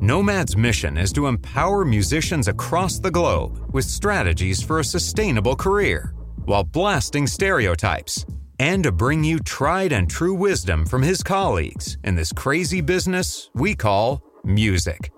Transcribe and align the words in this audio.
Nomad's 0.00 0.58
mission 0.58 0.98
is 0.98 1.10
to 1.14 1.26
empower 1.26 1.82
musicians 1.82 2.48
across 2.48 2.98
the 2.98 3.10
globe 3.10 3.72
with 3.72 3.86
strategies 3.86 4.62
for 4.62 4.80
a 4.80 4.84
sustainable 4.84 5.56
career 5.56 6.12
while 6.44 6.64
blasting 6.64 7.26
stereotypes 7.26 8.26
and 8.58 8.84
to 8.84 8.92
bring 8.92 9.24
you 9.24 9.38
tried 9.38 9.92
and 9.92 10.10
true 10.10 10.34
wisdom 10.34 10.84
from 10.84 11.00
his 11.02 11.22
colleagues 11.22 11.96
in 12.04 12.14
this 12.14 12.30
crazy 12.30 12.82
business 12.82 13.48
we 13.54 13.74
call 13.74 14.22
music. 14.44 15.10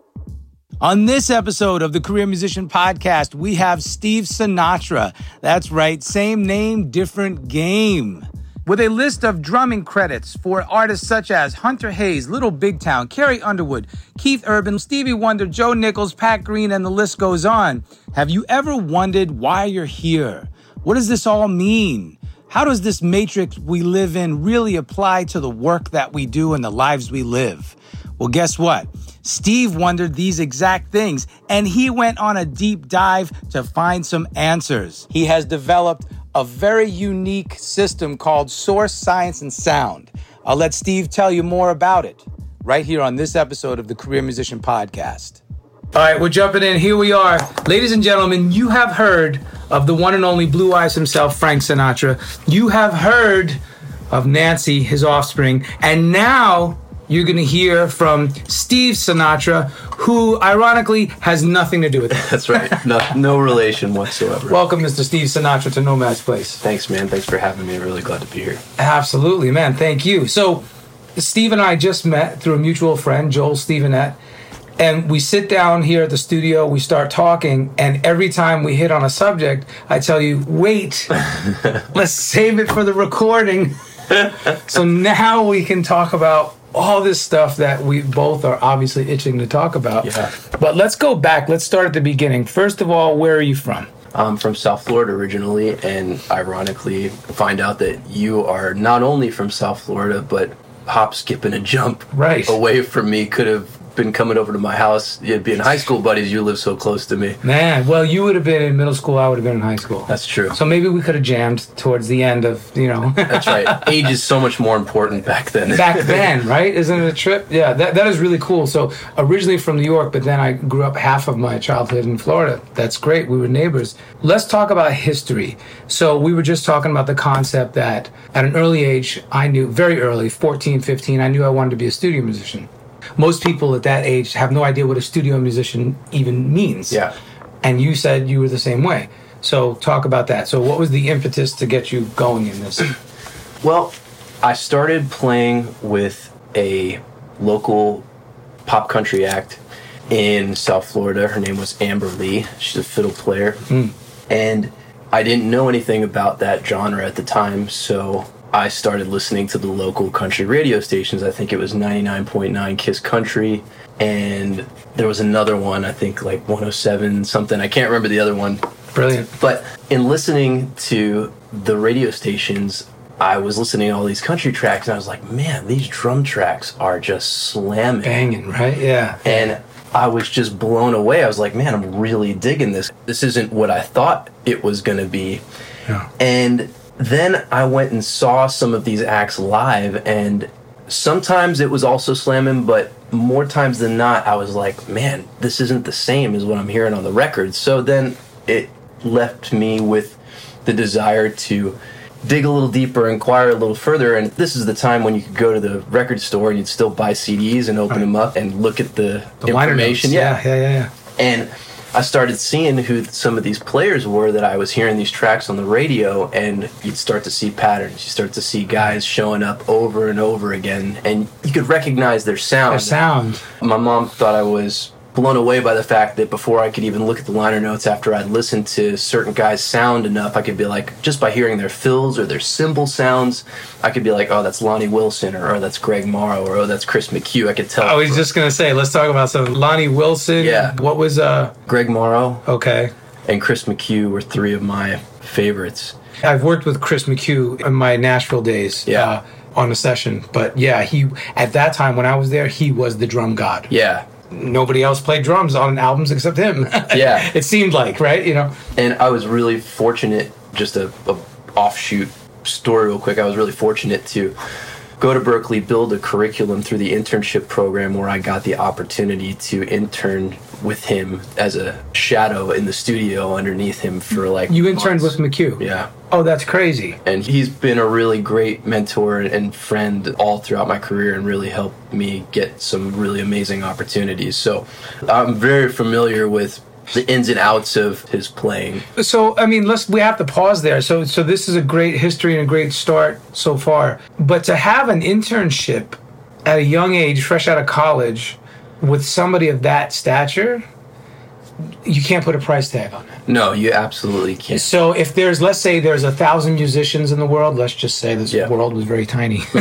On 0.80 1.06
this 1.06 1.28
episode 1.28 1.82
of 1.82 1.92
the 1.92 2.00
Career 2.00 2.26
Musician 2.26 2.68
Podcast, 2.68 3.34
we 3.34 3.56
have 3.56 3.82
Steve 3.82 4.24
Sinatra. 4.26 5.12
That's 5.40 5.72
right, 5.72 6.00
same 6.04 6.46
name, 6.46 6.92
different 6.92 7.48
game 7.48 8.24
with 8.68 8.80
a 8.80 8.88
list 8.88 9.24
of 9.24 9.40
drumming 9.40 9.82
credits 9.82 10.36
for 10.36 10.62
artists 10.64 11.08
such 11.08 11.30
as 11.30 11.54
Hunter 11.54 11.90
Hayes, 11.90 12.28
Little 12.28 12.50
Big 12.50 12.80
Town, 12.80 13.08
Carrie 13.08 13.40
Underwood, 13.40 13.86
Keith 14.18 14.44
Urban, 14.46 14.78
Stevie 14.78 15.14
Wonder, 15.14 15.46
Joe 15.46 15.72
Nichols, 15.72 16.12
Pat 16.12 16.44
Green, 16.44 16.70
and 16.70 16.84
the 16.84 16.90
list 16.90 17.16
goes 17.16 17.46
on. 17.46 17.82
Have 18.14 18.28
you 18.28 18.44
ever 18.46 18.76
wondered 18.76 19.30
why 19.30 19.64
you're 19.64 19.86
here? 19.86 20.50
What 20.82 20.94
does 20.94 21.08
this 21.08 21.26
all 21.26 21.48
mean? 21.48 22.18
How 22.48 22.66
does 22.66 22.82
this 22.82 23.00
matrix 23.00 23.58
we 23.58 23.80
live 23.80 24.16
in 24.16 24.42
really 24.42 24.76
apply 24.76 25.24
to 25.24 25.40
the 25.40 25.50
work 25.50 25.90
that 25.92 26.12
we 26.12 26.26
do 26.26 26.52
and 26.52 26.62
the 26.62 26.70
lives 26.70 27.10
we 27.10 27.22
live? 27.22 27.74
Well, 28.18 28.28
guess 28.28 28.58
what? 28.58 28.86
Steve 29.22 29.76
wondered 29.76 30.14
these 30.14 30.40
exact 30.40 30.90
things 30.90 31.26
and 31.48 31.68
he 31.68 31.88
went 31.88 32.18
on 32.18 32.36
a 32.36 32.44
deep 32.44 32.88
dive 32.88 33.30
to 33.50 33.62
find 33.62 34.04
some 34.04 34.26
answers. 34.34 35.06
He 35.10 35.26
has 35.26 35.44
developed 35.44 36.06
a 36.34 36.44
very 36.44 36.88
unique 36.88 37.54
system 37.54 38.16
called 38.16 38.50
Source 38.50 38.92
Science 38.92 39.42
and 39.42 39.52
Sound. 39.52 40.10
I'll 40.44 40.56
let 40.56 40.74
Steve 40.74 41.10
tell 41.10 41.30
you 41.30 41.42
more 41.42 41.70
about 41.70 42.04
it 42.04 42.24
right 42.64 42.84
here 42.84 43.00
on 43.00 43.16
this 43.16 43.34
episode 43.34 43.78
of 43.78 43.88
the 43.88 43.94
Career 43.94 44.22
Musician 44.22 44.60
Podcast. 44.60 45.42
All 45.94 46.02
right, 46.02 46.20
we're 46.20 46.28
jumping 46.28 46.62
in. 46.62 46.78
Here 46.78 46.96
we 46.96 47.12
are. 47.12 47.38
Ladies 47.66 47.92
and 47.92 48.02
gentlemen, 48.02 48.52
you 48.52 48.68
have 48.68 48.92
heard 48.92 49.40
of 49.70 49.86
the 49.86 49.94
one 49.94 50.14
and 50.14 50.24
only 50.24 50.44
Blue 50.44 50.74
Eyes 50.74 50.94
himself, 50.94 51.38
Frank 51.38 51.62
Sinatra. 51.62 52.20
You 52.46 52.68
have 52.68 52.92
heard 52.92 53.58
of 54.10 54.26
Nancy, 54.26 54.82
his 54.82 55.02
offspring. 55.02 55.64
And 55.80 56.12
now 56.12 56.78
you're 57.08 57.24
going 57.24 57.36
to 57.36 57.44
hear 57.44 57.88
from 57.88 58.30
Steve 58.46 58.94
Sinatra, 58.94 59.70
who 59.70 60.40
ironically 60.40 61.06
has 61.20 61.42
nothing 61.42 61.82
to 61.82 61.90
do 61.90 62.02
with 62.02 62.12
it. 62.12 62.24
That's 62.30 62.48
right. 62.48 62.70
No, 62.86 63.00
no 63.16 63.38
relation 63.38 63.94
whatsoever. 63.94 64.50
Welcome, 64.50 64.80
Mr. 64.80 65.02
Steve 65.02 65.26
Sinatra, 65.26 65.72
to 65.74 65.80
Nomad's 65.80 66.22
Place. 66.22 66.56
Thanks, 66.56 66.88
man. 66.88 67.08
Thanks 67.08 67.26
for 67.26 67.38
having 67.38 67.66
me. 67.66 67.78
Really 67.78 68.02
glad 68.02 68.20
to 68.20 68.26
be 68.32 68.42
here. 68.42 68.58
Absolutely, 68.78 69.50
man. 69.50 69.74
Thank 69.74 70.04
you. 70.04 70.26
So, 70.26 70.64
Steve 71.16 71.52
and 71.52 71.60
I 71.60 71.76
just 71.76 72.06
met 72.06 72.40
through 72.40 72.54
a 72.54 72.58
mutual 72.58 72.96
friend, 72.96 73.32
Joel 73.32 73.56
Stevenette. 73.56 74.14
And 74.78 75.10
we 75.10 75.18
sit 75.18 75.48
down 75.48 75.82
here 75.82 76.04
at 76.04 76.10
the 76.10 76.16
studio, 76.16 76.64
we 76.64 76.78
start 76.78 77.10
talking, 77.10 77.74
and 77.78 78.04
every 78.06 78.28
time 78.28 78.62
we 78.62 78.76
hit 78.76 78.92
on 78.92 79.04
a 79.04 79.10
subject, 79.10 79.66
I 79.88 79.98
tell 79.98 80.20
you, 80.20 80.44
wait, 80.46 81.08
let's 81.96 82.12
save 82.12 82.60
it 82.60 82.68
for 82.68 82.84
the 82.84 82.94
recording. 82.94 83.74
so 84.68 84.84
now 84.84 85.42
we 85.42 85.64
can 85.64 85.82
talk 85.82 86.12
about 86.12 86.57
all 86.74 87.02
this 87.02 87.20
stuff 87.20 87.56
that 87.56 87.82
we 87.82 88.02
both 88.02 88.44
are 88.44 88.58
obviously 88.62 89.10
itching 89.10 89.38
to 89.38 89.46
talk 89.46 89.74
about. 89.74 90.04
Yeah. 90.04 90.30
But 90.60 90.76
let's 90.76 90.96
go 90.96 91.14
back. 91.14 91.48
Let's 91.48 91.64
start 91.64 91.86
at 91.86 91.92
the 91.92 92.00
beginning. 92.00 92.44
First 92.44 92.80
of 92.80 92.90
all, 92.90 93.16
where 93.16 93.36
are 93.36 93.42
you 93.42 93.54
from? 93.54 93.86
I'm 94.14 94.36
from 94.36 94.54
South 94.54 94.84
Florida 94.84 95.12
originally, 95.12 95.78
and 95.82 96.20
ironically, 96.30 97.08
find 97.08 97.60
out 97.60 97.78
that 97.80 98.08
you 98.08 98.44
are 98.44 98.74
not 98.74 99.02
only 99.02 99.30
from 99.30 99.50
South 99.50 99.80
Florida, 99.80 100.22
but 100.22 100.50
hop, 100.86 101.14
skip, 101.14 101.44
and 101.44 101.54
a 101.54 101.60
jump 101.60 102.04
right. 102.14 102.48
away 102.48 102.82
from 102.82 103.10
me 103.10 103.26
could 103.26 103.46
have 103.46 103.68
been 103.98 104.12
coming 104.12 104.38
over 104.38 104.52
to 104.52 104.58
my 104.58 104.74
house, 104.74 105.20
you'd 105.20 105.44
be 105.44 105.52
in 105.52 105.58
high 105.58 105.76
school 105.76 106.00
buddies. 106.00 106.32
You 106.32 106.42
live 106.42 106.58
so 106.58 106.76
close 106.76 107.04
to 107.06 107.16
me. 107.16 107.36
Man, 107.42 107.86
well, 107.86 108.04
you 108.04 108.22
would 108.22 108.36
have 108.36 108.44
been 108.44 108.62
in 108.62 108.76
middle 108.76 108.94
school. 108.94 109.18
I 109.18 109.28
would 109.28 109.36
have 109.36 109.44
been 109.44 109.56
in 109.56 109.60
high 109.60 109.76
school. 109.76 110.04
That's 110.06 110.26
true. 110.26 110.48
So 110.54 110.64
maybe 110.64 110.88
we 110.88 111.02
could 111.02 111.16
have 111.16 111.24
jammed 111.24 111.66
towards 111.76 112.08
the 112.08 112.22
end 112.22 112.46
of 112.46 112.74
you 112.76 112.88
know. 112.88 113.10
That's 113.16 113.46
right. 113.46 113.66
Age 113.88 114.06
is 114.06 114.22
so 114.22 114.40
much 114.40 114.58
more 114.58 114.76
important 114.76 115.26
back 115.26 115.50
then. 115.50 115.76
back 115.76 116.06
then, 116.06 116.46
right? 116.46 116.72
Isn't 116.72 117.02
it 117.02 117.08
a 117.08 117.12
trip? 117.12 117.48
Yeah, 117.50 117.72
that, 117.74 117.94
that 117.94 118.06
is 118.06 118.18
really 118.18 118.38
cool. 118.38 118.66
So 118.66 118.92
originally 119.18 119.58
from 119.58 119.76
New 119.76 119.82
York, 119.82 120.12
but 120.12 120.22
then 120.22 120.40
I 120.40 120.52
grew 120.52 120.84
up 120.84 120.96
half 120.96 121.28
of 121.28 121.36
my 121.36 121.58
childhood 121.58 122.04
in 122.04 122.16
Florida. 122.16 122.62
That's 122.74 122.96
great. 122.96 123.28
We 123.28 123.36
were 123.36 123.48
neighbors. 123.48 123.96
Let's 124.22 124.46
talk 124.46 124.70
about 124.70 124.92
history. 124.92 125.58
So 125.88 126.16
we 126.16 126.32
were 126.32 126.42
just 126.42 126.64
talking 126.64 126.92
about 126.92 127.06
the 127.06 127.14
concept 127.14 127.74
that 127.74 128.10
at 128.34 128.44
an 128.44 128.56
early 128.56 128.84
age, 128.84 129.22
I 129.32 129.48
knew 129.48 129.66
very 129.66 130.00
early, 130.00 130.28
14, 130.28 130.80
15, 130.80 131.20
I 131.20 131.28
knew 131.28 131.44
I 131.44 131.48
wanted 131.48 131.70
to 131.70 131.76
be 131.76 131.86
a 131.86 131.90
studio 131.90 132.22
musician 132.22 132.68
most 133.16 133.42
people 133.42 133.74
at 133.74 133.82
that 133.84 134.04
age 134.04 134.32
have 134.32 134.52
no 134.52 134.64
idea 134.64 134.86
what 134.86 134.96
a 134.96 135.02
studio 135.02 135.38
musician 135.38 135.96
even 136.12 136.52
means. 136.52 136.92
Yeah. 136.92 137.16
And 137.62 137.80
you 137.80 137.94
said 137.94 138.28
you 138.28 138.40
were 138.40 138.48
the 138.48 138.58
same 138.58 138.82
way. 138.82 139.08
So 139.40 139.74
talk 139.76 140.04
about 140.04 140.26
that. 140.28 140.48
So 140.48 140.60
what 140.60 140.78
was 140.78 140.90
the 140.90 141.08
impetus 141.08 141.52
to 141.54 141.66
get 141.66 141.92
you 141.92 142.06
going 142.16 142.46
in 142.46 142.60
this? 142.60 142.82
Well, 143.62 143.92
I 144.42 144.52
started 144.52 145.10
playing 145.10 145.74
with 145.82 146.32
a 146.54 147.00
local 147.40 148.04
pop 148.66 148.88
country 148.88 149.24
act 149.24 149.58
in 150.10 150.54
South 150.56 150.90
Florida. 150.90 151.28
Her 151.28 151.40
name 151.40 151.56
was 151.56 151.80
Amber 151.80 152.06
Lee. 152.06 152.46
She's 152.58 152.76
a 152.76 152.84
fiddle 152.84 153.10
player. 153.10 153.52
Mm. 153.52 153.90
And 154.30 154.72
I 155.10 155.22
didn't 155.22 155.50
know 155.50 155.68
anything 155.68 156.02
about 156.02 156.38
that 156.40 156.66
genre 156.66 157.04
at 157.04 157.16
the 157.16 157.22
time, 157.22 157.68
so 157.68 158.26
I 158.52 158.68
started 158.68 159.08
listening 159.08 159.46
to 159.48 159.58
the 159.58 159.66
local 159.66 160.10
country 160.10 160.46
radio 160.46 160.80
stations. 160.80 161.22
I 161.22 161.30
think 161.30 161.52
it 161.52 161.58
was 161.58 161.74
99.9 161.74 162.78
Kiss 162.78 162.98
Country, 162.98 163.62
and 164.00 164.66
there 164.96 165.06
was 165.06 165.20
another 165.20 165.56
one, 165.56 165.84
I 165.84 165.92
think 165.92 166.22
like 166.22 166.40
107 166.48 167.24
something. 167.24 167.60
I 167.60 167.68
can't 167.68 167.90
remember 167.90 168.08
the 168.08 168.20
other 168.20 168.34
one. 168.34 168.58
Brilliant. 168.94 169.28
But 169.40 169.64
in 169.90 170.08
listening 170.08 170.72
to 170.76 171.32
the 171.52 171.76
radio 171.76 172.10
stations, 172.10 172.88
I 173.20 173.36
was 173.36 173.58
listening 173.58 173.88
to 173.90 173.94
all 173.94 174.04
these 174.04 174.20
country 174.20 174.52
tracks, 174.52 174.88
and 174.88 174.94
I 174.94 174.96
was 174.96 175.08
like, 175.08 175.30
man, 175.30 175.66
these 175.66 175.86
drum 175.86 176.24
tracks 176.24 176.76
are 176.78 176.98
just 176.98 177.30
slamming. 177.50 178.02
Banging, 178.02 178.48
right? 178.48 178.78
Yeah. 178.78 179.18
And 179.24 179.60
I 179.92 180.06
was 180.06 180.28
just 180.28 180.58
blown 180.58 180.94
away. 180.94 181.22
I 181.22 181.26
was 181.26 181.38
like, 181.38 181.54
man, 181.54 181.74
I'm 181.74 181.96
really 181.96 182.32
digging 182.32 182.72
this. 182.72 182.90
This 183.06 183.22
isn't 183.22 183.52
what 183.52 183.70
I 183.70 183.82
thought 183.82 184.30
it 184.46 184.62
was 184.62 184.82
going 184.82 184.98
to 184.98 185.06
be. 185.06 185.40
Yeah. 185.88 186.10
And 186.20 186.72
then 186.98 187.46
I 187.50 187.64
went 187.64 187.92
and 187.92 188.04
saw 188.04 188.46
some 188.46 188.74
of 188.74 188.84
these 188.84 189.02
acts 189.02 189.38
live, 189.38 190.06
and 190.06 190.50
sometimes 190.88 191.60
it 191.60 191.70
was 191.70 191.84
also 191.84 192.14
slamming, 192.14 192.66
but 192.66 192.92
more 193.12 193.46
times 193.46 193.78
than 193.78 193.96
not, 193.96 194.26
I 194.26 194.36
was 194.36 194.54
like, 194.54 194.88
man, 194.88 195.26
this 195.40 195.60
isn't 195.60 195.84
the 195.84 195.92
same 195.92 196.34
as 196.34 196.44
what 196.44 196.58
I'm 196.58 196.68
hearing 196.68 196.94
on 196.94 197.04
the 197.04 197.12
record. 197.12 197.54
So 197.54 197.82
then 197.82 198.16
it 198.46 198.68
left 199.04 199.52
me 199.52 199.80
with 199.80 200.18
the 200.64 200.72
desire 200.72 201.30
to 201.30 201.78
dig 202.26 202.44
a 202.44 202.50
little 202.50 202.68
deeper, 202.68 203.08
inquire 203.08 203.50
a 203.50 203.54
little 203.54 203.76
further, 203.76 204.16
and 204.16 204.30
this 204.32 204.56
is 204.56 204.66
the 204.66 204.74
time 204.74 205.04
when 205.04 205.14
you 205.14 205.22
could 205.22 205.36
go 205.36 205.54
to 205.54 205.60
the 205.60 205.80
record 205.82 206.20
store 206.20 206.50
and 206.50 206.58
you'd 206.58 206.68
still 206.68 206.90
buy 206.90 207.12
CDs 207.12 207.68
and 207.68 207.78
open 207.78 207.96
right. 207.96 208.00
them 208.00 208.16
up 208.16 208.36
and 208.36 208.60
look 208.60 208.80
at 208.80 208.96
the, 208.96 209.24
the 209.40 209.48
information. 209.48 210.10
Yeah. 210.10 210.42
yeah, 210.44 210.54
yeah, 210.54 210.70
yeah. 210.70 210.90
And 211.18 211.50
I 211.94 212.02
started 212.02 212.38
seeing 212.38 212.76
who 212.78 213.04
some 213.04 213.38
of 213.38 213.44
these 213.44 213.58
players 213.58 214.06
were 214.06 214.30
that 214.32 214.44
I 214.44 214.56
was 214.56 214.70
hearing 214.70 214.96
these 214.98 215.10
tracks 215.10 215.48
on 215.48 215.56
the 215.56 215.64
radio, 215.64 216.28
and 216.30 216.68
you'd 216.82 216.98
start 216.98 217.24
to 217.24 217.30
see 217.30 217.50
patterns. 217.50 218.04
You 218.04 218.10
start 218.10 218.34
to 218.34 218.42
see 218.42 218.64
guys 218.64 219.04
showing 219.04 219.42
up 219.42 219.66
over 219.68 220.08
and 220.08 220.20
over 220.20 220.52
again, 220.52 220.98
and 221.04 221.28
you 221.44 221.52
could 221.52 221.68
recognize 221.68 222.24
their 222.24 222.36
sound. 222.36 222.72
Their 222.74 222.80
sound. 222.80 223.40
My 223.62 223.78
mom 223.78 224.08
thought 224.08 224.34
I 224.34 224.42
was 224.42 224.92
blown 225.18 225.36
away 225.36 225.58
by 225.58 225.74
the 225.74 225.82
fact 225.82 226.16
that 226.16 226.30
before 226.30 226.60
I 226.60 226.70
could 226.70 226.84
even 226.84 227.04
look 227.04 227.18
at 227.18 227.26
the 227.26 227.32
liner 227.32 227.60
notes 227.60 227.88
after 227.88 228.14
I'd 228.14 228.26
listened 228.26 228.68
to 228.68 228.96
certain 228.96 229.32
guys 229.32 229.64
sound 229.64 230.06
enough, 230.06 230.36
I 230.36 230.42
could 230.42 230.56
be 230.56 230.64
like, 230.64 231.02
just 231.02 231.20
by 231.20 231.32
hearing 231.32 231.58
their 231.58 231.68
fills 231.68 232.20
or 232.20 232.24
their 232.24 232.38
cymbal 232.38 232.86
sounds, 232.86 233.44
I 233.82 233.90
could 233.90 234.04
be 234.04 234.12
like, 234.12 234.30
oh, 234.30 234.44
that's 234.44 234.62
Lonnie 234.62 234.86
Wilson, 234.86 235.34
or 235.34 235.56
oh, 235.56 235.60
that's 235.60 235.76
Greg 235.76 236.06
Morrow, 236.06 236.46
or 236.46 236.58
oh, 236.58 236.66
that's 236.66 236.84
Chris 236.84 237.08
McHugh. 237.08 237.48
I 237.48 237.52
could 237.52 237.68
tell. 237.68 237.82
I 237.82 237.94
was 237.94 238.14
just 238.14 238.32
gonna 238.32 238.52
say, 238.52 238.72
let's 238.72 238.92
talk 238.92 239.10
about 239.10 239.28
some 239.30 239.54
Lonnie 239.54 239.88
Wilson. 239.88 240.44
Yeah. 240.44 240.76
What 240.80 240.96
was 240.96 241.18
uh? 241.18 241.52
Greg 241.66 241.90
Morrow. 241.90 242.40
Okay. 242.46 242.92
And 243.28 243.42
Chris 243.42 243.64
McHugh 243.64 244.08
were 244.10 244.22
three 244.22 244.54
of 244.54 244.62
my 244.62 244.98
favorites. 245.20 245.96
I've 246.22 246.44
worked 246.44 246.64
with 246.64 246.80
Chris 246.80 247.04
McHugh 247.04 247.66
in 247.66 247.74
my 247.74 247.96
Nashville 247.96 248.42
days. 248.42 248.86
Yeah. 248.86 249.08
Uh, 249.08 249.24
on 249.56 249.72
a 249.72 249.74
session, 249.74 250.24
but 250.32 250.56
yeah, 250.56 250.84
he 250.84 251.06
at 251.34 251.52
that 251.54 251.72
time 251.72 251.96
when 251.96 252.06
I 252.06 252.14
was 252.14 252.30
there, 252.30 252.46
he 252.46 252.70
was 252.70 252.98
the 252.98 253.08
drum 253.08 253.34
god. 253.34 253.66
Yeah, 253.70 254.06
nobody 254.30 254.82
else 254.82 255.00
played 255.00 255.24
drums 255.24 255.54
on 255.54 255.78
albums 255.78 256.10
except 256.10 256.36
him. 256.36 256.66
Yeah. 256.94 257.30
it 257.34 257.44
seemed 257.44 257.72
like 257.72 258.00
right, 258.00 258.26
you 258.26 258.34
know. 258.34 258.52
and 258.76 258.94
I 258.94 259.10
was 259.10 259.26
really 259.26 259.60
fortunate. 259.60 260.32
Just 260.54 260.76
a, 260.76 260.92
a 261.06 261.16
offshoot 261.54 262.08
story, 262.44 262.88
real 262.88 262.98
quick. 262.98 263.18
I 263.18 263.26
was 263.26 263.36
really 263.36 263.52
fortunate 263.52 264.06
to 264.06 264.34
go 264.98 265.14
to 265.14 265.20
Berklee, 265.20 265.66
build 265.66 265.92
a 265.92 265.98
curriculum 265.98 266.62
through 266.62 266.78
the 266.78 266.92
internship 266.92 267.48
program, 267.48 267.94
where 267.94 268.08
I 268.08 268.18
got 268.18 268.42
the 268.44 268.56
opportunity 268.56 269.34
to 269.34 269.64
intern 269.68 270.36
with 270.62 270.84
him 270.84 271.20
as 271.36 271.56
a 271.56 271.82
shadow 271.92 272.50
in 272.50 272.64
the 272.64 272.72
studio 272.72 273.34
underneath 273.36 273.80
him 273.80 274.00
for 274.00 274.28
like 274.28 274.50
You 274.50 274.68
interned 274.68 275.00
months. 275.02 275.16
with 275.18 275.32
McHugh. 275.32 275.60
yeah. 275.60 275.90
Oh, 276.10 276.22
that's 276.22 276.44
crazy. 276.44 276.96
And 277.04 277.22
he's 277.24 277.48
been 277.50 277.78
a 277.78 277.86
really 277.86 278.22
great 278.22 278.64
mentor 278.66 279.20
and 279.20 279.54
friend 279.54 280.08
all 280.18 280.38
throughout 280.38 280.66
my 280.66 280.78
career 280.78 281.14
and 281.14 281.26
really 281.26 281.50
helped 281.50 281.92
me 281.92 282.26
get 282.32 282.60
some 282.62 282.96
really 282.98 283.20
amazing 283.20 283.62
opportunities. 283.62 284.34
So 284.36 284.66
I'm 285.08 285.34
very 285.34 285.70
familiar 285.70 286.26
with 286.28 286.60
the 286.94 287.06
ins 287.12 287.28
and 287.28 287.38
outs 287.38 287.76
of 287.76 288.08
his 288.08 288.28
playing. 288.28 288.80
So 289.02 289.36
I 289.36 289.44
mean, 289.44 289.66
let's 289.66 289.86
we 289.90 290.00
have 290.00 290.16
to 290.16 290.24
pause 290.24 290.62
there. 290.62 290.80
So 290.80 291.04
so 291.04 291.22
this 291.22 291.46
is 291.46 291.54
a 291.56 291.60
great 291.60 291.98
history 291.98 292.32
and 292.32 292.42
a 292.42 292.46
great 292.46 292.72
start 292.72 293.20
so 293.36 293.58
far. 293.58 294.00
But 294.18 294.44
to 294.44 294.56
have 294.56 294.88
an 294.88 295.02
internship 295.02 295.98
at 296.46 296.56
a 296.60 296.62
young 296.64 296.94
age, 296.94 297.22
fresh 297.22 297.46
out 297.48 297.58
of 297.58 297.66
college, 297.66 298.37
with 298.80 299.04
somebody 299.04 299.48
of 299.48 299.62
that 299.62 299.92
stature, 299.92 300.62
you 301.84 302.00
can't 302.02 302.24
put 302.24 302.36
a 302.36 302.38
price 302.38 302.70
tag 302.70 302.92
on 302.94 303.04
that. 303.08 303.26
No, 303.28 303.52
you 303.52 303.72
absolutely 303.72 304.36
can't. 304.36 304.60
So 304.60 304.92
if 304.92 305.14
there's, 305.14 305.42
let's 305.42 305.58
say 305.58 305.80
there's 305.80 306.04
a 306.04 306.12
thousand 306.12 306.54
musicians 306.54 307.10
in 307.10 307.18
the 307.18 307.26
world, 307.26 307.56
let's 307.56 307.74
just 307.74 307.98
say 307.98 308.14
this 308.14 308.32
Yeah. 308.32 308.48
world 308.48 308.72
was 308.74 308.84
very 308.84 309.04
tiny. 309.06 309.38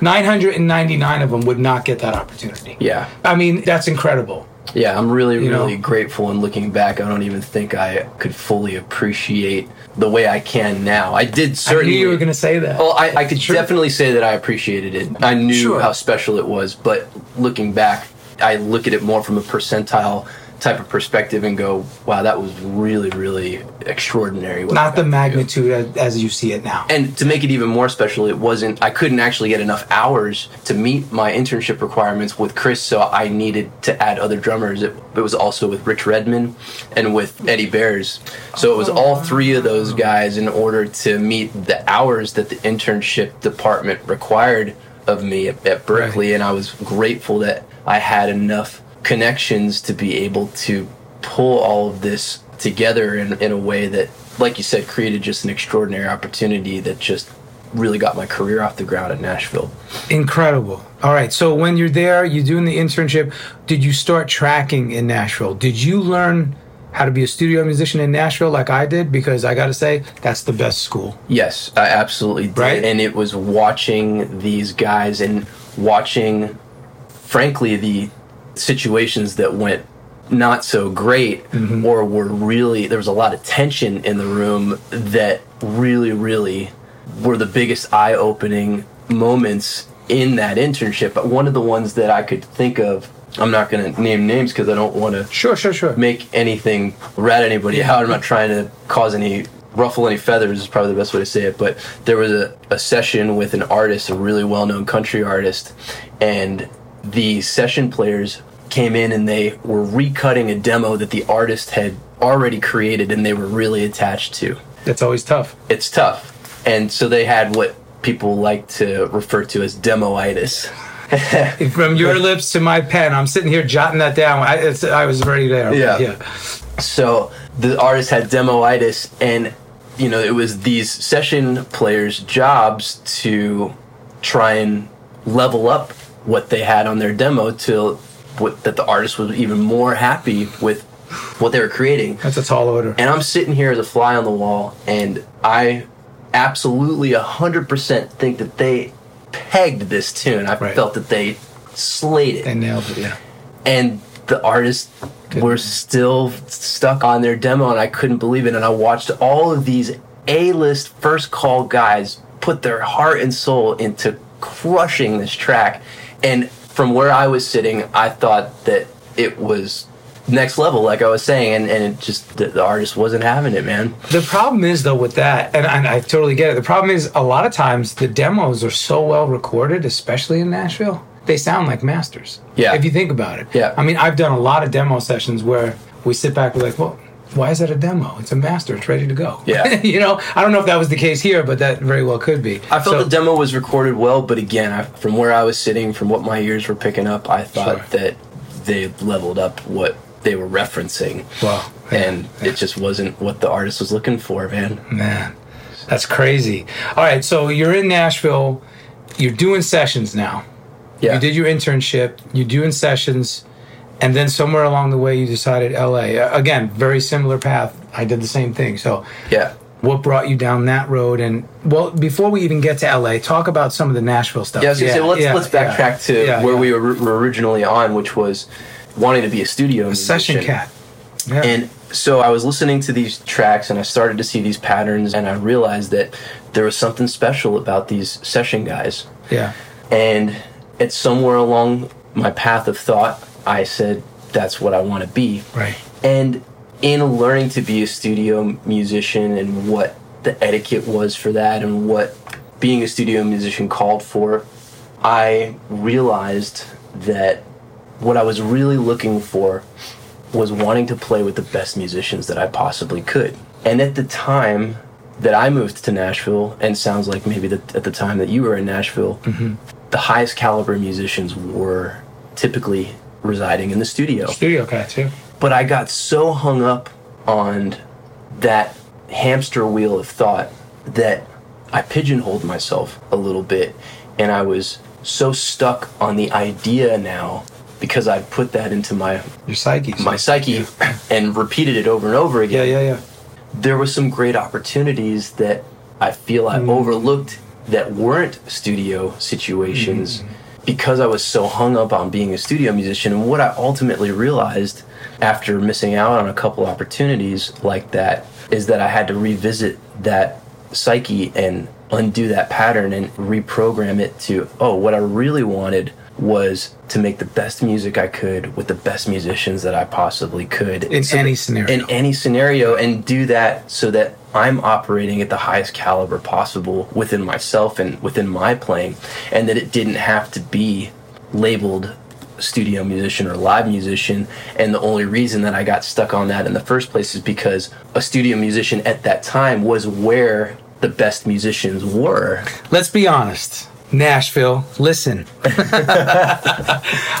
999 0.00 1.22
of 1.22 1.30
them 1.30 1.40
would 1.42 1.58
not 1.58 1.84
get 1.84 1.98
that 2.00 2.14
opportunity. 2.14 2.76
Yeah. 2.80 3.08
I 3.24 3.34
mean, 3.34 3.62
that's 3.62 3.88
incredible. 3.88 4.46
Yeah, 4.74 4.98
I'm 4.98 5.10
really, 5.10 5.42
You 5.44 5.50
know? 5.50 5.64
really 5.64 5.76
grateful. 5.76 6.30
And 6.30 6.40
looking 6.40 6.70
back, 6.70 7.00
I 7.00 7.08
don't 7.08 7.22
even 7.24 7.42
think 7.42 7.74
I 7.74 8.04
could 8.18 8.34
fully 8.34 8.76
appreciate 8.76 9.68
the 9.96 10.08
way 10.08 10.28
I 10.28 10.40
can 10.40 10.84
now. 10.84 11.14
I 11.14 11.24
did 11.24 11.50
I 11.50 11.54
certainly. 11.54 11.92
knew 11.94 11.98
you 12.00 12.08
were 12.08 12.16
going 12.16 12.28
to 12.28 12.34
say 12.34 12.58
that. 12.60 12.78
Well, 12.78 12.94
I, 12.96 13.10
I 13.16 13.24
could 13.24 13.40
Sure. 13.40 13.54
definitely 13.54 13.90
say 13.90 14.12
that 14.12 14.22
I 14.22 14.32
appreciated 14.32 14.94
it. 14.94 15.22
I 15.22 15.34
knew 15.34 15.52
Sure. 15.52 15.80
how 15.80 15.92
special 15.92 16.38
it 16.38 16.46
was, 16.46 16.74
but 16.74 17.08
looking 17.36 17.72
back, 17.72 18.06
I 18.40 18.56
look 18.56 18.86
at 18.86 18.94
it 18.94 19.02
more 19.02 19.22
from 19.22 19.36
a 19.36 19.42
percentile 19.42 20.26
type 20.62 20.78
of 20.78 20.88
perspective 20.88 21.42
and 21.42 21.58
go, 21.58 21.84
"Wow, 22.06 22.22
that 22.22 22.40
was 22.40 22.58
really, 22.60 23.10
really 23.10 23.62
extraordinary." 23.84 24.64
what 24.64 24.74
not 24.74 24.94
the 24.94 25.02
got 25.02 25.06
do." 25.06 25.10
magnitude 25.10 25.72
as, 25.72 25.96
as 25.96 26.22
you 26.22 26.28
see 26.28 26.52
it 26.52 26.64
now. 26.64 26.86
And 26.88 27.16
to 27.18 27.24
make 27.24 27.42
it 27.42 27.50
even 27.50 27.68
more 27.68 27.88
special, 27.88 28.26
it 28.26 28.38
wasn't. 28.38 28.82
I 28.82 28.90
couldn't 28.90 29.20
actually 29.20 29.48
get 29.48 29.60
enough 29.60 29.86
hours 29.90 30.48
to 30.64 30.74
meet 30.74 31.10
my 31.12 31.32
internship 31.32 31.80
requirements 31.80 32.38
with 32.38 32.54
Chris, 32.54 32.80
so 32.80 33.02
I 33.02 33.28
needed 33.28 33.70
to 33.82 34.00
add 34.00 34.18
other 34.18 34.38
drummers. 34.38 34.82
It, 34.82 34.94
it 35.16 35.20
was 35.20 35.34
also 35.34 35.68
with 35.68 35.86
Rich 35.86 36.06
Redmond 36.06 36.54
and 36.96 37.14
with 37.14 37.46
Eddie 37.48 37.68
Bayers. 37.68 38.20
So 38.56 38.72
it 38.72 38.76
was 38.76 38.88
oh, 38.88 38.96
all 38.96 39.16
three 39.16 39.52
of 39.54 39.64
those 39.64 39.92
guys 39.92 40.38
in 40.38 40.48
order 40.48 40.86
to 40.86 41.18
meet 41.18 41.52
the 41.52 41.88
hours 41.90 42.34
that 42.34 42.48
the 42.48 42.56
internship 42.56 43.40
department 43.40 44.00
required 44.06 44.76
of 45.06 45.24
me 45.24 45.48
at, 45.48 45.66
at 45.66 45.86
Berklee. 45.86 46.16
Right. 46.16 46.34
And 46.34 46.42
I 46.42 46.52
was 46.52 46.70
grateful 46.84 47.40
that 47.40 47.66
I 47.84 47.98
had 47.98 48.28
enough 48.28 48.80
connections 49.02 49.80
to 49.82 49.92
be 49.92 50.16
able 50.16 50.48
to 50.48 50.88
pull 51.22 51.58
all 51.58 51.88
of 51.88 52.00
this 52.02 52.42
together 52.58 53.14
in, 53.16 53.40
in 53.40 53.52
a 53.52 53.56
way 53.56 53.86
that, 53.88 54.08
like 54.38 54.58
you 54.58 54.64
said, 54.64 54.86
created 54.86 55.22
just 55.22 55.44
an 55.44 55.50
extraordinary 55.50 56.06
opportunity 56.06 56.80
that 56.80 56.98
just 56.98 57.30
really 57.74 57.98
got 57.98 58.16
my 58.16 58.26
career 58.26 58.62
off 58.62 58.76
the 58.76 58.84
ground 58.84 59.12
at 59.12 59.20
Nashville. 59.20 59.70
Incredible. 60.10 60.84
All 61.02 61.14
right. 61.14 61.32
So 61.32 61.54
when 61.54 61.76
you're 61.76 61.88
there, 61.88 62.24
you're 62.24 62.44
doing 62.44 62.64
the 62.64 62.76
internship. 62.76 63.32
Did 63.66 63.82
you 63.82 63.92
start 63.92 64.28
tracking 64.28 64.90
in 64.90 65.06
Nashville? 65.06 65.54
Did 65.54 65.82
you 65.82 66.00
learn 66.00 66.54
how 66.92 67.06
to 67.06 67.10
be 67.10 67.22
a 67.22 67.26
studio 67.26 67.64
musician 67.64 68.00
in 68.00 68.12
Nashville 68.12 68.50
like 68.50 68.68
I 68.68 68.84
did? 68.84 69.10
Because 69.10 69.44
I 69.44 69.54
got 69.54 69.66
to 69.68 69.74
say, 69.74 70.04
that's 70.20 70.42
the 70.42 70.52
best 70.52 70.82
school. 70.82 71.18
Yes, 71.28 71.72
I 71.74 71.88
absolutely 71.88 72.48
did. 72.48 72.58
Right? 72.58 72.84
And 72.84 73.00
it 73.00 73.14
was 73.14 73.34
watching 73.34 74.38
these 74.40 74.72
guys 74.72 75.22
and 75.22 75.46
watching, 75.78 76.58
frankly, 77.08 77.76
the 77.76 78.10
situations 78.54 79.36
that 79.36 79.54
went 79.54 79.84
not 80.30 80.64
so 80.64 80.90
great 80.90 81.44
Mm-hmm. 81.50 81.84
or 81.84 82.04
were 82.04 82.26
really, 82.28 82.86
there 82.86 82.98
was 82.98 83.06
a 83.06 83.12
lot 83.12 83.34
of 83.34 83.42
tension 83.42 84.04
in 84.04 84.16
the 84.18 84.26
room 84.26 84.78
that 84.90 85.40
really, 85.62 86.12
really 86.12 86.70
were 87.20 87.36
the 87.36 87.46
biggest 87.46 87.92
eye 87.92 88.14
opening 88.14 88.84
moments 89.08 89.88
in 90.08 90.36
that 90.36 90.56
internship. 90.56 91.12
But 91.14 91.26
one 91.28 91.46
of 91.46 91.54
the 91.54 91.60
ones 91.60 91.94
that 91.94 92.10
I 92.10 92.22
could 92.22 92.44
think 92.44 92.78
of, 92.78 93.10
I'm 93.38 93.50
not 93.50 93.70
going 93.70 93.94
to 93.94 94.00
name 94.00 94.26
names 94.26 94.52
because 94.52 94.68
I 94.68 94.74
don't 94.74 94.94
want 94.94 95.14
to 95.14 95.26
Sure, 95.32 95.56
sure, 95.56 95.72
sure. 95.72 95.96
make 95.96 96.32
anything 96.34 96.94
rat 97.16 97.42
anybody 97.42 97.82
out. 97.82 98.02
I'm 98.04 98.10
not 98.10 98.22
trying 98.22 98.50
to 98.50 98.70
cause 98.88 99.14
any 99.14 99.44
ruffle 99.74 100.06
any 100.06 100.18
feathers 100.18 100.60
is 100.60 100.66
probably 100.68 100.92
the 100.92 100.98
best 100.98 101.14
way 101.14 101.20
to 101.20 101.26
say 101.26 101.42
it. 101.44 101.56
But 101.58 101.78
there 102.04 102.18
was 102.18 102.30
a, 102.30 102.56
a 102.70 102.78
session 102.78 103.36
with 103.36 103.54
an 103.54 103.62
artist, 103.62 104.10
a 104.10 104.14
really 104.14 104.44
well 104.44 104.66
known 104.66 104.84
country 104.84 105.22
artist, 105.22 105.72
and 106.20 106.68
the 107.02 107.40
session 107.40 107.90
players 107.90 108.42
came 108.70 108.96
in 108.96 109.12
and 109.12 109.28
they 109.28 109.58
were 109.64 109.84
recutting 109.84 110.50
a 110.50 110.58
demo 110.58 110.96
that 110.96 111.10
the 111.10 111.24
artist 111.24 111.70
had 111.70 111.94
already 112.20 112.60
created 112.60 113.12
and 113.12 113.24
they 113.26 113.34
were 113.34 113.46
really 113.46 113.84
attached 113.84 114.34
to. 114.34 114.56
That's 114.84 115.02
always 115.02 115.24
tough. 115.24 115.54
It's 115.68 115.90
tough. 115.90 116.30
And 116.66 116.90
so 116.90 117.08
they 117.08 117.24
had 117.24 117.54
what 117.54 117.74
people 118.02 118.36
like 118.36 118.68
to 118.68 119.06
refer 119.06 119.44
to 119.44 119.62
as 119.62 119.76
demoitis. 119.76 120.68
From 121.72 121.96
your 121.96 122.18
lips 122.18 122.52
to 122.52 122.60
my 122.60 122.80
pen, 122.80 123.12
I'm 123.12 123.26
sitting 123.26 123.50
here 123.50 123.62
jotting 123.62 123.98
that 123.98 124.16
down. 124.16 124.46
I, 124.46 124.56
it's, 124.56 124.82
I 124.82 125.04
was 125.04 125.22
already 125.22 125.48
there. 125.48 125.74
Yeah. 125.74 125.98
Yeah. 125.98 126.32
So 126.78 127.30
the 127.58 127.78
artist 127.78 128.08
had 128.08 128.24
demoitis, 128.24 129.12
and 129.20 129.52
you 129.98 130.08
know 130.08 130.20
it 130.20 130.34
was 130.34 130.62
these 130.62 130.90
session 130.90 131.66
players' 131.66 132.20
jobs 132.20 133.02
to 133.20 133.74
try 134.22 134.54
and 134.54 134.88
level 135.26 135.68
up 135.68 135.92
what 136.24 136.50
they 136.50 136.62
had 136.62 136.86
on 136.86 136.98
their 136.98 137.12
demo 137.12 137.50
to 137.50 137.94
what, 138.38 138.62
that 138.64 138.76
the 138.76 138.84
artist 138.86 139.18
was 139.18 139.32
even 139.36 139.60
more 139.60 139.94
happy 139.94 140.48
with 140.60 140.82
what 141.38 141.52
they 141.52 141.60
were 141.60 141.68
creating. 141.68 142.16
That's 142.16 142.36
a 142.36 142.42
tall 142.44 142.68
order. 142.68 142.94
And 142.98 143.10
I'm 143.10 143.22
sitting 143.22 143.54
here 143.54 143.70
as 143.70 143.78
a 143.78 143.84
fly 143.84 144.16
on 144.16 144.24
the 144.24 144.30
wall, 144.30 144.74
and 144.86 145.24
I 145.44 145.86
absolutely 146.32 147.10
100% 147.12 148.10
think 148.12 148.38
that 148.38 148.56
they 148.58 148.92
pegged 149.32 149.82
this 149.82 150.12
tune. 150.12 150.46
I 150.46 150.56
Right. 150.56 150.74
felt 150.74 150.94
that 150.94 151.08
they 151.08 151.36
slayed 151.74 152.36
it 152.36 152.44
They 152.44 152.54
nailed 152.54 152.88
it, 152.90 152.98
yeah. 152.98 153.16
and 153.66 154.00
the 154.26 154.42
artists 154.42 154.90
were 155.36 155.56
still 155.56 156.30
stuck 156.46 157.02
on 157.04 157.22
their 157.22 157.34
demo 157.36 157.70
and 157.70 157.80
i 157.80 157.86
couldn't 157.86 158.18
believe 158.18 158.46
it 158.46 158.54
and 158.54 158.62
i 158.64 158.68
watched 158.68 159.10
all 159.20 159.50
of 159.50 159.64
these 159.64 159.92
a-list 160.28 160.88
first 161.00 161.30
call 161.30 161.64
guys 161.64 162.20
put 162.42 162.60
their 162.60 162.80
heart 162.82 163.20
and 163.22 163.32
soul 163.32 163.72
into 163.74 164.16
crushing 164.42 165.16
this 165.18 165.32
track 165.32 165.80
and 166.22 166.50
from 166.50 166.94
where 166.94 167.10
i 167.10 167.26
was 167.26 167.46
sitting 167.46 167.84
i 167.94 168.08
thought 168.08 168.64
that 168.64 168.86
it 169.16 169.38
was 169.38 169.86
next 170.28 170.56
level 170.58 170.82
like 170.82 171.02
i 171.02 171.08
was 171.08 171.22
saying 171.22 171.52
and, 171.54 171.70
and 171.70 171.94
it 171.94 172.00
just 172.00 172.36
the, 172.36 172.46
the 172.46 172.64
artist 172.64 172.96
wasn't 172.96 173.22
having 173.22 173.54
it 173.54 173.64
man 173.64 173.94
The 174.10 174.20
problem 174.22 174.64
is 174.64 174.82
though 174.82 174.94
with 174.94 175.14
that, 175.16 175.54
and, 175.54 175.66
and 175.66 175.86
I 175.86 176.00
totally 176.00 176.34
get 176.34 176.50
it. 176.50 176.54
The 176.54 176.62
problem 176.62 176.90
is 176.90 177.10
a 177.14 177.22
lot 177.22 177.44
of 177.46 177.52
times 177.52 177.94
the 177.94 178.08
demos 178.08 178.62
are 178.62 178.70
so 178.70 179.02
well 179.04 179.26
recorded, 179.26 179.84
especially 179.84 180.40
in 180.40 180.50
Nashville, 180.50 181.04
they 181.26 181.36
sound 181.36 181.66
like 181.66 181.82
masters. 181.82 182.40
Yeah. 182.56 182.74
If 182.74 182.84
you 182.84 182.90
think 182.90 183.10
about 183.10 183.38
it. 183.38 183.46
Yeah. 183.52 183.74
I 183.76 183.82
mean, 183.82 183.96
I've 183.96 184.16
done 184.16 184.32
a 184.32 184.38
lot 184.38 184.62
of 184.62 184.70
demo 184.70 184.98
sessions 184.98 185.42
where 185.42 185.76
we 186.04 186.14
sit 186.14 186.34
back, 186.34 186.54
we're 186.54 186.62
like, 186.62 186.78
well, 186.78 186.98
why 187.34 187.50
is 187.50 187.58
that 187.60 187.70
a 187.70 187.74
demo? 187.74 188.16
It's 188.18 188.32
a 188.32 188.36
master. 188.36 188.76
It's 188.76 188.88
ready 188.88 189.06
to 189.06 189.14
go. 189.14 189.42
Yeah. 189.46 189.80
you 189.82 190.00
know, 190.00 190.20
I 190.34 190.42
don't 190.42 190.52
know 190.52 190.60
if 190.60 190.66
that 190.66 190.76
was 190.76 190.88
the 190.88 190.96
case 190.96 191.20
here, 191.20 191.42
but 191.42 191.58
that 191.60 191.80
very 191.80 192.04
well 192.04 192.18
could 192.18 192.42
be. 192.42 192.56
I 192.70 192.80
felt 192.80 192.84
So- 192.84 193.04
the 193.04 193.10
demo 193.10 193.36
was 193.36 193.54
recorded 193.54 193.94
well, 193.96 194.22
but 194.22 194.38
again, 194.38 194.72
I, 194.72 194.82
from 194.82 195.16
where 195.16 195.32
I 195.32 195.42
was 195.42 195.58
sitting, 195.58 195.92
from 195.92 196.08
what 196.08 196.22
my 196.22 196.40
ears 196.40 196.68
were 196.68 196.74
picking 196.74 197.06
up, 197.06 197.28
I 197.30 197.42
thought 197.44 197.78
Sure. 197.90 198.00
that 198.00 198.16
they 198.64 198.88
leveled 199.00 199.38
up 199.38 199.60
what 199.66 199.96
they 200.22 200.36
were 200.36 200.48
referencing. 200.48 201.24
Wow. 201.42 201.70
And 201.90 202.28
it 202.42 202.56
just 202.56 202.76
wasn't 202.78 203.20
what 203.20 203.40
the 203.40 203.50
artist 203.50 203.80
was 203.80 203.92
looking 203.92 204.18
for, 204.18 204.48
man. 204.48 204.80
Man, 204.90 205.34
that's 205.88 206.06
crazy. 206.06 206.64
All 206.96 207.02
right, 207.04 207.24
so 207.24 207.48
you're 207.48 207.74
in 207.74 207.88
Nashville. 207.88 208.62
You're 209.18 209.32
doing 209.32 209.62
sessions 209.62 210.14
now. 210.14 210.44
Yeah. 211.00 211.14
You 211.14 211.20
did 211.20 211.34
your 211.34 211.46
internship. 211.46 212.18
You're 212.32 212.46
doing 212.46 212.70
sessions, 212.72 213.44
and 214.02 214.14
then 214.14 214.28
somewhere 214.28 214.64
along 214.64 214.90
the 214.90 214.98
way, 214.98 215.16
you 215.18 215.26
decided 215.26 215.72
L.A. 215.72 216.18
Uh, 216.18 216.36
Again, 216.36 216.68
very 216.70 217.00
similar 217.00 217.38
path. 217.38 217.74
I 217.96 218.04
did 218.04 218.20
the 218.20 218.26
same 218.28 218.52
thing. 218.52 218.76
So, 218.78 219.04
Yeah. 219.30 219.52
what 219.80 220.02
brought 220.02 220.28
you 220.28 220.36
down 220.36 220.66
that 220.66 220.88
road? 220.90 221.20
And 221.20 221.46
well, 221.64 221.90
before 221.90 222.30
we 222.30 222.40
even 222.42 222.60
get 222.60 222.78
to 222.78 222.88
L.A., 222.88 223.18
talk 223.20 223.48
about 223.48 223.72
some 223.72 223.88
of 223.88 223.94
the 223.94 224.02
Nashville 224.02 224.44
stuff. 224.44 224.62
Yeah, 224.62 224.74
gonna 224.74 224.92
say, 224.92 225.00
let's, 225.00 225.20
yeah, 225.22 225.34
let's 225.34 225.52
yeah. 225.52 225.76
backtrack 225.76 226.04
to 226.06 226.26
Yeah, 226.26 226.42
where 226.44 226.54
yeah. 226.54 226.60
we 226.60 226.72
were, 226.72 227.18
originally 227.18 227.64
on, 227.64 227.94
which 227.94 228.16
was 228.16 228.46
wanting 228.96 229.22
to 229.22 229.28
be 229.28 229.40
a 229.42 229.46
studio 229.46 229.92
Session 229.94 230.36
musician. 230.36 230.54
cat. 230.54 230.70
Yeah. 231.26 231.42
And 231.44 231.70
so 231.92 232.20
I 232.20 232.30
was 232.30 232.44
listening 232.44 232.80
to 232.80 232.92
these 232.92 233.18
tracks 233.20 233.70
and 233.70 233.78
I 233.78 233.82
started 233.82 234.18
to 234.18 234.24
see 234.24 234.40
these 234.42 234.58
patterns 234.58 235.14
and 235.14 235.28
I 235.28 235.34
realized 235.34 235.90
that 235.92 236.14
there 236.52 236.64
was 236.64 236.76
something 236.76 237.06
special 237.06 237.56
about 237.56 237.88
these 237.88 238.18
session 238.26 238.64
guys. 238.64 239.06
yeah. 239.30 239.52
And 239.90 240.34
it's 240.78 240.96
somewhere 240.96 241.36
along 241.36 241.90
my 242.14 242.30
path 242.30 242.66
of 242.66 242.76
thought, 242.78 243.22
I 243.46 243.64
said 243.64 244.02
that's 244.32 244.60
what 244.60 244.74
I 244.74 244.80
want 244.80 245.04
to 245.04 245.08
be. 245.08 245.42
Right. 245.54 245.76
And 246.02 246.44
in 246.80 247.04
learning 247.04 247.50
to 247.50 247.62
be 247.62 247.82
a 247.82 247.86
studio 247.86 248.58
musician 248.64 249.36
and 249.38 249.68
what 249.68 249.96
the 250.22 250.42
etiquette 250.42 250.86
was 250.86 251.14
for 251.16 251.32
that 251.32 251.62
and 251.62 251.88
what 251.88 252.16
being 252.60 252.82
a 252.82 252.88
studio 252.88 253.24
musician 253.24 253.68
called 253.68 254.02
for, 254.02 254.44
I 255.02 255.56
realized 255.68 256.64
that 256.94 257.38
what 257.98 258.16
I 258.16 258.22
was 258.22 258.40
really 258.40 258.76
looking 258.76 259.20
for 259.20 259.62
was 260.32 260.50
wanting 260.50 260.86
to 260.86 260.96
play 260.96 261.22
with 261.22 261.36
the 261.36 261.42
best 261.42 261.76
musicians 261.76 262.26
that 262.26 262.38
I 262.38 262.46
possibly 262.46 263.02
could. 263.02 263.36
And 263.64 263.80
at 263.80 263.94
the 263.94 264.04
time 264.04 264.76
that 265.20 265.34
I 265.34 265.50
moved 265.50 265.84
to 265.84 265.92
Nashville, 265.92 266.56
and 266.60 266.76
sounds 266.76 267.06
like 267.06 267.26
maybe 267.26 267.46
that 267.48 267.76
at 267.76 267.84
the 267.84 267.90
time 267.90 268.18
that 268.18 268.28
you 268.28 268.42
were 268.42 268.56
in 268.56 268.64
Nashville, 268.64 269.20
mm-hmm. 269.22 269.54
the 269.90 269.98
highest 269.98 270.36
caliber 270.36 270.76
musicians 270.78 271.36
were 271.36 272.02
typically 272.34 272.94
residing 273.22 273.70
in 273.70 273.78
the 273.78 273.84
studio. 273.84 274.26
Studio 274.26 274.66
cats, 274.66 274.96
yeah. 274.96 275.10
But 275.40 275.52
I 275.52 275.64
got 275.64 275.88
so 275.88 276.32
hung 276.32 276.62
up 276.62 276.90
on 277.26 277.76
that 278.40 278.76
hamster 279.10 279.66
wheel 279.66 279.98
of 279.98 280.08
thought 280.08 280.50
that 280.86 281.26
I 281.72 281.82
pigeonholed 281.82 282.44
myself 282.44 283.00
a 283.10 283.16
little 283.16 283.42
bit. 283.42 283.74
And 284.18 284.30
I 284.30 284.42
was 284.42 284.78
so 285.02 285.32
stuck 285.32 285.88
on 286.00 286.16
the 286.16 286.30
idea 286.32 286.98
now 286.98 287.44
because 287.80 288.06
I'd 288.06 288.30
put 288.30 288.52
that 288.52 288.72
into 288.72 288.94
my 288.94 289.22
Your 289.46 289.56
psyche. 289.56 289.94
my 290.02 290.16
psyche 290.16 290.64
and 291.10 291.36
repeated 291.36 291.76
it 291.76 291.88
over 291.88 292.06
and 292.06 292.16
over 292.16 292.42
again. 292.42 292.68
yeah, 292.68 292.80
yeah. 292.80 292.94
Yeah. 292.94 293.00
There 293.54 293.76
were 293.76 293.86
some 293.86 294.08
great 294.08 294.36
opportunities 294.36 295.32
that 295.32 295.64
I 296.00 296.12
feel 296.12 296.48
I 296.48 296.58
mm. 296.58 296.68
overlooked 296.68 297.38
that 297.68 297.92
weren't 297.92 298.38
studio 298.50 299.16
situations 299.18 300.20
mm-hmm. 300.20 300.41
Because 300.64 301.00
I 301.00 301.06
was 301.06 301.24
so 301.24 301.46
hung 301.46 301.76
up 301.76 301.92
on 301.92 302.10
being 302.10 302.32
a 302.34 302.38
studio 302.38 302.72
musician. 302.72 303.12
And 303.12 303.28
what 303.28 303.40
I 303.40 303.48
ultimately 303.56 304.10
realized 304.10 304.82
after 305.20 305.60
missing 305.60 305.94
out 305.94 306.18
on 306.18 306.28
a 306.28 306.34
couple 306.34 306.66
opportunities 306.66 307.52
like 307.62 307.90
that 307.92 308.26
is 308.50 308.66
that 308.66 308.80
I 308.80 308.88
had 308.88 309.08
to 309.08 309.14
revisit 309.14 309.78
that 310.02 310.40
psyche 310.72 311.32
and 311.34 311.68
undo 311.92 312.28
that 312.28 312.50
pattern 312.50 312.92
and 312.92 313.08
reprogram 313.16 314.00
it 314.00 314.18
to, 314.20 314.48
oh, 314.58 314.74
what 314.74 314.94
I 314.94 314.98
really 314.98 315.44
wanted 315.44 315.92
was 316.18 316.74
to 316.88 316.98
make 316.98 317.18
the 317.18 317.24
best 317.24 317.62
music 317.62 317.96
I 317.96 318.06
could 318.06 318.56
with 318.56 318.68
the 318.68 318.74
best 318.74 319.08
musicians 319.08 319.62
that 319.62 319.74
I 319.74 319.84
possibly 319.84 320.44
could 320.46 320.84
In 320.84 321.04
So 321.04 321.18
any 321.18 321.34
scenario. 321.34 321.72
In 321.72 321.90
any 321.90 322.12
scenario, 322.12 322.74
and 322.74 323.04
do 323.04 323.26
that 323.26 323.70
so 323.70 323.90
that 323.90 324.16
I'm 324.34 324.60
operating 324.60 325.20
at 325.22 325.30
the 325.30 325.36
highest 325.36 325.74
caliber 325.74 326.18
possible 326.18 326.88
within 326.94 327.22
myself 327.22 327.78
and 327.78 328.00
within 328.02 328.28
my 328.28 328.54
playing, 328.54 328.96
and 329.30 329.48
that 329.48 329.56
it 329.56 329.72
didn't 329.72 329.94
have 329.94 330.30
to 330.32 330.40
be 330.40 330.90
labeled 331.32 331.94
studio 332.38 332.82
musician 332.84 333.26
or 333.26 333.36
live 333.36 333.68
musician. 333.68 334.26
And 334.56 334.74
the 334.74 334.80
only 334.80 335.04
reason 335.04 335.42
that 335.42 335.54
I 335.54 335.64
got 335.64 335.84
stuck 335.84 336.12
on 336.12 336.28
that 336.28 336.46
in 336.46 336.54
the 336.54 336.60
first 336.60 336.90
place 336.90 337.14
is 337.14 337.20
because 337.20 337.70
a 337.94 338.02
studio 338.02 338.36
musician 338.36 338.80
at 338.86 339.02
that 339.04 339.22
time 339.22 339.62
was 339.62 339.86
where 339.86 340.58
the 340.82 340.88
best 340.88 341.26
musicians 341.26 341.84
were. 341.84 342.44
Let's 342.70 342.90
be 342.90 343.08
honest. 343.08 343.68
Nashville, 343.92 344.64
listen. 344.78 345.26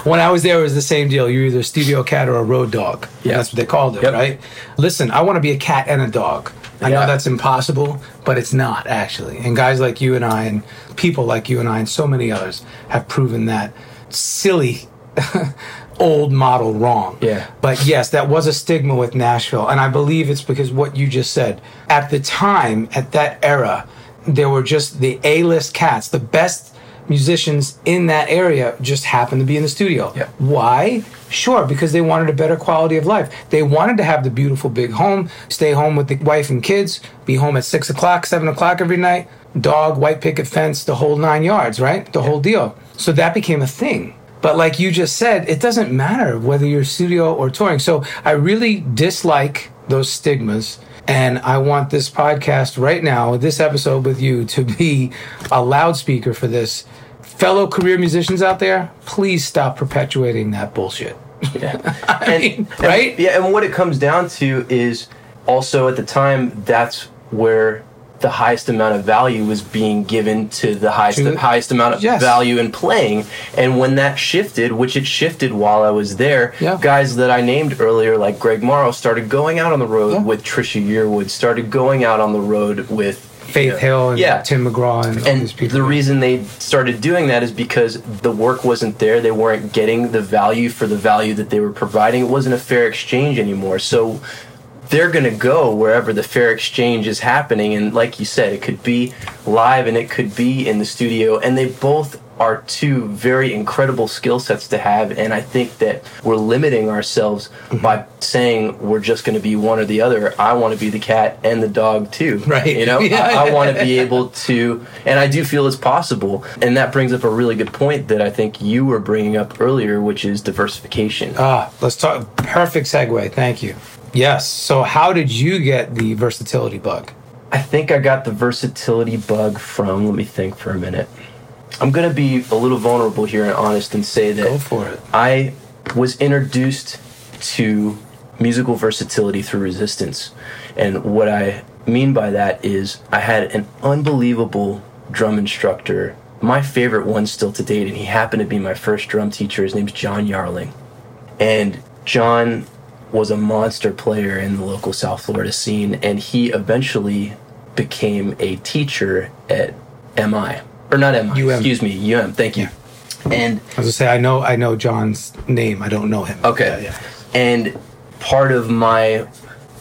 when 0.04 0.20
I 0.20 0.30
was 0.30 0.42
there, 0.42 0.58
it 0.58 0.62
was 0.62 0.74
the 0.74 0.82
same 0.82 1.08
deal. 1.08 1.28
You're 1.28 1.44
either 1.46 1.60
a 1.60 1.64
studio 1.64 2.02
cat 2.02 2.28
or 2.28 2.36
a 2.36 2.42
road 2.42 2.70
dog. 2.72 3.06
Yeah. 3.24 3.36
That's 3.36 3.50
what 3.52 3.56
they 3.56 3.66
called 3.66 3.96
it, 3.96 4.02
Yep. 4.02 4.12
right? 4.14 4.40
Listen, 4.78 5.10
I 5.10 5.20
want 5.22 5.36
to 5.36 5.40
be 5.40 5.50
a 5.52 5.58
cat 5.58 5.86
and 5.88 6.00
a 6.02 6.08
dog. 6.08 6.50
I 6.80 6.90
know 6.90 7.06
that's 7.06 7.26
impossible, 7.28 8.00
but 8.24 8.38
it's 8.38 8.52
not 8.52 8.88
actually. 8.88 9.38
And 9.38 9.54
guys 9.54 9.78
like 9.80 10.00
you 10.00 10.16
and 10.16 10.24
I, 10.24 10.44
and 10.44 10.62
people 10.96 11.24
like 11.24 11.48
you 11.48 11.60
and 11.60 11.68
I, 11.68 11.78
and 11.78 11.88
so 11.88 12.08
many 12.08 12.32
others 12.32 12.64
have 12.88 13.06
proven 13.06 13.44
that 13.46 13.72
silly 14.08 14.88
old 16.02 16.32
model 16.32 16.74
wrong. 16.74 17.16
Yeah. 17.20 17.48
But 17.60 17.86
yes, 17.86 18.10
that 18.10 18.28
was 18.28 18.46
a 18.46 18.52
stigma 18.52 18.94
with 18.94 19.14
Nashville. 19.14 19.68
And 19.68 19.80
I 19.80 19.88
believe 19.88 20.28
it's 20.28 20.42
because 20.42 20.72
what 20.72 20.96
you 20.96 21.06
just 21.06 21.32
said. 21.32 21.60
At 21.88 22.10
the 22.10 22.20
time, 22.20 22.88
at 22.94 23.12
that 23.12 23.38
era, 23.42 23.88
there 24.26 24.50
were 24.50 24.62
just 24.62 25.00
the 25.00 25.20
A 25.24 25.42
list 25.44 25.74
cats, 25.74 26.08
the 26.08 26.18
best 26.18 26.74
musicians 27.08 27.78
in 27.84 28.06
that 28.06 28.28
area 28.28 28.76
just 28.80 29.04
happened 29.04 29.40
to 29.40 29.46
be 29.46 29.56
in 29.56 29.62
the 29.62 29.68
studio. 29.68 30.12
Yeah. 30.14 30.28
Why? 30.38 31.04
Sure, 31.28 31.66
because 31.66 31.92
they 31.92 32.00
wanted 32.00 32.30
a 32.30 32.32
better 32.32 32.56
quality 32.56 32.96
of 32.96 33.06
life. 33.06 33.32
They 33.50 33.62
wanted 33.62 33.96
to 33.98 34.04
have 34.04 34.24
the 34.24 34.30
beautiful 34.30 34.70
big 34.70 34.92
home, 34.92 35.28
stay 35.48 35.72
home 35.72 35.96
with 35.96 36.08
the 36.08 36.16
wife 36.16 36.50
and 36.50 36.62
kids, 36.62 37.00
be 37.24 37.36
home 37.36 37.56
at 37.56 37.64
six 37.64 37.90
o'clock, 37.90 38.26
seven 38.26 38.48
o'clock 38.48 38.80
every 38.80 38.96
night, 38.96 39.28
dog, 39.60 39.98
white 39.98 40.20
picket 40.20 40.46
fence, 40.46 40.84
the 40.84 40.96
whole 40.96 41.16
nine 41.16 41.42
yards, 41.42 41.80
right? 41.80 42.12
The 42.12 42.22
whole 42.22 42.40
deal. 42.40 42.76
So 42.96 43.12
that 43.12 43.34
became 43.34 43.62
a 43.62 43.66
thing. 43.66 44.14
But 44.42 44.56
like 44.56 44.78
you 44.78 44.90
just 44.90 45.16
said, 45.16 45.48
it 45.48 45.60
doesn't 45.60 45.92
matter 45.92 46.38
whether 46.38 46.66
you're 46.66 46.84
studio 46.84 47.32
or 47.32 47.48
touring. 47.48 47.78
So 47.78 48.04
I 48.24 48.32
really 48.32 48.84
dislike 48.94 49.70
those 49.88 50.10
stigmas. 50.10 50.78
And 51.08 51.38
I 51.40 51.58
want 51.58 51.90
this 51.90 52.10
podcast 52.10 52.80
right 52.80 53.02
now, 53.02 53.36
this 53.36 53.58
episode 53.60 54.04
with 54.04 54.20
you, 54.20 54.44
to 54.46 54.64
be 54.64 55.12
a 55.50 55.62
loudspeaker 55.62 56.34
for 56.34 56.46
this. 56.46 56.84
Fellow 57.22 57.66
career 57.66 57.98
musicians 57.98 58.42
out 58.42 58.58
there, 58.58 58.92
please 59.04 59.44
stop 59.44 59.76
perpetuating 59.76 60.52
that 60.52 60.74
bullshit. 60.74 61.16
and, 61.60 62.42
mean, 62.42 62.68
right? 62.78 63.18
yeah, 63.18 63.42
and 63.42 63.52
what 63.52 63.64
it 63.64 63.72
comes 63.72 63.98
down 63.98 64.28
to 64.28 64.64
is 64.68 65.08
also 65.46 65.88
at 65.88 65.96
the 65.96 66.04
time 66.04 66.62
that's 66.64 67.04
where 67.30 67.84
the 68.22 68.30
highest 68.30 68.68
amount 68.68 68.94
of 68.96 69.04
value 69.04 69.44
was 69.44 69.60
being 69.60 70.04
given 70.04 70.48
to 70.48 70.74
the 70.74 70.90
highest 70.92 71.18
To- 71.18 71.36
highest 71.36 71.70
amount 71.70 71.94
of 71.96 72.02
Yes. 72.02 72.20
value 72.22 72.58
in 72.58 72.72
playing. 72.72 73.26
And 73.56 73.78
when 73.78 73.96
that 73.96 74.18
shifted, 74.18 74.72
which 74.72 74.96
it 74.96 75.06
shifted 75.06 75.52
while 75.52 75.82
I 75.82 75.90
was 75.90 76.16
there, 76.16 76.54
Yeah. 76.60 76.78
guys 76.80 77.16
that 77.16 77.30
I 77.30 77.40
named 77.42 77.76
earlier, 77.80 78.16
like 78.16 78.38
Greg 78.38 78.62
Morrow, 78.62 78.90
started 78.92 79.28
going 79.28 79.58
out 79.58 79.72
on 79.72 79.78
the 79.78 79.86
road 79.86 80.12
Yeah. 80.14 80.22
with 80.22 80.42
Trisha 80.42 80.80
Yearwood, 80.84 81.28
started 81.30 81.70
going 81.70 82.04
out 82.04 82.20
on 82.20 82.32
the 82.32 82.40
road 82.40 82.86
with 82.88 83.18
Faith 83.18 83.78
Hill 83.80 84.10
and 84.10 84.18
Yeah. 84.18 84.40
Tim 84.40 84.64
McGraw 84.64 85.04
and, 85.04 85.26
and 85.26 85.48
the 85.70 85.82
reason 85.82 86.20
they 86.20 86.40
started 86.58 87.02
doing 87.02 87.26
that 87.26 87.42
is 87.42 87.50
because 87.50 87.98
the 88.22 88.30
work 88.30 88.64
wasn't 88.64 88.98
there. 88.98 89.20
They 89.20 89.30
weren't 89.30 89.74
getting 89.74 90.12
the 90.12 90.22
value 90.22 90.70
for 90.70 90.86
the 90.86 90.96
value 90.96 91.34
that 91.34 91.50
they 91.50 91.60
were 91.60 91.68
providing. 91.70 92.22
It 92.22 92.28
wasn't 92.28 92.54
a 92.54 92.58
fair 92.58 92.86
exchange 92.86 93.38
anymore. 93.38 93.78
So 93.78 94.20
they're 94.92 95.10
going 95.10 95.24
to 95.24 95.30
go 95.36 95.74
wherever 95.74 96.12
the 96.12 96.22
fair 96.22 96.52
exchange 96.52 97.06
is 97.06 97.18
happening. 97.20 97.72
And 97.74 97.94
like 97.94 98.20
you 98.20 98.26
said, 98.26 98.52
it 98.52 98.60
could 98.60 98.82
be 98.82 99.14
live 99.46 99.86
and 99.86 99.96
it 99.96 100.10
could 100.10 100.36
be 100.36 100.68
in 100.68 100.78
the 100.78 100.84
studio. 100.84 101.38
And 101.38 101.56
they 101.56 101.70
both 101.70 102.20
are 102.38 102.62
two 102.66 103.06
very 103.08 103.54
incredible 103.54 104.06
skill 104.06 104.38
sets 104.38 104.68
to 104.68 104.76
have. 104.76 105.10
And 105.12 105.32
I 105.32 105.40
think 105.40 105.78
that 105.78 106.02
we're 106.22 106.36
limiting 106.36 106.90
ourselves 106.90 107.48
by 107.82 108.04
saying 108.20 108.78
we're 108.80 109.00
just 109.00 109.24
going 109.24 109.34
to 109.36 109.42
be 109.42 109.56
one 109.56 109.78
or 109.78 109.86
the 109.86 110.02
other. 110.02 110.34
I 110.38 110.52
want 110.52 110.74
to 110.74 110.80
be 110.80 110.90
the 110.90 110.98
cat 110.98 111.38
and 111.42 111.62
the 111.62 111.68
dog 111.68 112.12
too. 112.12 112.38
Right. 112.46 112.76
You 112.76 112.84
know, 112.84 113.00
Yeah. 113.12 113.28
I, 113.28 113.48
I 113.48 113.52
want 113.52 113.74
to 113.74 113.82
be 113.82 113.98
able 113.98 114.28
to, 114.28 114.86
and 115.06 115.18
I 115.18 115.26
do 115.26 115.42
feel 115.42 115.66
it's 115.66 115.76
possible. 115.76 116.44
And 116.60 116.76
that 116.76 116.92
brings 116.92 117.14
up 117.14 117.24
a 117.24 117.30
really 117.30 117.54
good 117.54 117.72
point 117.72 118.08
that 118.08 118.20
I 118.20 118.28
think 118.28 118.60
you 118.60 118.84
were 118.84 119.00
bringing 119.00 119.38
up 119.38 119.58
earlier, 119.58 120.02
which 120.02 120.26
is 120.26 120.42
diversification. 120.42 121.34
Ah, 121.38 121.72
let's 121.80 121.96
talk. 121.96 122.36
Perfect 122.36 122.86
segue. 122.88 123.32
Thank 123.32 123.62
you. 123.62 123.74
Yes. 124.12 124.48
So, 124.48 124.82
how 124.82 125.12
did 125.12 125.30
you 125.30 125.58
get 125.58 125.94
the 125.94 126.14
versatility 126.14 126.78
bug? 126.78 127.12
I 127.50 127.58
think 127.58 127.90
I 127.90 127.98
got 127.98 128.24
the 128.24 128.32
versatility 128.32 129.16
bug 129.16 129.58
from, 129.58 130.06
let 130.06 130.14
me 130.14 130.24
think 130.24 130.56
for 130.56 130.70
a 130.70 130.78
minute. 130.78 131.08
I'm 131.80 131.90
going 131.90 132.08
to 132.08 132.14
be 132.14 132.44
a 132.50 132.54
little 132.54 132.78
vulnerable 132.78 133.24
here 133.24 133.44
and 133.44 133.52
honest 133.52 133.94
and 133.94 134.04
say 134.04 134.32
that 134.32 134.44
Go 134.44 134.58
for 134.58 134.88
it. 134.88 135.00
I 135.12 135.54
was 135.96 136.20
introduced 136.20 136.98
to 137.56 137.98
musical 138.38 138.74
versatility 138.74 139.42
through 139.42 139.60
resistance. 139.60 140.32
And 140.76 141.04
what 141.04 141.28
I 141.28 141.64
mean 141.86 142.12
by 142.12 142.30
that 142.30 142.64
is 142.64 143.00
I 143.10 143.20
had 143.20 143.52
an 143.52 143.66
unbelievable 143.82 144.82
drum 145.10 145.38
instructor, 145.38 146.16
my 146.40 146.62
favorite 146.62 147.06
one 147.06 147.26
still 147.26 147.52
to 147.52 147.62
date, 147.62 147.86
and 147.86 147.96
he 147.96 148.04
happened 148.04 148.40
to 148.40 148.46
be 148.46 148.58
my 148.58 148.74
first 148.74 149.08
drum 149.08 149.30
teacher. 149.30 149.62
His 149.62 149.74
name's 149.74 149.92
John 149.92 150.26
Yarling. 150.26 150.72
And 151.38 151.82
John 152.04 152.66
was 153.12 153.30
a 153.30 153.36
monster 153.36 153.92
player 153.92 154.38
in 154.38 154.56
the 154.56 154.64
local 154.64 154.92
South 154.92 155.24
Florida 155.24 155.52
scene, 155.52 155.94
and 155.96 156.18
he 156.18 156.50
eventually 156.50 157.34
became 157.76 158.34
a 158.38 158.56
teacher 158.56 159.30
at 159.48 159.74
MI. 160.16 160.60
Or 160.90 160.98
not 160.98 161.14
MI, 161.14 161.42
UM. 161.42 161.50
excuse 161.50 161.82
me, 161.82 162.14
UM, 162.14 162.32
thank 162.32 162.56
you. 162.56 162.68
And 163.30 163.60
I 163.60 163.64
was 163.64 163.74
gonna 163.76 163.92
say 163.92 164.08
I 164.08 164.18
know 164.18 164.40
I 164.40 164.56
know 164.56 164.74
John's 164.74 165.32
name. 165.46 165.82
I 165.82 165.88
don't 165.88 166.10
know 166.10 166.24
him. 166.24 166.38
Okay. 166.44 166.82
Yeah, 166.82 166.90
yeah. 166.90 167.00
And 167.34 167.78
part 168.18 168.50
of 168.50 168.68
my 168.68 169.28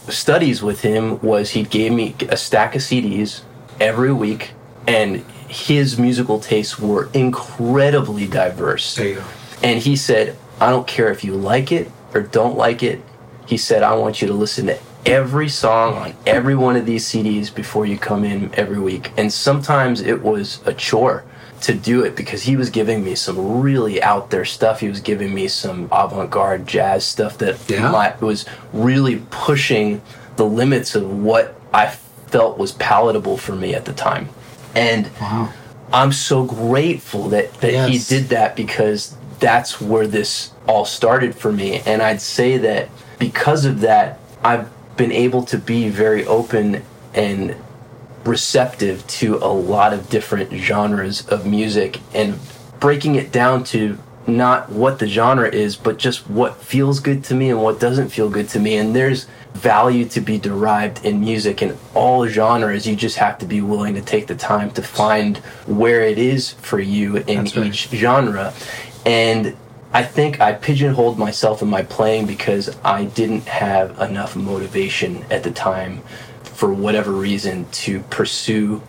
studies 0.10 0.62
with 0.62 0.82
him 0.82 1.20
was 1.22 1.52
he 1.52 1.64
gave 1.64 1.92
me 1.92 2.16
a 2.30 2.38
stack 2.38 2.76
of 2.76 2.82
CDs 2.82 3.42
every 3.80 4.14
week, 4.14 4.52
and 4.88 5.26
his 5.48 5.98
musical 5.98 6.40
tastes 6.40 6.80
were 6.80 7.10
incredibly 7.14 8.28
diverse. 8.28 8.96
There 8.96 9.08
you 9.08 9.16
go. 9.16 9.24
And 9.64 9.80
he 9.80 9.96
said, 9.96 10.38
I 10.60 10.70
don't 10.70 10.88
care 10.88 11.12
if 11.12 11.24
you 11.24 11.34
like 11.36 11.72
it 11.72 11.92
or 12.14 12.22
don't 12.22 12.58
like 12.58 12.84
it. 12.84 13.02
He 13.52 13.58
said, 13.58 13.84
I 13.84 13.96
want 13.96 14.22
you 14.22 14.30
to 14.30 14.34
listen 14.34 14.68
to 14.68 14.80
every 15.06 15.50
song 15.50 15.96
on 15.96 16.14
every 16.26 16.56
one 16.56 16.78
of 16.78 16.86
these 16.86 17.06
CDs 17.06 17.54
before 17.54 17.86
you 17.86 17.98
come 17.98 18.24
in 18.24 18.50
every 18.56 18.80
week. 18.80 19.12
And 19.18 19.32
sometimes 19.32 20.00
it 20.00 20.22
was 20.22 20.62
a 20.66 20.74
chore 20.74 21.26
to 21.64 21.74
do 21.74 22.02
it 22.06 22.16
because 22.16 22.44
he 22.44 22.56
was 22.56 22.70
giving 22.70 23.04
me 23.04 23.14
some 23.14 23.60
really 23.60 24.02
out 24.02 24.30
there 24.30 24.46
stuff. 24.46 24.80
He 24.80 24.88
was 24.88 25.02
giving 25.02 25.34
me 25.34 25.50
some 25.50 25.90
avant 25.92 26.30
garde 26.32 26.66
jazz 26.66 27.06
stuff 27.06 27.38
that 27.40 27.58
Yeah. 27.70 27.92
my, 27.92 28.16
was 28.22 28.46
really 28.72 29.22
pushing 29.32 30.02
the 30.38 30.46
limits 30.46 30.96
of 30.96 31.22
what 31.22 31.60
I 31.74 31.88
felt 32.28 32.58
was 32.58 32.72
palatable 32.72 33.36
for 33.36 33.54
me 33.58 33.76
at 33.76 33.84
the 33.84 33.92
time. 33.92 34.30
And 34.76 35.10
Wow. 35.20 35.50
I'm 35.92 36.14
so 36.14 36.46
grateful 36.46 37.28
that, 37.28 37.54
that 37.56 37.90
he 37.90 38.00
did 38.00 38.30
that 38.30 38.56
because 38.56 39.14
that's 39.42 39.82
where 39.82 40.08
this 40.08 40.52
all 40.70 40.86
started 40.86 41.36
for 41.36 41.52
me. 41.52 41.82
And 41.86 42.02
I'd 42.02 42.22
say 42.22 42.58
that 42.60 42.88
because 43.22 43.66
of 43.66 43.82
that, 43.82 44.20
I've 44.44 44.68
been 44.98 45.12
able 45.12 45.44
to 45.46 45.60
be 45.60 45.90
very 45.90 46.26
open 46.26 46.82
and 47.14 47.56
receptive 48.26 49.06
to 49.06 49.38
a 49.38 49.54
lot 49.54 49.94
of 49.94 50.10
different 50.10 50.52
genres 50.54 51.28
of 51.28 51.46
music 51.46 52.00
and 52.16 52.40
breaking 52.80 53.14
it 53.16 53.32
down 53.32 53.64
to 53.66 54.00
not 54.26 54.72
what 54.72 54.98
the 54.98 55.08
genre 55.08 55.48
is, 55.48 55.76
but 55.76 56.00
just 56.00 56.28
what 56.32 56.58
feels 56.58 57.00
good 57.00 57.24
to 57.26 57.36
me 57.36 57.52
and 57.52 57.62
what 57.62 57.80
doesn't 57.80 58.10
feel 58.10 58.28
good 58.28 58.50
to 58.50 58.60
me. 58.60 58.78
And 58.78 58.96
there's 58.96 59.28
value 59.54 60.06
to 60.06 60.20
be 60.20 60.40
derived 60.40 61.06
in 61.06 61.20
music 61.20 61.62
in 61.62 61.78
all 61.94 62.26
genres. 62.26 62.88
You 62.88 62.96
just 62.96 63.18
have 63.18 63.38
to 63.38 63.46
be 63.46 63.62
willing 63.62 63.94
to 63.94 64.02
take 64.02 64.26
the 64.26 64.36
time 64.36 64.72
to 64.72 64.82
find 64.82 65.38
where 65.68 66.02
it 66.02 66.18
is 66.18 66.54
for 66.54 66.80
you 66.80 67.18
in 67.18 67.44
right. 67.44 67.58
each 67.58 67.88
genre. 67.90 68.52
And 69.06 69.56
I 69.94 70.04
think 70.04 70.40
I 70.40 70.54
pigeonholed 70.54 71.18
myself 71.18 71.62
in 71.62 71.70
my 71.70 71.84
playing 71.84 72.26
because 72.26 72.76
I 72.84 73.06
didn't 73.06 73.48
have 73.48 74.00
enough 74.00 74.36
motivation 74.36 75.26
at 75.30 75.44
the 75.44 75.52
time 75.52 76.02
for 76.44 76.74
whatever 76.74 77.12
reason 77.12 77.66
to 77.72 78.02
pursue 78.04 78.82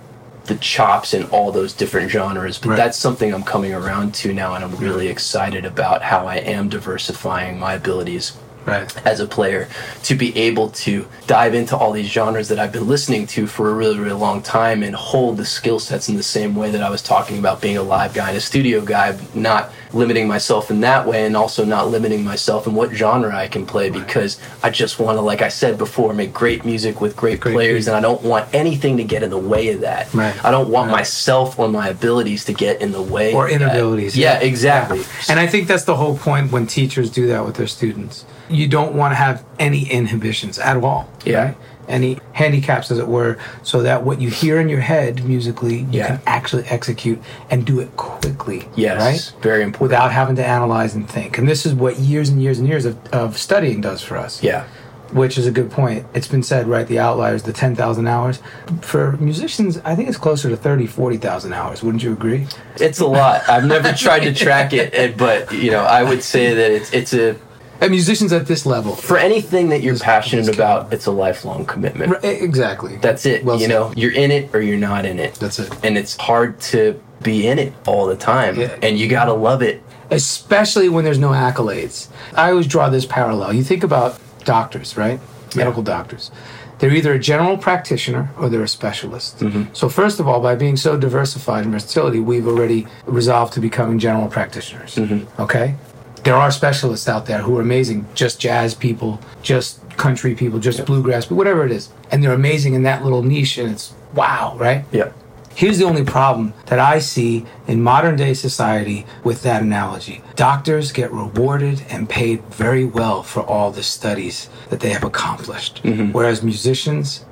the 0.45 0.55
chops 0.57 1.15
in 1.15 1.25
all 1.27 1.53
those 1.53 1.73
different 1.73 2.11
genres. 2.11 2.59
But 2.59 2.71
Right. 2.71 2.77
that's 2.77 2.99
something 2.99 3.33
I'm 3.33 3.45
coming 3.45 3.73
around 3.73 4.15
to 4.15 4.33
now, 4.33 4.55
and 4.55 4.65
I'm 4.65 4.77
really 4.77 5.09
excited 5.09 5.65
about 5.65 6.03
how 6.03 6.27
I 6.27 6.37
am 6.37 6.69
diversifying 6.69 7.59
my 7.59 7.75
abilities 7.75 8.33
Right. 8.65 9.07
as 9.07 9.21
a 9.21 9.27
player 9.27 9.69
to 10.05 10.15
be 10.15 10.37
able 10.37 10.71
to 10.71 11.07
dive 11.27 11.55
into 11.55 11.77
all 11.77 11.93
these 11.93 12.07
genres 12.07 12.49
that 12.49 12.59
I've 12.59 12.73
been 12.73 12.87
listening 12.89 13.27
to 13.29 13.47
for 13.47 13.71
a 13.71 13.75
really, 13.75 13.99
really 13.99 14.13
long 14.13 14.41
time 14.43 14.83
and 14.83 14.95
hold 14.95 15.37
the 15.37 15.45
skill 15.45 15.79
sets 15.81 16.09
in 16.09 16.17
the 16.17 16.23
same 16.23 16.55
way 16.55 16.71
that 16.71 16.83
I 16.83 16.91
was 16.91 17.03
talking 17.03 17.39
about 17.39 17.61
being 17.61 17.77
a 17.77 17.83
live 17.83 18.15
guy 18.15 18.29
and 18.29 18.37
a 18.39 18.41
studio 18.41 18.81
guy, 18.83 19.19
not 19.35 19.73
limiting 19.93 20.27
myself 20.27 20.71
in 20.71 20.81
that 20.81 21.07
way 21.07 21.27
and 21.27 21.37
also 21.37 21.65
not 21.65 21.89
limiting 21.89 22.25
myself 22.25 22.67
in 22.67 22.75
what 22.75 22.91
genre 22.93 23.35
I 23.35 23.47
can 23.47 23.67
play 23.67 23.91
because 23.91 24.39
I 24.63 24.71
just 24.71 24.99
want 24.99 25.19
to, 25.19 25.23
like 25.23 25.43
I 25.43 25.49
said 25.49 25.77
before, 25.77 26.15
make 26.15 26.33
great 26.33 26.65
music 26.65 27.01
with 27.01 27.15
great, 27.17 27.41
Great 27.41 27.53
players 27.55 27.85
people. 27.85 27.97
and 27.97 28.07
I 28.07 28.09
don't 28.09 28.23
want 28.23 28.49
anything 28.55 28.97
to 28.97 29.05
get 29.05 29.23
in 29.23 29.29
the 29.31 29.37
way 29.39 29.69
of 29.69 29.81
that. 29.83 30.13
Right. 30.15 30.35
I 30.45 30.51
don't 30.51 30.71
want 30.71 30.89
Right. 30.91 30.99
myself 30.99 31.59
or 31.59 31.69
my 31.69 31.89
abilities 31.89 32.45
to 32.47 32.53
get 32.55 32.81
in 32.81 32.93
the 32.93 33.03
way 33.03 33.35
Or 33.35 33.49
inabilities. 33.51 34.17
Yeah, 34.17 34.39
exactly. 34.41 35.03
And 35.29 35.39
I 35.39 35.47
think 35.47 35.69
that's 35.69 35.85
the 35.85 35.97
whole 35.97 36.17
point 36.17 36.53
when 36.53 36.67
teachers 36.67 37.11
do 37.11 37.27
that 37.29 37.45
with 37.45 37.57
their 37.57 37.67
students. 37.67 38.25
You 38.53 38.69
don't 38.69 38.95
want 38.95 39.13
to 39.13 39.17
have 39.17 39.45
any 39.59 39.89
inhibitions 39.91 40.59
at 40.59 40.77
all. 40.77 41.09
Yeah. 41.25 41.45
Right? 41.45 41.57
Any 41.89 42.19
handicaps, 42.33 42.91
as 42.93 42.99
it 42.99 43.09
were, 43.09 43.39
so 43.65 43.83
that 43.83 44.05
what 44.05 44.21
you 44.21 44.31
hear 44.31 44.61
in 44.61 44.69
your 44.69 44.81
head 44.81 45.25
musically, 45.25 45.79
you 45.79 45.99
Yeah. 45.99 46.07
can 46.07 46.21
actually 46.27 46.65
execute 46.69 47.21
and 47.51 47.65
do 47.65 47.81
it 47.81 47.97
quickly. 47.97 48.69
Yes, 48.77 49.01
Right? 49.01 49.43
very 49.43 49.63
important. 49.65 49.83
Without 49.91 50.13
having 50.13 50.37
to 50.37 50.47
analyze 50.47 50.95
and 50.95 51.09
think. 51.09 51.39
And 51.39 51.49
this 51.49 51.67
is 51.67 51.75
what 51.75 51.99
years 51.99 52.29
and 52.29 52.41
years 52.43 52.59
and 52.61 52.69
years 52.69 52.85
of, 52.85 52.97
of 53.13 53.37
studying 53.37 53.81
does 53.81 54.01
for 54.03 54.17
us. 54.17 54.43
yeah. 54.43 54.65
Which 55.13 55.37
is 55.37 55.47
a 55.47 55.51
good 55.51 55.71
point. 55.71 56.07
It's 56.15 56.27
been 56.29 56.43
said, 56.43 56.67
right? 56.69 56.87
The 56.87 56.99
outliers, 56.99 57.43
the 57.43 57.53
10,000 57.53 58.07
hours. 58.07 58.41
For 58.81 59.13
musicians, 59.21 59.79
I 59.85 59.95
think 59.95 60.09
it's 60.09 60.17
closer 60.17 60.49
to 60.49 60.57
30, 60.57 60.87
40,000 60.87 61.53
hours. 61.53 61.83
Wouldn't 61.83 62.03
you 62.03 62.13
agree? 62.15 62.47
It's 62.77 62.99
a 63.01 63.07
lot. 63.07 63.43
I've 63.47 63.67
never 63.67 63.93
tried 63.93 64.21
to 64.21 64.33
track 64.33 64.73
it, 64.73 65.19
but 65.19 65.53
you 65.53 65.71
know, 65.71 65.83
I 65.83 66.03
would 66.03 66.23
say 66.23 66.55
that 66.55 66.71
it's 66.71 66.91
it's 66.95 67.13
a 67.13 67.37
And 67.83 67.91
musicians 67.91 68.33
at 68.33 68.47
this 68.47 68.65
level. 68.65 68.95
for 68.95 69.19
anything 69.19 69.69
that 69.71 69.83
you're 69.83 69.99
passionate 69.99 70.49
about, 70.49 70.93
it's 70.93 71.07
a 71.07 71.11
lifelong 71.11 71.65
commitment. 71.67 72.13
Right, 72.13 72.25
Exactly. 72.25 72.97
That's 72.97 73.27
it. 73.27 73.45
Well 73.45 73.57
you 73.57 73.63
said. 73.67 73.71
know, 73.71 73.93
you're 73.97 74.13
in 74.13 74.31
it 74.31 74.55
or 74.55 74.63
you're 74.63 74.79
not 74.79 75.05
in 75.05 75.19
it. 75.19 75.35
That's 75.35 75.59
it. 75.59 75.73
And 75.85 75.99
it's 75.99 76.17
hard 76.17 76.61
to 76.73 77.01
be 77.23 77.47
in 77.47 77.59
it 77.59 77.73
all 77.87 78.07
the 78.07 78.17
time, 78.17 78.59
Yeah. 78.59 78.77
and 78.83 78.99
you 78.99 79.09
gotta 79.09 79.33
love 79.33 79.63
it. 79.63 79.83
Especially 80.11 80.89
when 80.89 81.05
there's 81.05 81.19
no 81.19 81.31
accolades. 81.31 82.09
I 82.37 82.51
always 82.51 82.67
draw 82.67 82.89
this 82.89 83.07
parallel. 83.07 83.53
You 83.53 83.65
think 83.65 83.83
about 83.83 84.19
doctors, 84.45 84.97
right? 84.97 85.21
Medical 85.57 85.83
doctors. 85.83 86.31
They're 86.79 86.93
either 86.95 87.13
a 87.13 87.19
general 87.19 87.57
practitioner 87.59 88.31
or 88.37 88.49
they're 88.49 88.63
a 88.63 88.69
specialist. 88.69 89.39
Mm-hmm. 89.39 89.73
So, 89.73 89.89
first 89.89 90.19
of 90.19 90.27
all, 90.27 90.41
by 90.41 90.57
being 90.57 90.77
so 90.77 90.97
diversified 90.97 91.65
in 91.65 91.71
versatility, 91.71 92.19
we've 92.19 92.47
already 92.49 92.89
resolved 93.07 93.53
to 93.55 93.61
becoming 93.61 94.01
general 94.01 94.27
practitioners. 94.29 94.97
Mm-hmm. 94.97 95.41
Okay? 95.41 95.77
There 96.25 96.37
are 96.37 96.51
specialists 96.51 97.09
out 97.09 97.27
there 97.27 97.39
who 97.39 97.59
are 97.59 97.61
amazing, 97.61 98.07
just 98.15 98.41
jazz 98.41 98.75
people, 98.75 99.21
just 99.43 99.81
country 99.97 100.35
people, 100.35 100.59
just 100.59 100.85
bluegrass, 100.87 101.27
but 101.27 101.35
whatever 101.35 101.65
it 101.65 101.73
is. 101.73 101.91
And 102.11 102.23
they're 102.23 102.33
amazing 102.33 102.75
in 102.75 102.85
that 102.85 103.03
little 103.03 103.23
niche, 103.23 103.59
and 103.59 103.73
it's 103.73 103.93
wow, 104.15 104.57
right? 104.57 104.85
Yeah. 104.93 105.13
Here's 105.55 105.79
the 105.79 105.85
only 105.85 106.05
problem 106.05 106.55
that 106.67 106.79
I 106.79 106.99
see 106.99 107.45
in 107.67 107.83
modern 107.83 108.17
day 108.17 108.35
society 108.35 109.05
with 109.23 109.43
that 109.43 109.63
analogy. 109.63 110.23
Doctors 110.35 110.93
get 110.93 111.13
rewarded 111.13 111.85
and 111.91 112.09
paid 112.09 112.43
very 112.45 112.85
well 112.85 113.23
for 113.23 113.41
all 113.41 113.71
the 113.71 113.83
studies 113.83 114.49
that 114.71 114.81
they 114.81 114.91
have 114.91 115.05
accomplished. 115.05 115.83
Mm-hmm. 115.83 116.13
Whereas 116.13 116.43
musicians, 116.43 117.25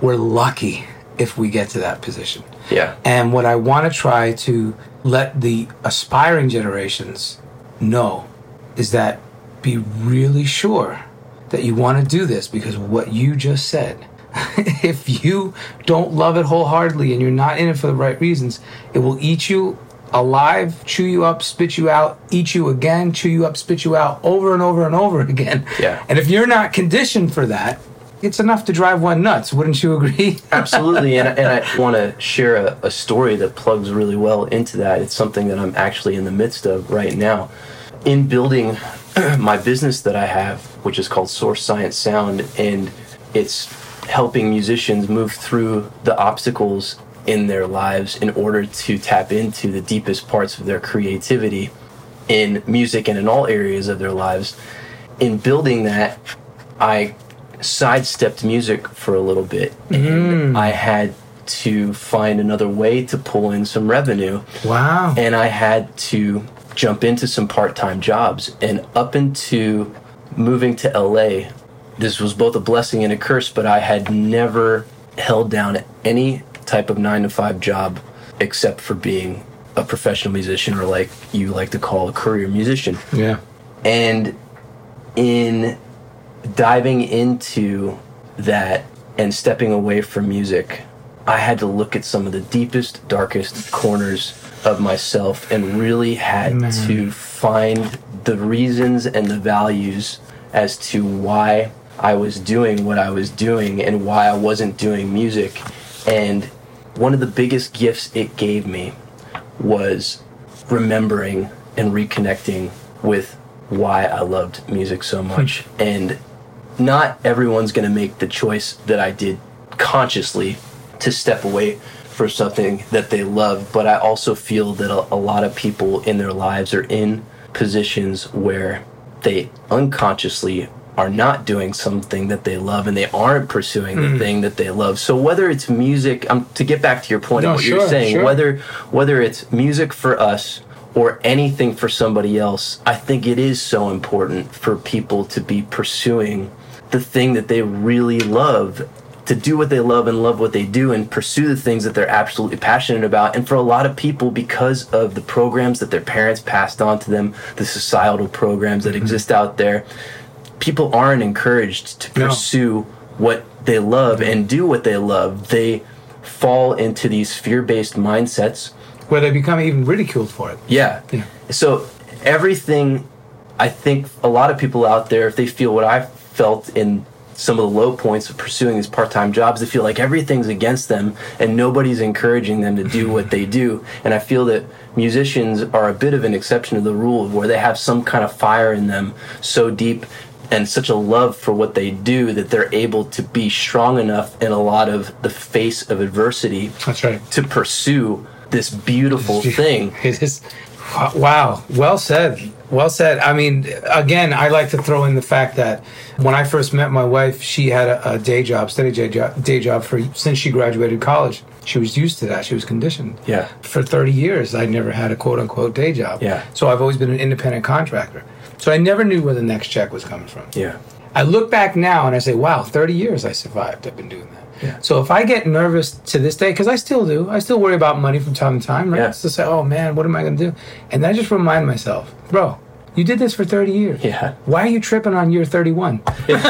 we're 0.00 0.16
lucky 0.16 0.86
if 1.18 1.38
we 1.38 1.50
get 1.50 1.68
to 1.70 1.78
that 1.80 2.02
position. 2.02 2.42
Yeah. 2.70 2.96
And 3.04 3.32
what 3.32 3.44
I 3.44 3.56
want 3.56 3.92
to 3.92 3.96
try 3.96 4.32
to 4.32 4.76
let 5.04 5.40
the 5.40 5.68
aspiring 5.84 6.48
generations 6.48 7.40
know 7.80 8.27
is 8.78 8.92
that 8.92 9.20
be 9.60 9.76
really 9.76 10.44
sure 10.44 11.04
that 11.50 11.64
you 11.64 11.74
want 11.74 12.02
to 12.02 12.08
do 12.08 12.24
this 12.24 12.48
because 12.48 12.76
what 12.76 13.12
you 13.12 13.36
just 13.36 13.68
said. 13.68 14.06
if 14.84 15.24
you 15.24 15.54
don't 15.86 16.12
love 16.12 16.36
it 16.36 16.44
wholeheartedly 16.44 17.12
and 17.12 17.20
you're 17.20 17.30
not 17.30 17.58
in 17.58 17.68
it 17.68 17.78
for 17.78 17.86
the 17.86 17.94
right 17.94 18.20
reasons, 18.20 18.60
it 18.92 18.98
will 18.98 19.18
eat 19.20 19.48
you 19.48 19.78
alive, 20.12 20.84
chew 20.84 21.04
you 21.04 21.24
up, 21.24 21.42
spit 21.42 21.76
you 21.76 21.90
out, 21.90 22.20
eat 22.30 22.54
you 22.54 22.68
again, 22.68 23.12
chew 23.12 23.28
you 23.28 23.46
up, 23.46 23.56
spit 23.56 23.84
you 23.84 23.96
out 23.96 24.20
over 24.22 24.52
and 24.52 24.62
over 24.62 24.86
and 24.86 24.94
over 24.94 25.20
again. 25.20 25.66
Yeah. 25.78 26.04
And 26.08 26.18
if 26.18 26.28
you're 26.28 26.46
not 26.46 26.72
conditioned 26.72 27.32
for 27.32 27.46
that, 27.46 27.80
it's 28.20 28.40
enough 28.40 28.64
to 28.66 28.72
drive 28.72 29.00
one 29.00 29.22
nuts. 29.22 29.52
Wouldn't 29.52 29.82
you 29.82 29.96
agree? 29.96 30.38
Absolutely, 30.52 31.18
and, 31.18 31.28
and 31.28 31.46
I 31.46 31.78
want 31.78 31.94
to 31.96 32.20
share 32.20 32.56
a, 32.56 32.78
a 32.82 32.90
story 32.90 33.36
that 33.36 33.54
plugs 33.54 33.90
really 33.90 34.16
well 34.16 34.44
into 34.46 34.76
that. 34.78 35.00
It's 35.00 35.14
something 35.14 35.48
that 35.48 35.58
I'm 35.58 35.74
actually 35.76 36.16
in 36.16 36.24
the 36.24 36.32
midst 36.32 36.66
of 36.66 36.90
right 36.90 37.16
now. 37.16 37.50
In 38.04 38.26
building 38.28 38.76
my 39.38 39.56
business 39.56 40.00
that 40.02 40.16
I 40.16 40.26
have, 40.26 40.62
which 40.84 40.98
is 40.98 41.08
called 41.08 41.28
Source 41.30 41.62
Science 41.62 41.96
Sound, 41.96 42.46
and 42.58 42.90
it's 43.34 43.66
helping 44.04 44.50
musicians 44.50 45.08
move 45.08 45.32
through 45.32 45.90
the 46.04 46.16
obstacles 46.18 46.96
in 47.26 47.46
their 47.46 47.66
lives 47.66 48.16
in 48.16 48.30
order 48.30 48.64
to 48.64 48.98
tap 48.98 49.30
into 49.32 49.70
the 49.70 49.82
deepest 49.82 50.28
parts 50.28 50.58
of 50.58 50.64
their 50.64 50.80
creativity 50.80 51.70
in 52.28 52.62
music 52.66 53.08
and 53.08 53.18
in 53.18 53.28
all 53.28 53.46
areas 53.46 53.88
of 53.88 53.98
their 53.98 54.12
lives. 54.12 54.56
In 55.20 55.36
building 55.36 55.82
that, 55.84 56.18
I 56.80 57.16
sidestepped 57.60 58.44
music 58.44 58.88
for 58.88 59.14
a 59.14 59.20
little 59.20 59.44
bit 59.44 59.74
and 59.90 60.56
I 60.56 60.68
had 60.68 61.12
to 61.46 61.92
find 61.92 62.38
another 62.40 62.68
way 62.68 63.04
to 63.06 63.18
pull 63.18 63.50
in 63.50 63.64
some 63.66 63.90
revenue 63.90 64.42
Wow. 64.64 65.12
and 65.18 65.34
I 65.34 65.46
had 65.46 65.94
to 66.10 66.44
jump 66.78 67.02
into 67.02 67.26
some 67.26 67.48
part-time 67.48 68.00
jobs 68.00 68.56
and 68.62 68.86
up 68.94 69.16
into 69.16 69.92
moving 70.36 70.76
to 70.76 70.88
LA 70.96 71.50
this 71.98 72.20
was 72.20 72.32
both 72.34 72.54
a 72.54 72.60
blessing 72.60 73.02
and 73.02 73.12
a 73.12 73.16
curse 73.16 73.50
but 73.50 73.66
I 73.66 73.80
had 73.80 74.12
never 74.12 74.86
held 75.16 75.50
down 75.50 75.78
any 76.04 76.44
type 76.66 76.88
of 76.88 76.96
9 76.96 77.22
to 77.24 77.28
5 77.28 77.58
job 77.58 77.98
except 78.38 78.80
for 78.80 78.94
being 78.94 79.44
a 79.74 79.82
professional 79.82 80.32
musician 80.32 80.74
or 80.74 80.84
like 80.84 81.10
you 81.32 81.48
like 81.48 81.70
to 81.70 81.80
call 81.80 82.08
a 82.08 82.12
career 82.12 82.46
musician 82.46 82.96
yeah. 83.12 83.40
and 83.84 84.38
in 85.16 85.76
diving 86.54 87.02
into 87.02 87.98
that 88.36 88.84
and 89.16 89.34
stepping 89.34 89.72
away 89.72 90.00
from 90.00 90.28
music, 90.28 90.82
I 91.26 91.38
had 91.38 91.58
to 91.58 91.66
look 91.66 91.96
at 91.96 92.04
some 92.04 92.24
of 92.24 92.32
the 92.32 92.40
deepest, 92.40 93.06
darkest 93.08 93.72
corners 93.72 94.30
of 94.64 94.80
myself 94.80 95.50
and 95.50 95.78
really 95.78 96.16
had 96.16 96.72
to 96.72 97.10
find 97.10 97.98
the 98.24 98.36
reasons 98.36 99.06
and 99.06 99.26
the 99.26 99.38
values 99.38 100.20
as 100.52 100.76
to 100.76 101.04
why 101.04 101.70
I 101.98 102.14
was 102.14 102.38
doing 102.38 102.84
what 102.84 102.98
I 102.98 103.10
was 103.10 103.30
doing 103.30 103.82
and 103.82 104.04
why 104.04 104.26
I 104.26 104.36
wasn't 104.36 104.76
doing 104.76 105.12
music. 105.12 105.60
And 106.06 106.44
one 106.96 107.14
of 107.14 107.20
the 107.20 107.26
biggest 107.26 107.74
gifts 107.74 108.14
it 108.14 108.36
gave 108.36 108.66
me 108.66 108.92
was 109.58 110.22
remembering 110.70 111.50
and 111.76 111.92
reconnecting 111.92 112.70
with 113.02 113.34
why 113.68 114.04
I 114.04 114.20
loved 114.20 114.68
music 114.68 115.02
so 115.02 115.22
hmm. 115.22 115.28
much. 115.28 115.64
and 115.78 116.18
not 116.78 117.18
everyone's 117.24 117.72
going 117.72 117.88
to 117.88 117.94
make 117.94 118.18
the 118.18 118.28
choice 118.28 118.74
that 118.86 119.00
I 119.00 119.10
did 119.10 119.38
consciously 119.70 120.56
to 121.00 121.10
step 121.12 121.44
away 121.44 121.80
for 122.18 122.28
something 122.28 122.82
that 122.90 123.10
they 123.10 123.22
love, 123.22 123.70
but 123.72 123.86
I 123.86 123.96
also 123.96 124.34
feel 124.34 124.74
that 124.74 124.90
a, 124.90 125.14
a 125.14 125.20
lot 125.30 125.44
of 125.44 125.54
people 125.54 126.00
in 126.00 126.18
their 126.18 126.32
lives 126.32 126.74
are 126.74 126.82
in 126.82 127.24
positions 127.52 128.24
where 128.34 128.84
they 129.22 129.48
unconsciously 129.70 130.68
are 130.96 131.08
not 131.08 131.44
doing 131.46 131.72
something 131.72 132.26
that 132.26 132.42
they 132.42 132.58
love 132.58 132.88
and 132.88 132.96
they 132.96 133.06
aren't 133.10 133.48
pursuing 133.48 133.94
the 134.02 134.08
Mm. 134.08 134.18
thing 134.18 134.40
that 134.40 134.56
they 134.56 134.68
love. 134.68 134.98
So 134.98 135.14
whether 135.16 135.48
it's 135.48 135.68
music, 135.68 136.28
um, 136.28 136.44
to 136.54 136.64
get 136.64 136.82
back 136.82 137.04
to 137.04 137.10
your 137.10 137.20
point 137.20 137.44
No, 137.44 137.50
of 137.50 137.54
what 137.58 137.64
sure, 137.64 137.78
you're 137.78 137.88
saying, 137.88 138.14
sure. 138.16 138.24
whether 138.24 138.56
whether 138.90 139.22
it's 139.22 139.40
music 139.52 139.92
for 139.92 140.18
us 140.18 140.60
or 140.96 141.20
anything 141.22 141.72
for 141.76 141.88
somebody 141.88 142.36
else, 142.36 142.80
I 142.84 142.96
think 142.96 143.28
it 143.28 143.38
is 143.38 143.62
so 143.62 143.90
important 143.90 144.52
for 144.52 144.74
people 144.74 145.24
to 145.26 145.40
be 145.40 145.62
pursuing 145.62 146.50
the 146.90 146.98
thing 146.98 147.34
that 147.34 147.46
they 147.46 147.62
really 147.62 148.18
love 148.18 148.88
to 149.28 149.34
do 149.34 149.56
what 149.56 149.68
they 149.70 149.80
love 149.80 150.08
and 150.08 150.22
love 150.22 150.40
what 150.40 150.52
they 150.52 150.64
do 150.64 150.92
and 150.92 151.10
pursue 151.10 151.48
the 151.48 151.56
things 151.56 151.84
that 151.84 151.94
they're 151.94 152.08
absolutely 152.08 152.56
passionate 152.56 153.04
about 153.04 153.36
and 153.36 153.46
for 153.46 153.54
a 153.54 153.60
lot 153.60 153.84
of 153.86 153.94
people 153.94 154.30
because 154.30 154.90
of 154.90 155.14
the 155.14 155.20
programs 155.20 155.78
that 155.80 155.90
their 155.90 156.00
parents 156.00 156.40
passed 156.40 156.80
on 156.82 156.98
to 156.98 157.10
them 157.10 157.34
the 157.56 157.64
societal 157.64 158.26
programs 158.28 158.84
that 158.84 158.94
mm-hmm. 158.94 159.02
exist 159.02 159.30
out 159.30 159.56
there 159.58 159.84
people 160.60 160.94
aren't 160.94 161.22
encouraged 161.22 162.00
to 162.00 162.18
No. 162.18 162.26
pursue 162.28 162.82
what 163.18 163.44
they 163.64 163.78
love 163.78 164.20
and 164.22 164.48
do 164.48 164.66
what 164.66 164.82
they 164.84 164.96
love 164.96 165.48
they 165.48 165.82
fall 166.22 166.72
into 166.74 167.08
these 167.08 167.34
fear-based 167.34 167.94
mindsets 167.94 168.72
Where 169.08 169.20
they 169.20 169.30
become 169.30 169.60
even 169.60 169.84
ridiculed 169.84 170.30
for 170.30 170.50
it. 170.52 170.58
yeah. 170.68 171.02
Yeah. 171.12 171.24
So 171.50 171.86
everything, 172.22 173.06
I 173.58 173.68
think 173.68 174.06
a 174.22 174.28
lot 174.28 174.50
of 174.50 174.58
people 174.58 174.84
out 174.84 175.08
there, 175.10 175.26
if 175.28 175.36
they 175.36 175.46
feel 175.46 175.74
what 175.74 175.84
I 175.84 176.06
felt 176.06 176.68
in 176.76 177.04
some 177.38 177.56
of 177.56 177.62
the 177.62 177.78
low 177.78 177.96
points 177.96 178.28
of 178.28 178.36
pursuing 178.36 178.74
these 178.74 178.88
part-time 178.88 179.32
jobs, 179.32 179.60
they 179.60 179.66
feel 179.66 179.84
like 179.84 180.00
everything's 180.00 180.48
against 180.48 180.88
them 180.88 181.16
and 181.38 181.56
nobody's 181.56 182.00
encouraging 182.00 182.60
them 182.62 182.74
to 182.74 182.82
do 182.82 183.08
what 183.08 183.30
they 183.30 183.46
do. 183.46 183.84
And 184.02 184.12
I 184.12 184.18
feel 184.18 184.44
that 184.46 184.64
musicians 184.96 185.62
are 185.62 185.88
a 185.88 185.94
bit 185.94 186.14
of 186.14 186.24
an 186.24 186.34
exception 186.34 186.76
to 186.76 186.82
the 186.82 186.92
rule 186.92 187.28
where 187.28 187.46
they 187.46 187.58
have 187.58 187.78
some 187.78 188.02
kind 188.02 188.24
of 188.24 188.32
fire 188.36 188.72
in 188.72 188.88
them 188.88 189.14
so 189.40 189.70
deep 189.70 190.04
and 190.50 190.68
such 190.68 190.88
a 190.88 190.96
love 190.96 191.36
for 191.36 191.52
what 191.52 191.76
they 191.76 191.92
do 191.92 192.32
that 192.32 192.50
they're 192.50 192.74
able 192.74 193.04
to 193.04 193.22
be 193.22 193.48
strong 193.48 194.00
enough 194.00 194.40
in 194.42 194.50
a 194.50 194.58
lot 194.60 194.88
of 194.88 195.14
the 195.22 195.30
face 195.30 195.88
of 195.88 196.00
adversity 196.00 196.68
That's 196.84 197.04
right. 197.04 197.24
to 197.30 197.42
pursue 197.44 198.26
this 198.50 198.68
beautiful 198.68 199.42
thing. 199.42 199.94
It 200.02 200.20
is. 200.22 200.40
Wow. 201.14 201.62
Well 201.70 201.98
said. 201.98 202.50
Well 202.70 202.90
said. 202.90 203.18
I 203.18 203.32
mean, 203.32 203.66
again, 203.90 204.32
I 204.32 204.48
like 204.48 204.70
to 204.70 204.82
throw 204.82 205.04
in 205.04 205.14
the 205.14 205.22
fact 205.22 205.56
that 205.56 205.84
when 206.18 206.34
I 206.34 206.44
first 206.44 206.74
met 206.74 206.90
my 206.90 207.04
wife, 207.04 207.40
she 207.40 207.68
had 207.68 207.88
a, 207.88 208.12
a 208.14 208.18
day 208.18 208.42
job, 208.42 208.70
steady 208.70 208.92
day 208.92 209.08
job, 209.08 209.42
day 209.42 209.60
job 209.60 209.84
for 209.84 210.02
since 210.14 210.38
she 210.38 210.50
graduated 210.50 211.00
college. 211.00 211.42
She 211.64 211.78
was 211.78 211.96
used 211.96 212.18
to 212.20 212.26
that. 212.26 212.44
She 212.44 212.54
was 212.54 212.64
conditioned. 212.64 213.18
Yeah. 213.26 213.46
For 213.62 213.82
30 213.82 214.12
years, 214.12 214.54
I 214.54 214.66
never 214.66 214.90
had 214.90 215.10
a 215.10 215.16
quote 215.16 215.38
unquote 215.38 215.74
day 215.74 215.92
job. 215.92 216.22
Yeah. 216.22 216.46
So 216.54 216.68
I've 216.68 216.80
always 216.80 216.96
been 216.96 217.10
an 217.10 217.20
independent 217.20 217.64
contractor. 217.64 218.24
So 218.58 218.72
I 218.72 218.78
never 218.78 219.04
knew 219.04 219.22
where 219.22 219.34
the 219.34 219.42
next 219.42 219.68
check 219.68 219.92
was 219.92 220.04
coming 220.04 220.28
from. 220.28 220.46
Yeah. 220.54 220.78
I 221.14 221.22
look 221.22 221.50
back 221.50 221.74
now 221.76 222.06
and 222.06 222.14
I 222.14 222.18
say, 222.18 222.34
wow, 222.34 222.62
30 222.62 222.92
years 222.92 223.24
I 223.24 223.32
survived. 223.32 223.86
I've 223.86 223.96
been 223.96 224.08
doing 224.08 224.28
that. 224.32 224.48
Yeah. 224.62 224.78
So 224.80 225.00
if 225.00 225.10
I 225.10 225.24
get 225.24 225.46
nervous 225.46 225.92
to 225.92 226.18
this 226.18 226.36
day, 226.36 226.50
because 226.50 226.68
I 226.68 226.76
still 226.76 227.06
do, 227.06 227.30
I 227.30 227.38
still 227.38 227.60
worry 227.60 227.74
about 227.74 228.00
money 228.00 228.18
from 228.18 228.34
time 228.34 228.58
to 228.60 228.66
time, 228.66 228.90
right? 228.90 228.98
Yeah. 228.98 229.12
To 229.12 229.30
say, 229.30 229.44
oh 229.44 229.62
man, 229.62 229.94
what 229.94 230.04
am 230.04 230.16
I 230.16 230.22
going 230.22 230.36
to 230.36 230.50
do? 230.50 230.56
And 230.90 231.02
then 231.02 231.10
I 231.10 231.12
just 231.12 231.30
remind 231.30 231.66
myself, 231.66 232.12
bro, 232.30 232.58
you 232.94 233.04
did 233.04 233.18
this 233.18 233.34
for 233.34 233.44
30 233.44 233.72
years. 233.72 234.04
Yeah. 234.04 234.34
Why 234.44 234.62
are 234.62 234.68
you 234.68 234.80
tripping 234.80 235.14
on 235.14 235.32
year 235.32 235.44
31? 235.44 236.02
you 236.28 236.34
know? 236.34 236.40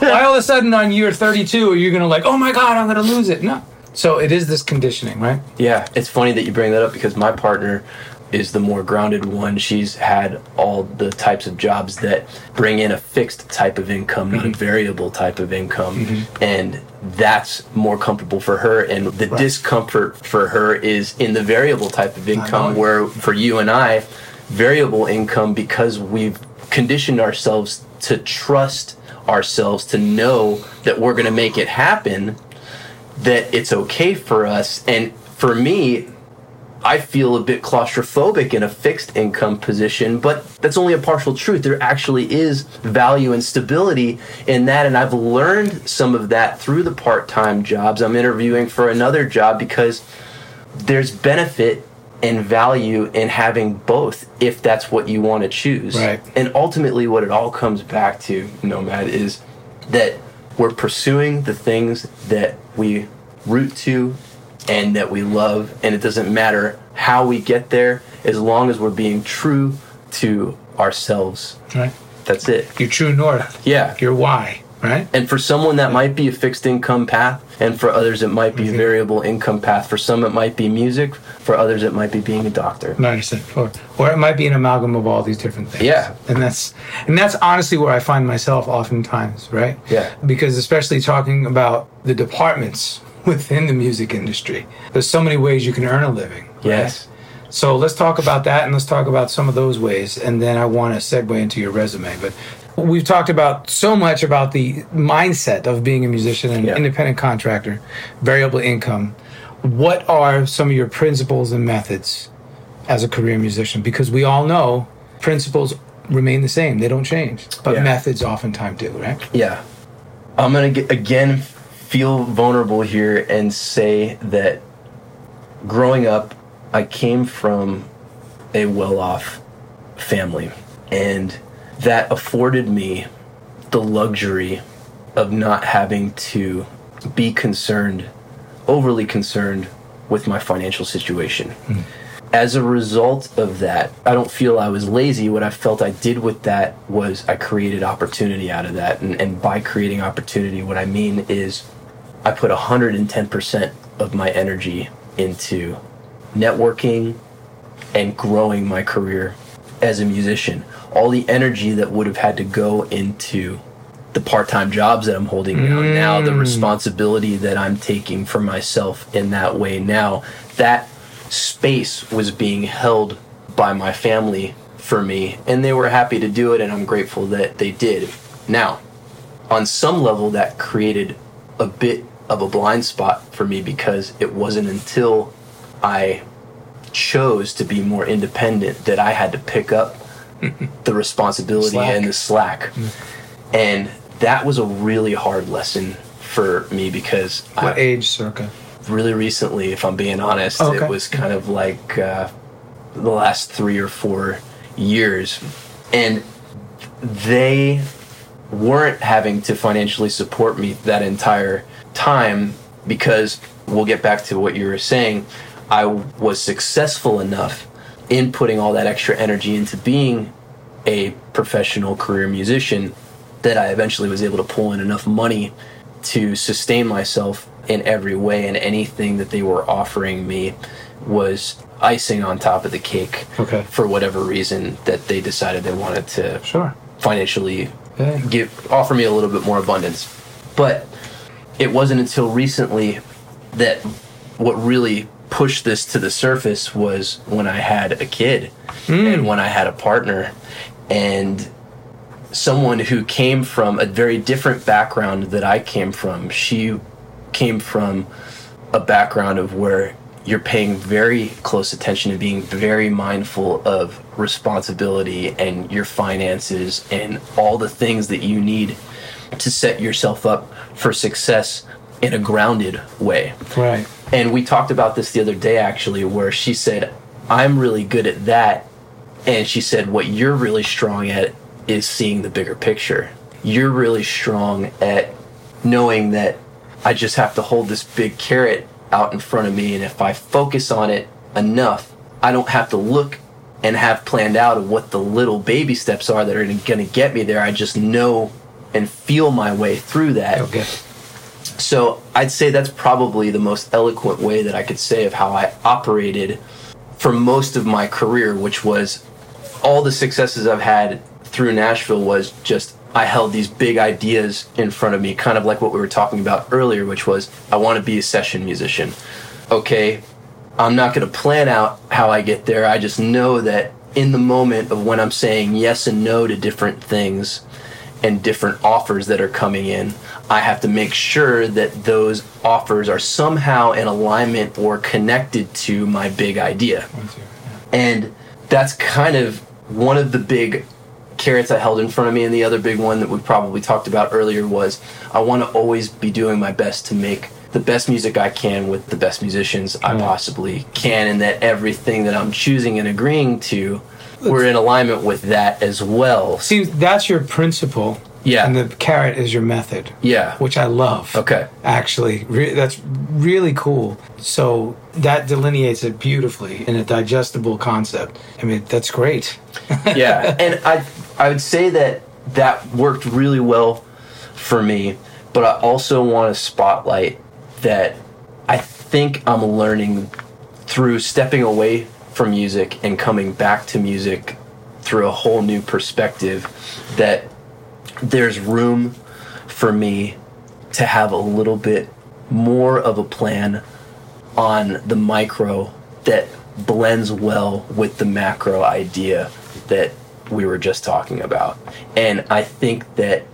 Why 0.00 0.24
all 0.24 0.34
of 0.34 0.38
a 0.38 0.42
sudden 0.42 0.74
on 0.74 0.92
year 0.92 1.12
32 1.12 1.70
are 1.70 1.76
you 1.76 1.90
going 1.90 2.02
to 2.02 2.08
like, 2.08 2.24
oh 2.24 2.36
my 2.36 2.52
God, 2.52 2.76
I'm 2.76 2.86
going 2.86 2.96
to 2.96 3.14
lose 3.14 3.28
it? 3.28 3.42
No. 3.42 3.62
So 3.94 4.18
it 4.20 4.30
is 4.30 4.46
this 4.46 4.62
conditioning, 4.62 5.18
right? 5.20 5.40
Yeah, 5.56 5.88
it's 5.94 6.08
funny 6.08 6.32
that 6.32 6.44
you 6.44 6.52
bring 6.52 6.72
that 6.72 6.82
up 6.82 6.92
because 6.92 7.16
my 7.16 7.32
partner 7.32 7.82
is 8.32 8.52
the 8.52 8.60
more 8.60 8.82
grounded 8.82 9.24
one. 9.24 9.56
She's 9.58 9.96
had 9.96 10.42
all 10.56 10.82
the 10.82 11.10
types 11.10 11.46
of 11.46 11.56
jobs 11.56 11.96
that 11.96 12.26
bring 12.54 12.78
in 12.78 12.92
a 12.92 12.98
fixed 12.98 13.48
type 13.48 13.78
of 13.78 13.90
income, 13.90 14.30
not 14.30 14.44
a 14.44 14.48
mm-hmm. 14.48 14.58
variable 14.58 15.10
type 15.10 15.38
of 15.38 15.52
income. 15.52 16.04
Mm-hmm. 16.04 16.44
And 16.44 16.80
that's 17.16 17.66
more 17.74 17.96
comfortable 17.96 18.40
for 18.40 18.58
her. 18.58 18.84
And 18.84 19.06
the 19.06 19.26
discomfort 19.26 20.16
for 20.26 20.48
her 20.48 20.74
is 20.74 21.18
in 21.18 21.32
the 21.32 21.42
variable 21.42 21.88
type 21.88 22.16
of 22.16 22.28
income, 22.28 22.76
where 22.76 23.06
for 23.06 23.32
you 23.32 23.58
and 23.58 23.70
I, 23.70 24.00
variable 24.48 25.06
income, 25.06 25.54
because 25.54 25.98
we've 25.98 26.38
conditioned 26.70 27.20
ourselves 27.20 27.84
to 28.00 28.18
trust 28.18 28.96
ourselves 29.28 29.84
to 29.86 29.98
know 29.98 30.64
that 30.84 30.98
we're 30.98 31.12
going 31.12 31.26
to 31.26 31.30
make 31.30 31.58
it 31.58 31.68
happen 31.68 32.36
that 33.18 33.52
it's 33.54 33.72
okay 33.72 34.14
for 34.14 34.46
us. 34.46 34.86
And 34.86 35.14
for 35.16 35.54
me, 35.54 36.08
I 36.84 37.00
feel 37.00 37.36
a 37.36 37.42
bit 37.42 37.62
claustrophobic 37.62 38.54
in 38.54 38.62
a 38.62 38.68
fixed 38.68 39.16
income 39.16 39.58
position, 39.58 40.20
but 40.20 40.46
that's 40.56 40.76
only 40.76 40.94
a 40.94 40.98
partial 40.98 41.34
truth. 41.34 41.62
There 41.62 41.82
actually 41.82 42.30
is 42.30 42.62
value 42.62 43.32
and 43.32 43.42
stability 43.42 44.18
in 44.46 44.66
that, 44.66 44.86
and 44.86 44.96
I've 44.96 45.12
learned 45.12 45.88
some 45.88 46.14
of 46.14 46.28
that 46.28 46.60
through 46.60 46.84
the 46.84 46.92
part 46.92 47.28
time 47.28 47.64
jobs. 47.64 48.00
I'm 48.00 48.14
interviewing 48.14 48.68
for 48.68 48.88
another 48.88 49.28
job 49.28 49.58
because 49.58 50.04
there's 50.76 51.10
benefit 51.10 51.84
and 52.22 52.44
value 52.44 53.04
in 53.14 53.28
having 53.28 53.74
both 53.74 54.28
if 54.42 54.60
that's 54.62 54.90
what 54.90 55.08
you 55.08 55.20
want 55.20 55.42
to 55.42 55.48
choose. 55.48 55.96
Right. 55.96 56.20
And 56.36 56.52
ultimately, 56.54 57.06
what 57.06 57.24
it 57.24 57.30
all 57.30 57.50
comes 57.50 57.82
back 57.82 58.20
to, 58.22 58.48
Nomad, 58.62 59.08
is 59.08 59.40
that 59.90 60.14
we're 60.56 60.72
pursuing 60.72 61.42
the 61.42 61.54
things 61.54 62.02
that 62.28 62.56
we 62.76 63.06
root 63.46 63.76
to 63.76 64.14
and 64.68 64.96
that 64.96 65.10
we 65.10 65.22
love, 65.22 65.76
and 65.82 65.94
it 65.94 66.02
doesn't 66.02 66.32
matter 66.32 66.78
how 66.94 67.26
we 67.26 67.40
get 67.40 67.70
there 67.70 68.02
as 68.24 68.40
long 68.40 68.70
as 68.70 68.78
we're 68.78 68.90
being 68.90 69.22
true 69.22 69.74
to 70.10 70.56
ourselves. 70.78 71.58
Right. 71.74 71.92
That's 72.24 72.48
it. 72.48 72.78
Your 72.78 72.88
true 72.88 73.14
north. 73.14 73.66
Yeah. 73.66 73.96
Your 74.00 74.14
why, 74.14 74.62
right? 74.82 75.08
And 75.14 75.28
for 75.28 75.38
someone 75.38 75.76
that 75.76 75.92
might 75.92 76.14
be 76.14 76.28
a 76.28 76.32
fixed 76.32 76.66
income 76.66 77.06
path, 77.06 77.42
and 77.60 77.78
for 77.80 77.90
others 77.90 78.22
it 78.22 78.28
might 78.28 78.54
be 78.54 78.64
a 78.64 78.66
mm-hmm. 78.66 78.76
variable 78.76 79.22
income 79.22 79.60
path. 79.60 79.88
For 79.88 79.96
some 79.96 80.24
it 80.24 80.30
might 80.30 80.56
be 80.56 80.68
music, 80.68 81.14
for 81.14 81.54
others 81.56 81.82
it 81.82 81.94
might 81.94 82.12
be 82.12 82.20
being 82.20 82.46
a 82.46 82.50
doctor. 82.50 82.94
Understand. 83.02 83.42
Or, 83.56 83.72
or 83.98 84.10
it 84.10 84.18
might 84.18 84.36
be 84.36 84.46
an 84.46 84.52
amalgam 84.52 84.94
of 84.94 85.06
all 85.06 85.22
these 85.22 85.38
different 85.38 85.70
things. 85.70 85.84
Yeah. 85.84 86.14
And 86.28 86.42
that's 86.42 86.74
and 87.06 87.16
that's 87.16 87.34
honestly 87.36 87.78
where 87.78 87.92
I 87.92 88.00
find 88.00 88.26
myself 88.26 88.68
oftentimes, 88.68 89.50
right? 89.50 89.78
Yeah. 89.88 90.14
Because 90.26 90.58
especially 90.58 91.00
talking 91.00 91.46
about 91.46 91.88
the 92.04 92.14
departments 92.14 93.00
within 93.24 93.66
the 93.66 93.72
music 93.72 94.14
industry, 94.14 94.66
there's 94.92 95.08
so 95.08 95.20
many 95.20 95.36
ways 95.36 95.66
you 95.66 95.72
can 95.72 95.84
earn 95.84 96.04
a 96.04 96.10
living. 96.10 96.46
right? 96.56 96.64
Yes. 96.64 97.08
So 97.50 97.76
let's 97.76 97.94
talk 97.94 98.18
about 98.18 98.44
that 98.44 98.64
and 98.64 98.72
let's 98.72 98.84
talk 98.84 99.06
about 99.06 99.30
some 99.30 99.48
of 99.48 99.54
those 99.54 99.78
ways. 99.78 100.18
And 100.18 100.40
then 100.42 100.56
I 100.58 100.66
want 100.66 100.94
to 100.94 101.00
segue 101.00 101.38
into 101.40 101.60
your 101.60 101.70
resume. 101.70 102.14
But 102.20 102.34
we've 102.76 103.04
talked 103.04 103.30
about 103.30 103.70
so 103.70 103.96
much 103.96 104.22
about 104.22 104.52
the 104.52 104.82
mindset 104.94 105.66
of 105.66 105.82
being 105.82 106.04
a 106.04 106.08
musician 106.08 106.50
and 106.50 106.66
Yeah. 106.66 106.76
independent 106.76 107.16
contractor, 107.16 107.80
variable 108.22 108.58
income. 108.58 109.14
What 109.62 110.08
are 110.08 110.46
some 110.46 110.68
of 110.68 110.74
your 110.76 110.88
principles 110.88 111.50
and 111.52 111.64
methods 111.64 112.28
as 112.86 113.02
a 113.02 113.08
career 113.08 113.38
musician? 113.38 113.80
Because 113.82 114.10
we 114.10 114.24
all 114.24 114.44
know 114.46 114.86
principles 115.20 115.74
remain 116.10 116.42
the 116.42 116.48
same, 116.48 116.78
they 116.78 116.88
don't 116.88 117.04
change. 117.04 117.46
But 117.64 117.76
Yeah. 117.76 117.82
methods 117.82 118.22
oftentimes 118.22 118.78
do, 118.78 118.90
right? 118.90 119.18
Yeah. 119.32 119.58
I'm 120.36 120.52
going 120.52 120.72
to 120.72 120.80
get 120.82 120.90
again 120.92 121.42
feel 121.88 122.24
vulnerable 122.24 122.82
here 122.82 123.24
and 123.30 123.52
say 123.52 124.18
that 124.20 124.60
growing 125.66 126.06
up, 126.06 126.34
I 126.70 126.82
came 126.82 127.24
from 127.24 127.88
a 128.52 128.66
well 128.66 129.00
off 129.00 129.40
family, 129.96 130.50
and 130.92 131.38
that 131.80 132.12
afforded 132.12 132.68
me 132.68 133.06
the 133.70 133.80
luxury 133.80 134.60
of 135.16 135.32
not 135.32 135.64
having 135.64 136.12
to 136.12 136.66
be 137.14 137.32
concerned, 137.32 138.10
overly 138.66 139.06
concerned 139.06 139.66
with 140.10 140.26
my 140.26 140.38
financial 140.38 140.84
situation. 140.84 141.52
Hmm. 141.52 141.80
As 142.34 142.54
a 142.54 142.62
result 142.62 143.38
of 143.38 143.60
that, 143.60 143.90
I 144.04 144.12
don't 144.12 144.30
feel 144.30 144.58
I 144.58 144.68
was 144.68 144.86
lazy. 144.86 145.30
What 145.30 145.42
I 145.42 145.48
felt 145.48 145.80
I 145.80 145.92
did 145.92 146.18
with 146.18 146.42
that 146.42 146.76
was 146.90 147.26
I 147.26 147.36
created 147.36 147.82
opportunity 147.82 148.50
out 148.50 148.66
of 148.66 148.74
that. 148.74 149.00
And, 149.00 149.18
and 149.18 149.40
by 149.40 149.60
creating 149.60 150.02
opportunity, 150.02 150.62
what 150.62 150.76
I 150.76 150.84
mean 150.84 151.24
is 151.30 151.64
I 152.24 152.32
put 152.32 152.50
110% 152.50 153.72
of 153.98 154.14
my 154.14 154.30
energy 154.30 154.88
into 155.16 155.76
networking 156.34 157.18
and 157.94 158.16
growing 158.16 158.66
my 158.66 158.82
career 158.82 159.34
as 159.80 160.00
a 160.00 160.04
musician. 160.04 160.64
All 160.92 161.10
the 161.10 161.28
energy 161.28 161.72
that 161.72 161.90
would 161.90 162.06
have 162.06 162.16
had 162.18 162.36
to 162.38 162.44
go 162.44 162.82
into 162.84 163.60
the 164.12 164.20
part-time 164.20 164.70
jobs 164.70 165.06
that 165.06 165.16
I'm 165.16 165.26
holding 165.26 165.56
down 165.64 165.94
now, 165.94 166.20
the 166.20 166.30
mm. 166.30 166.40
responsibility 166.40 167.36
that 167.36 167.56
I'm 167.56 167.76
taking 167.76 168.24
for 168.24 168.40
myself 168.40 169.14
in 169.14 169.30
that 169.30 169.56
way 169.56 169.78
now, 169.78 170.22
that 170.56 170.88
space 171.30 172.10
was 172.10 172.30
being 172.30 172.64
held 172.64 173.18
by 173.54 173.72
my 173.72 173.92
family 173.92 174.54
for 174.76 175.02
me 175.02 175.38
and 175.46 175.62
they 175.62 175.72
were 175.72 175.88
happy 175.88 176.18
to 176.18 176.28
do 176.28 176.54
it 176.54 176.60
and 176.60 176.72
I'm 176.72 176.84
grateful 176.84 177.26
that 177.26 177.58
they 177.58 177.70
did. 177.70 178.08
Now, 178.48 178.80
on 179.50 179.66
some 179.66 180.02
level 180.02 180.30
that 180.30 180.58
created 180.58 181.16
a 181.58 181.66
bit 181.66 182.04
of 182.28 182.42
a 182.42 182.48
blind 182.48 182.84
spot 182.84 183.34
for 183.34 183.44
me 183.46 183.62
because 183.62 184.12
it 184.20 184.32
wasn't 184.34 184.68
until 184.68 185.32
I 185.82 186.22
chose 186.92 187.52
to 187.54 187.64
be 187.64 187.80
more 187.82 188.06
independent 188.06 188.84
that 188.86 188.98
I 188.98 189.12
had 189.12 189.32
to 189.32 189.38
pick 189.38 189.72
up 189.72 189.96
the 190.84 190.94
responsibility 190.94 191.70
Slack. 191.70 191.94
and 191.96 192.06
the 192.06 192.12
slack. 192.12 192.70
And 193.52 193.90
that 194.20 194.44
was 194.44 194.58
a 194.58 194.64
really 194.64 195.14
hard 195.14 195.48
lesson 195.48 195.94
for 196.20 196.66
me 196.70 196.90
because 196.90 197.40
What 197.54 197.76
I, 197.76 197.80
age, 197.80 198.08
circa? 198.08 198.50
really 198.88 199.14
recently, 199.14 199.72
if 199.72 199.84
I'm 199.84 199.96
being 199.96 200.20
honest, 200.20 200.60
Okay. 200.60 200.84
it 200.84 200.88
was 200.88 201.08
kind 201.08 201.32
of 201.32 201.48
like 201.48 201.98
uh, 201.98 202.28
the 202.94 203.10
last 203.10 203.50
three 203.52 203.78
or 203.78 203.88
four 203.88 204.38
years. 204.76 205.40
And 205.92 206.22
they 207.02 207.82
weren't 208.50 209.00
having 209.00 209.42
to 209.42 209.54
financially 209.54 210.08
support 210.08 210.58
me 210.58 210.72
that 210.84 211.02
entire 211.02 211.64
time 211.94 212.54
because 212.86 213.40
we'll 213.66 213.84
get 213.84 214.02
back 214.02 214.24
to 214.24 214.38
what 214.38 214.56
you 214.56 214.66
were 214.66 214.78
saying. 214.78 215.26
I 215.70 215.84
was 215.86 216.40
successful 216.40 217.20
enough 217.20 217.66
in 218.08 218.32
putting 218.32 218.58
all 218.58 218.72
that 218.72 218.86
extra 218.86 219.14
energy 219.16 219.54
into 219.54 219.76
being 219.76 220.32
a 220.86 221.10
professional 221.34 221.94
career 221.94 222.26
musician 222.26 222.94
that 223.42 223.58
I 223.58 223.68
eventually 223.68 224.08
was 224.08 224.22
able 224.22 224.38
to 224.38 224.44
pull 224.44 224.72
in 224.72 224.80
enough 224.80 225.06
money 225.06 225.52
to 226.04 226.34
sustain 226.34 226.86
myself 226.86 227.48
in 227.68 227.82
every 227.82 228.16
way 228.16 228.48
and 228.48 228.56
anything 228.56 229.18
that 229.18 229.28
they 229.30 229.42
were 229.42 229.68
offering 229.68 230.26
me 230.26 230.54
was 231.06 231.62
icing 231.82 232.24
on 232.24 232.38
top 232.38 232.64
of 232.64 232.70
the 232.70 232.78
cake 232.78 233.26
Okay. 233.38 233.62
for 233.64 233.86
whatever 233.86 234.20
reason 234.20 234.78
that 234.86 235.06
they 235.06 235.20
decided 235.20 235.62
they 235.64 235.74
wanted 235.74 236.06
to 236.08 236.42
Sure. 236.42 236.74
financially. 236.98 237.68
Give 238.30 238.70
offer 238.70 238.94
me 238.94 239.04
a 239.04 239.10
little 239.10 239.30
bit 239.30 239.44
more 239.44 239.58
abundance. 239.58 240.14
But 240.56 240.86
it 241.58 241.72
wasn't 241.72 242.00
until 242.00 242.30
recently 242.30 243.00
that 243.52 243.78
what 244.38 244.54
really 244.54 245.08
pushed 245.30 245.64
this 245.64 245.84
to 245.92 245.98
the 245.98 246.10
surface 246.10 246.74
was 246.74 247.16
when 247.26 247.46
I 247.46 247.56
had 247.58 247.92
a 248.00 248.06
kid 248.06 248.50
and 248.88 249.26
when 249.26 249.38
I 249.38 249.48
had 249.48 249.66
a 249.66 249.72
partner 249.72 250.32
and 250.88 251.48
someone 252.32 252.78
who 252.78 253.04
came 253.04 253.42
from 253.44 253.78
a 253.78 253.84
very 253.84 254.18
different 254.18 254.64
background 254.64 255.24
that 255.24 255.44
I 255.44 255.58
came 255.58 255.92
from. 255.92 256.28
She 256.30 256.78
came 257.32 257.58
from 257.60 258.06
a 258.72 258.80
background 258.80 259.38
of 259.38 259.54
where 259.54 259.96
you're 260.24 260.38
paying 260.38 260.76
very 260.76 261.28
close 261.42 261.72
attention 261.72 262.10
and 262.10 262.20
being 262.20 262.42
very 262.42 262.90
mindful 262.90 263.66
of 263.66 264.02
responsibility 264.18 265.30
and 265.30 265.70
your 265.72 265.84
finances 265.84 266.86
and 266.90 267.20
all 267.36 267.58
the 267.58 267.68
things 267.68 268.08
that 268.08 268.22
you 268.22 268.40
need 268.40 268.76
to 269.38 269.50
set 269.50 269.80
yourself 269.80 270.26
up 270.26 270.52
for 270.74 270.92
success 270.92 271.66
in 272.02 272.14
a 272.14 272.18
grounded 272.18 272.80
way. 272.98 273.34
Right. 273.56 273.86
And 274.12 274.32
we 274.32 274.44
talked 274.44 274.70
about 274.70 274.96
this 274.96 275.12
the 275.12 275.20
other 275.20 275.34
day 275.34 275.58
actually, 275.58 276.04
where 276.04 276.32
she 276.32 276.54
said, 276.54 276.94
I'm 277.28 277.58
really 277.58 277.84
good 277.84 278.06
at 278.06 278.24
that. 278.26 278.66
And 279.26 279.46
she 279.46 279.60
said, 279.60 279.90
What 279.90 280.06
you're 280.06 280.34
really 280.34 280.62
strong 280.62 281.10
at 281.10 281.34
is 281.66 281.86
seeing 281.86 282.22
the 282.22 282.30
bigger 282.30 282.54
picture. 282.54 283.10
You're 283.42 283.70
really 283.70 284.04
strong 284.04 284.72
at 284.80 285.10
knowing 285.64 286.10
that 286.12 286.38
I 286.84 286.94
just 286.94 287.16
have 287.16 287.34
to 287.34 287.42
hold 287.42 287.68
this 287.68 287.84
big 287.84 288.16
carrot 288.18 288.66
out 288.92 289.12
in 289.12 289.20
front 289.20 289.48
of 289.48 289.54
me. 289.54 289.74
And 289.74 289.84
if 289.84 290.00
I 290.00 290.12
focus 290.12 290.70
on 290.70 290.90
it 290.90 291.08
enough, 291.36 291.94
I 292.22 292.32
don't 292.32 292.48
have 292.48 292.70
to 292.70 292.76
look 292.76 293.18
and 293.62 293.76
have 293.76 294.04
planned 294.04 294.36
out 294.36 294.56
of 294.56 294.70
what 294.70 294.90
the 294.90 294.98
little 294.98 295.38
baby 295.38 295.74
steps 295.74 296.08
are 296.08 296.24
that 296.24 296.36
are 296.36 296.44
going 296.44 296.86
to 296.86 296.92
get 296.92 297.14
me 297.14 297.22
there. 297.22 297.40
I 297.40 297.50
just 297.50 297.76
know 297.76 298.32
and 298.74 298.88
feel 298.88 299.30
my 299.30 299.54
way 299.54 299.76
through 299.76 300.14
that. 300.14 300.40
Okay. 300.42 300.64
So 301.58 302.02
I'd 302.14 302.30
say 302.30 302.50
that's 302.50 302.70
probably 302.70 303.30
the 303.30 303.38
most 303.38 303.72
eloquent 303.74 304.20
way 304.20 304.42
that 304.42 304.54
I 304.54 304.62
could 304.62 304.78
say 304.78 305.06
of 305.06 305.14
how 305.14 305.32
I 305.32 305.52
operated 305.64 306.38
for 306.98 307.12
most 307.12 307.56
of 307.56 307.66
my 307.66 307.86
career, 307.86 308.34
which 308.36 308.64
was 308.64 309.04
all 309.62 309.82
the 309.82 309.92
successes 309.92 310.46
I've 310.46 310.60
had 310.60 311.02
through 311.24 311.52
Nashville 311.52 312.02
was 312.02 312.32
just 312.42 312.76
I 312.98 313.04
held 313.04 313.32
these 313.32 313.46
big 313.46 313.78
ideas 313.78 314.48
in 314.56 314.72
front 314.72 314.96
of 314.96 315.00
me, 315.00 315.14
kind 315.14 315.38
of 315.38 315.44
like 315.44 315.60
what 315.60 315.72
we 315.72 315.78
were 315.78 315.86
talking 315.86 316.18
about 316.18 316.48
earlier, 316.50 316.84
which 316.84 317.06
was 317.06 317.30
I 317.48 317.54
want 317.54 317.78
to 317.78 317.82
be 317.82 317.98
a 317.98 318.02
session 318.02 318.44
musician. 318.44 318.92
Okay, 319.52 320.02
I'm 320.58 320.74
not 320.74 320.96
going 320.96 321.06
to 321.06 321.12
plan 321.12 321.48
out 321.48 321.78
how 321.92 322.10
I 322.10 322.22
get 322.22 322.44
there. 322.44 322.66
I 322.66 322.78
just 322.78 322.98
know 322.98 323.40
that 323.40 323.72
in 323.94 324.10
the 324.10 324.18
moment 324.18 324.72
of 324.72 324.84
when 324.84 324.98
I'm 324.98 325.12
saying 325.12 325.54
yes 325.54 325.86
and 325.86 326.02
no 326.02 326.26
to 326.26 326.36
different 326.36 326.82
things 326.82 327.42
and 328.02 328.20
different 328.20 328.64
offers 328.64 329.06
that 329.06 329.20
are 329.20 329.28
coming 329.28 329.66
in, 329.66 329.94
I 330.28 330.40
have 330.40 330.60
to 330.62 330.68
make 330.68 330.92
sure 330.92 331.46
that 331.46 331.84
those 331.84 332.24
offers 332.44 332.88
are 332.88 332.98
somehow 332.98 333.70
in 333.70 333.86
alignment 333.86 334.58
or 334.58 334.76
connected 334.76 335.54
to 335.54 335.86
my 335.86 336.08
big 336.08 336.36
idea. 336.36 336.88
And 337.72 338.12
that's 338.48 338.72
kind 338.72 339.14
of 339.14 339.38
one 339.70 339.96
of 339.96 340.10
the 340.10 340.18
big 340.18 340.64
carrots 341.18 341.50
I 341.50 341.58
held 341.58 341.80
in 341.80 341.88
front 341.88 342.08
of 342.08 342.14
me. 342.14 342.24
And 342.24 342.32
the 342.32 342.44
other 342.44 342.58
big 342.58 342.78
one 342.78 343.00
that 343.00 343.08
we 343.08 343.18
probably 343.18 343.60
talked 343.60 343.88
about 343.88 344.12
earlier 344.12 344.46
was 344.46 344.80
I 345.12 345.20
want 345.20 345.42
to 345.42 345.50
always 345.50 345.88
be 345.88 346.10
doing 346.10 346.38
my 346.38 346.52
best 346.52 346.86
to 346.86 346.94
make 346.94 347.28
the 347.52 347.60
best 347.60 347.88
music 347.88 348.16
I 348.16 348.30
can 348.30 348.68
with 348.68 348.86
the 348.86 348.96
best 348.96 349.22
musicians 349.22 349.76
I 349.76 349.94
mm. 349.94 350.00
possibly 350.00 350.66
can, 350.74 351.06
and 351.06 351.20
that 351.20 351.42
everything 351.42 352.04
that 352.04 352.14
I'm 352.14 352.30
choosing 352.30 352.78
and 352.78 352.86
agreeing 352.86 353.40
to, 353.40 353.80
we're 354.20 354.44
in 354.44 354.56
alignment 354.56 355.02
with 355.02 355.22
that 355.22 355.62
as 355.62 355.82
well. 355.82 356.38
See, 356.38 356.64
that's 356.64 357.08
your 357.08 357.20
principle. 357.20 358.00
Yeah. 358.24 358.46
And 358.46 358.56
the 358.56 358.74
carrot 358.76 359.16
is 359.16 359.32
your 359.32 359.42
method. 359.42 359.92
Yeah. 360.02 360.36
Which 360.38 360.58
I 360.58 360.66
love. 360.66 361.14
Okay. 361.16 361.48
Actually, 361.64 362.24
Re- 362.24 362.52
that's 362.52 362.78
really 363.10 363.54
cool. 363.54 363.96
So 364.18 364.76
that 364.94 365.28
delineates 365.28 365.84
it 365.84 365.98
beautifully 365.98 366.68
in 366.68 366.76
a 366.76 366.84
digestible 366.84 367.56
concept. 367.56 368.18
I 368.42 368.44
mean, 368.44 368.64
that's 368.68 368.90
great. 368.90 369.38
yeah, 369.86 370.36
and 370.38 370.60
I 370.64 370.84
I 371.18 371.28
would 371.28 371.40
say 371.40 371.68
that 371.70 372.02
that 372.34 372.66
worked 372.68 373.04
really 373.04 373.40
well 373.40 373.84
for 374.34 374.62
me, 374.62 374.96
but 375.32 375.44
I 375.44 375.58
also 375.60 376.02
want 376.02 376.32
to 376.32 376.40
spotlight 376.40 377.20
that 377.62 377.96
I 378.48 378.58
think 378.58 379.22
I'm 379.26 379.44
learning 379.44 380.10
through 380.66 381.00
stepping 381.00 381.42
away 381.42 381.88
from 382.12 382.30
music 382.30 382.82
and 382.84 382.98
coming 382.98 383.32
back 383.32 383.66
to 383.66 383.78
music 383.78 384.36
through 384.82 385.08
a 385.08 385.10
whole 385.10 385.42
new 385.42 385.60
perspective 385.60 386.46
that 386.96 387.24
there's 388.02 388.38
room 388.38 388.92
for 389.48 389.72
me 389.72 390.16
to 390.72 390.86
have 390.86 391.10
a 391.10 391.16
little 391.16 391.56
bit 391.56 391.88
more 392.30 392.78
of 392.78 392.96
a 392.96 393.04
plan 393.04 393.62
on 394.36 394.80
the 394.86 394.96
micro 394.96 395.72
that 396.04 396.28
blends 396.56 397.10
well 397.10 397.66
with 397.74 397.98
the 397.98 398.04
macro 398.04 398.62
idea 398.62 399.30
that 399.66 399.90
we 400.30 400.46
were 400.46 400.58
just 400.58 400.84
talking 400.84 401.20
about. 401.20 401.58
And 401.96 402.24
I 402.30 402.42
think 402.42 402.94
that 402.96 403.24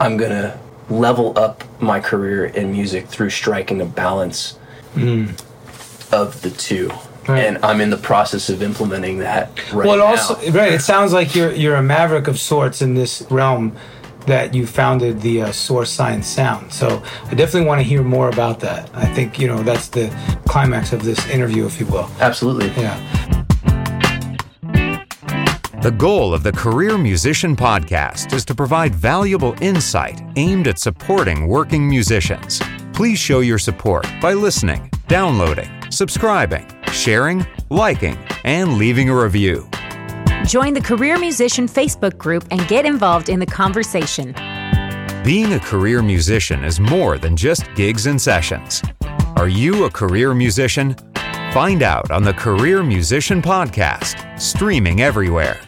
I'm 0.00 0.16
going 0.16 0.30
to 0.30 0.58
level 0.88 1.38
up 1.38 1.64
my 1.80 2.00
career 2.00 2.46
in 2.46 2.72
music 2.72 3.06
through 3.06 3.30
striking 3.30 3.80
a 3.80 3.86
balance 3.86 4.58
of 6.12 6.40
the 6.42 6.50
two. 6.50 6.90
Right. 7.28 7.44
And 7.44 7.64
I'm 7.64 7.80
in 7.80 7.90
the 7.90 7.96
process 7.96 8.50
of 8.50 8.62
implementing 8.62 9.18
that 9.18 9.48
right 9.72 9.86
well, 9.86 9.94
it 9.94 9.98
now. 9.98 10.06
also 10.06 10.34
right. 10.50 10.72
It 10.72 10.80
sounds 10.80 11.12
like 11.12 11.36
you're 11.36 11.52
you're 11.52 11.76
a 11.76 11.82
maverick 11.82 12.26
of 12.26 12.36
sorts 12.38 12.82
in 12.82 12.94
this 12.94 13.22
realm 13.30 13.76
that 14.26 14.54
you 14.54 14.66
founded 14.66 15.20
the 15.20 15.42
uh, 15.42 15.52
Source 15.52 15.90
Science 15.90 16.26
Sound. 16.26 16.72
So 16.72 17.02
I 17.26 17.34
definitely 17.34 17.66
want 17.66 17.80
to 17.80 17.84
hear 17.84 18.02
more 18.02 18.28
about 18.28 18.58
that. 18.60 18.90
I 18.92 19.06
think 19.06 19.38
you 19.38 19.46
know 19.46 19.62
that's 19.62 19.88
the 19.88 20.08
climax 20.48 20.92
of 20.92 21.04
this 21.04 21.24
interview, 21.28 21.64
if 21.64 21.78
you 21.78 21.86
will. 21.86 22.10
Absolutely. 22.18 22.68
Yeah. 22.80 23.41
The 25.82 25.90
goal 25.90 26.32
of 26.32 26.44
the 26.44 26.52
Career 26.52 26.96
Musician 26.96 27.56
Podcast 27.56 28.32
is 28.34 28.44
to 28.44 28.54
provide 28.54 28.94
valuable 28.94 29.56
insight 29.60 30.22
aimed 30.36 30.68
at 30.68 30.78
supporting 30.78 31.48
working 31.48 31.88
musicians. 31.88 32.62
Please 32.92 33.18
show 33.18 33.40
your 33.40 33.58
support 33.58 34.06
by 34.20 34.32
listening, 34.32 34.88
downloading, 35.08 35.68
subscribing, 35.90 36.64
sharing, 36.92 37.44
liking, 37.68 38.16
and 38.44 38.78
leaving 38.78 39.08
a 39.08 39.16
review. 39.24 39.68
Join 40.46 40.72
the 40.72 40.80
Career 40.80 41.18
Musician 41.18 41.66
Facebook 41.66 42.16
group 42.16 42.44
and 42.52 42.64
get 42.68 42.86
involved 42.86 43.28
in 43.28 43.40
the 43.40 43.46
conversation. 43.46 44.34
Being 45.24 45.54
a 45.54 45.58
career 45.58 46.00
musician 46.00 46.62
is 46.62 46.78
more 46.78 47.18
than 47.18 47.36
just 47.36 47.64
gigs 47.74 48.06
and 48.06 48.22
sessions. 48.22 48.82
Are 49.34 49.48
you 49.48 49.86
a 49.86 49.90
career 49.90 50.32
musician? 50.32 50.94
Find 51.52 51.82
out 51.82 52.12
on 52.12 52.22
the 52.22 52.34
Career 52.34 52.84
Musician 52.84 53.42
Podcast, 53.42 54.40
streaming 54.40 55.00
everywhere. 55.00 55.60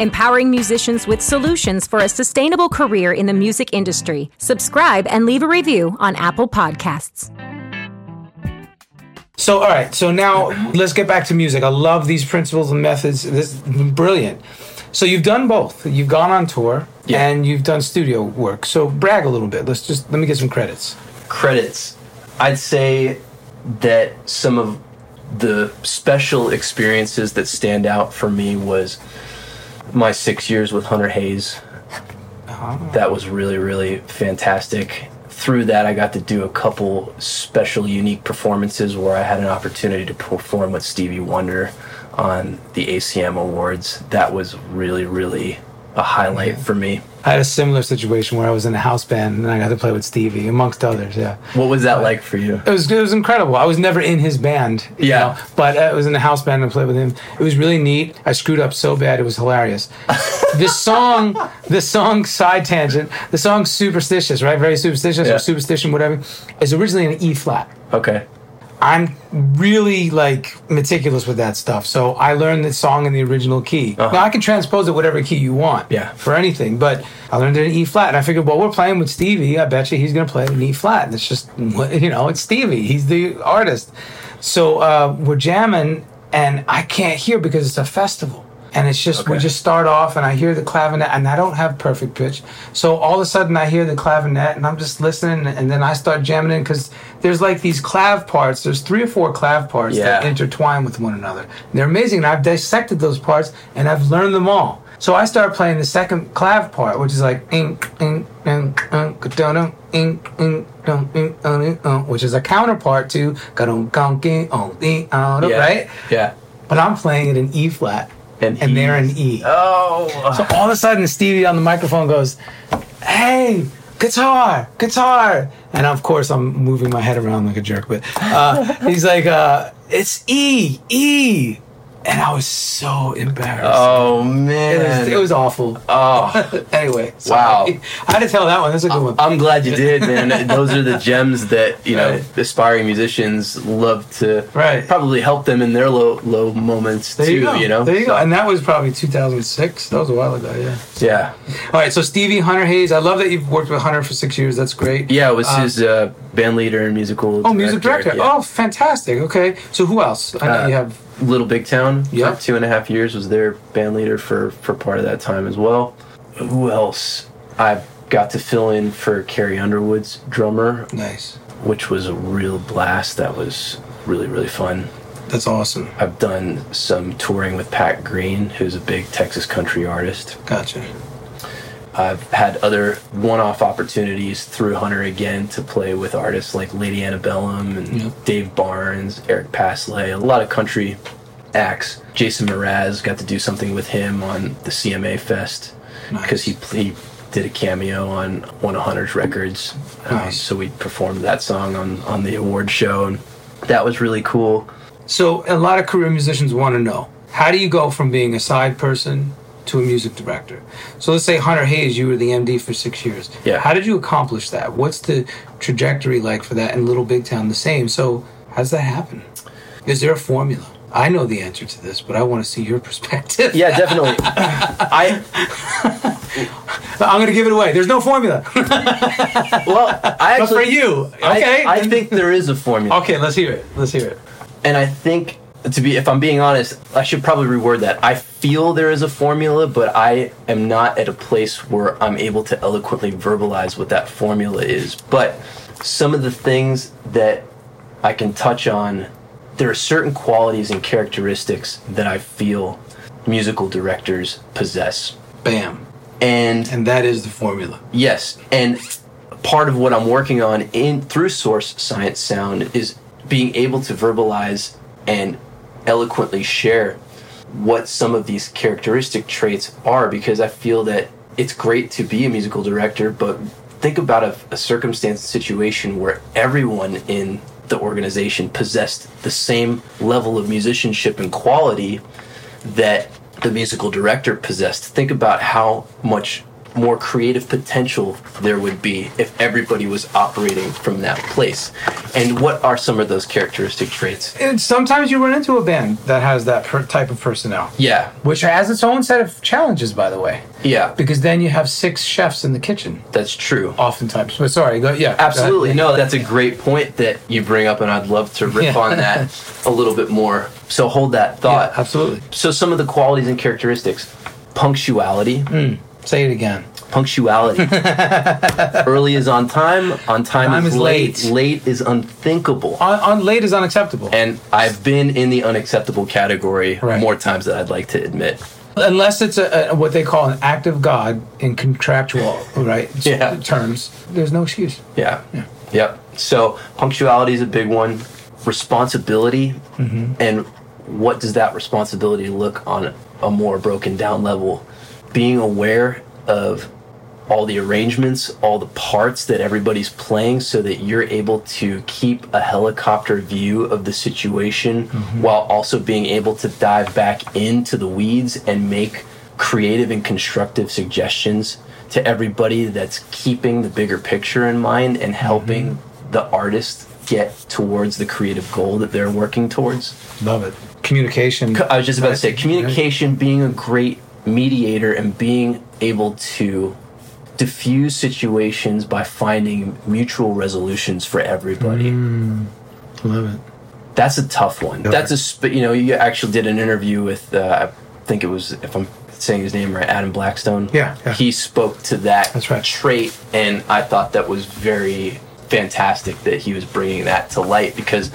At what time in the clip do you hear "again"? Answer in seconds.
185.02-185.48, 316.32-316.64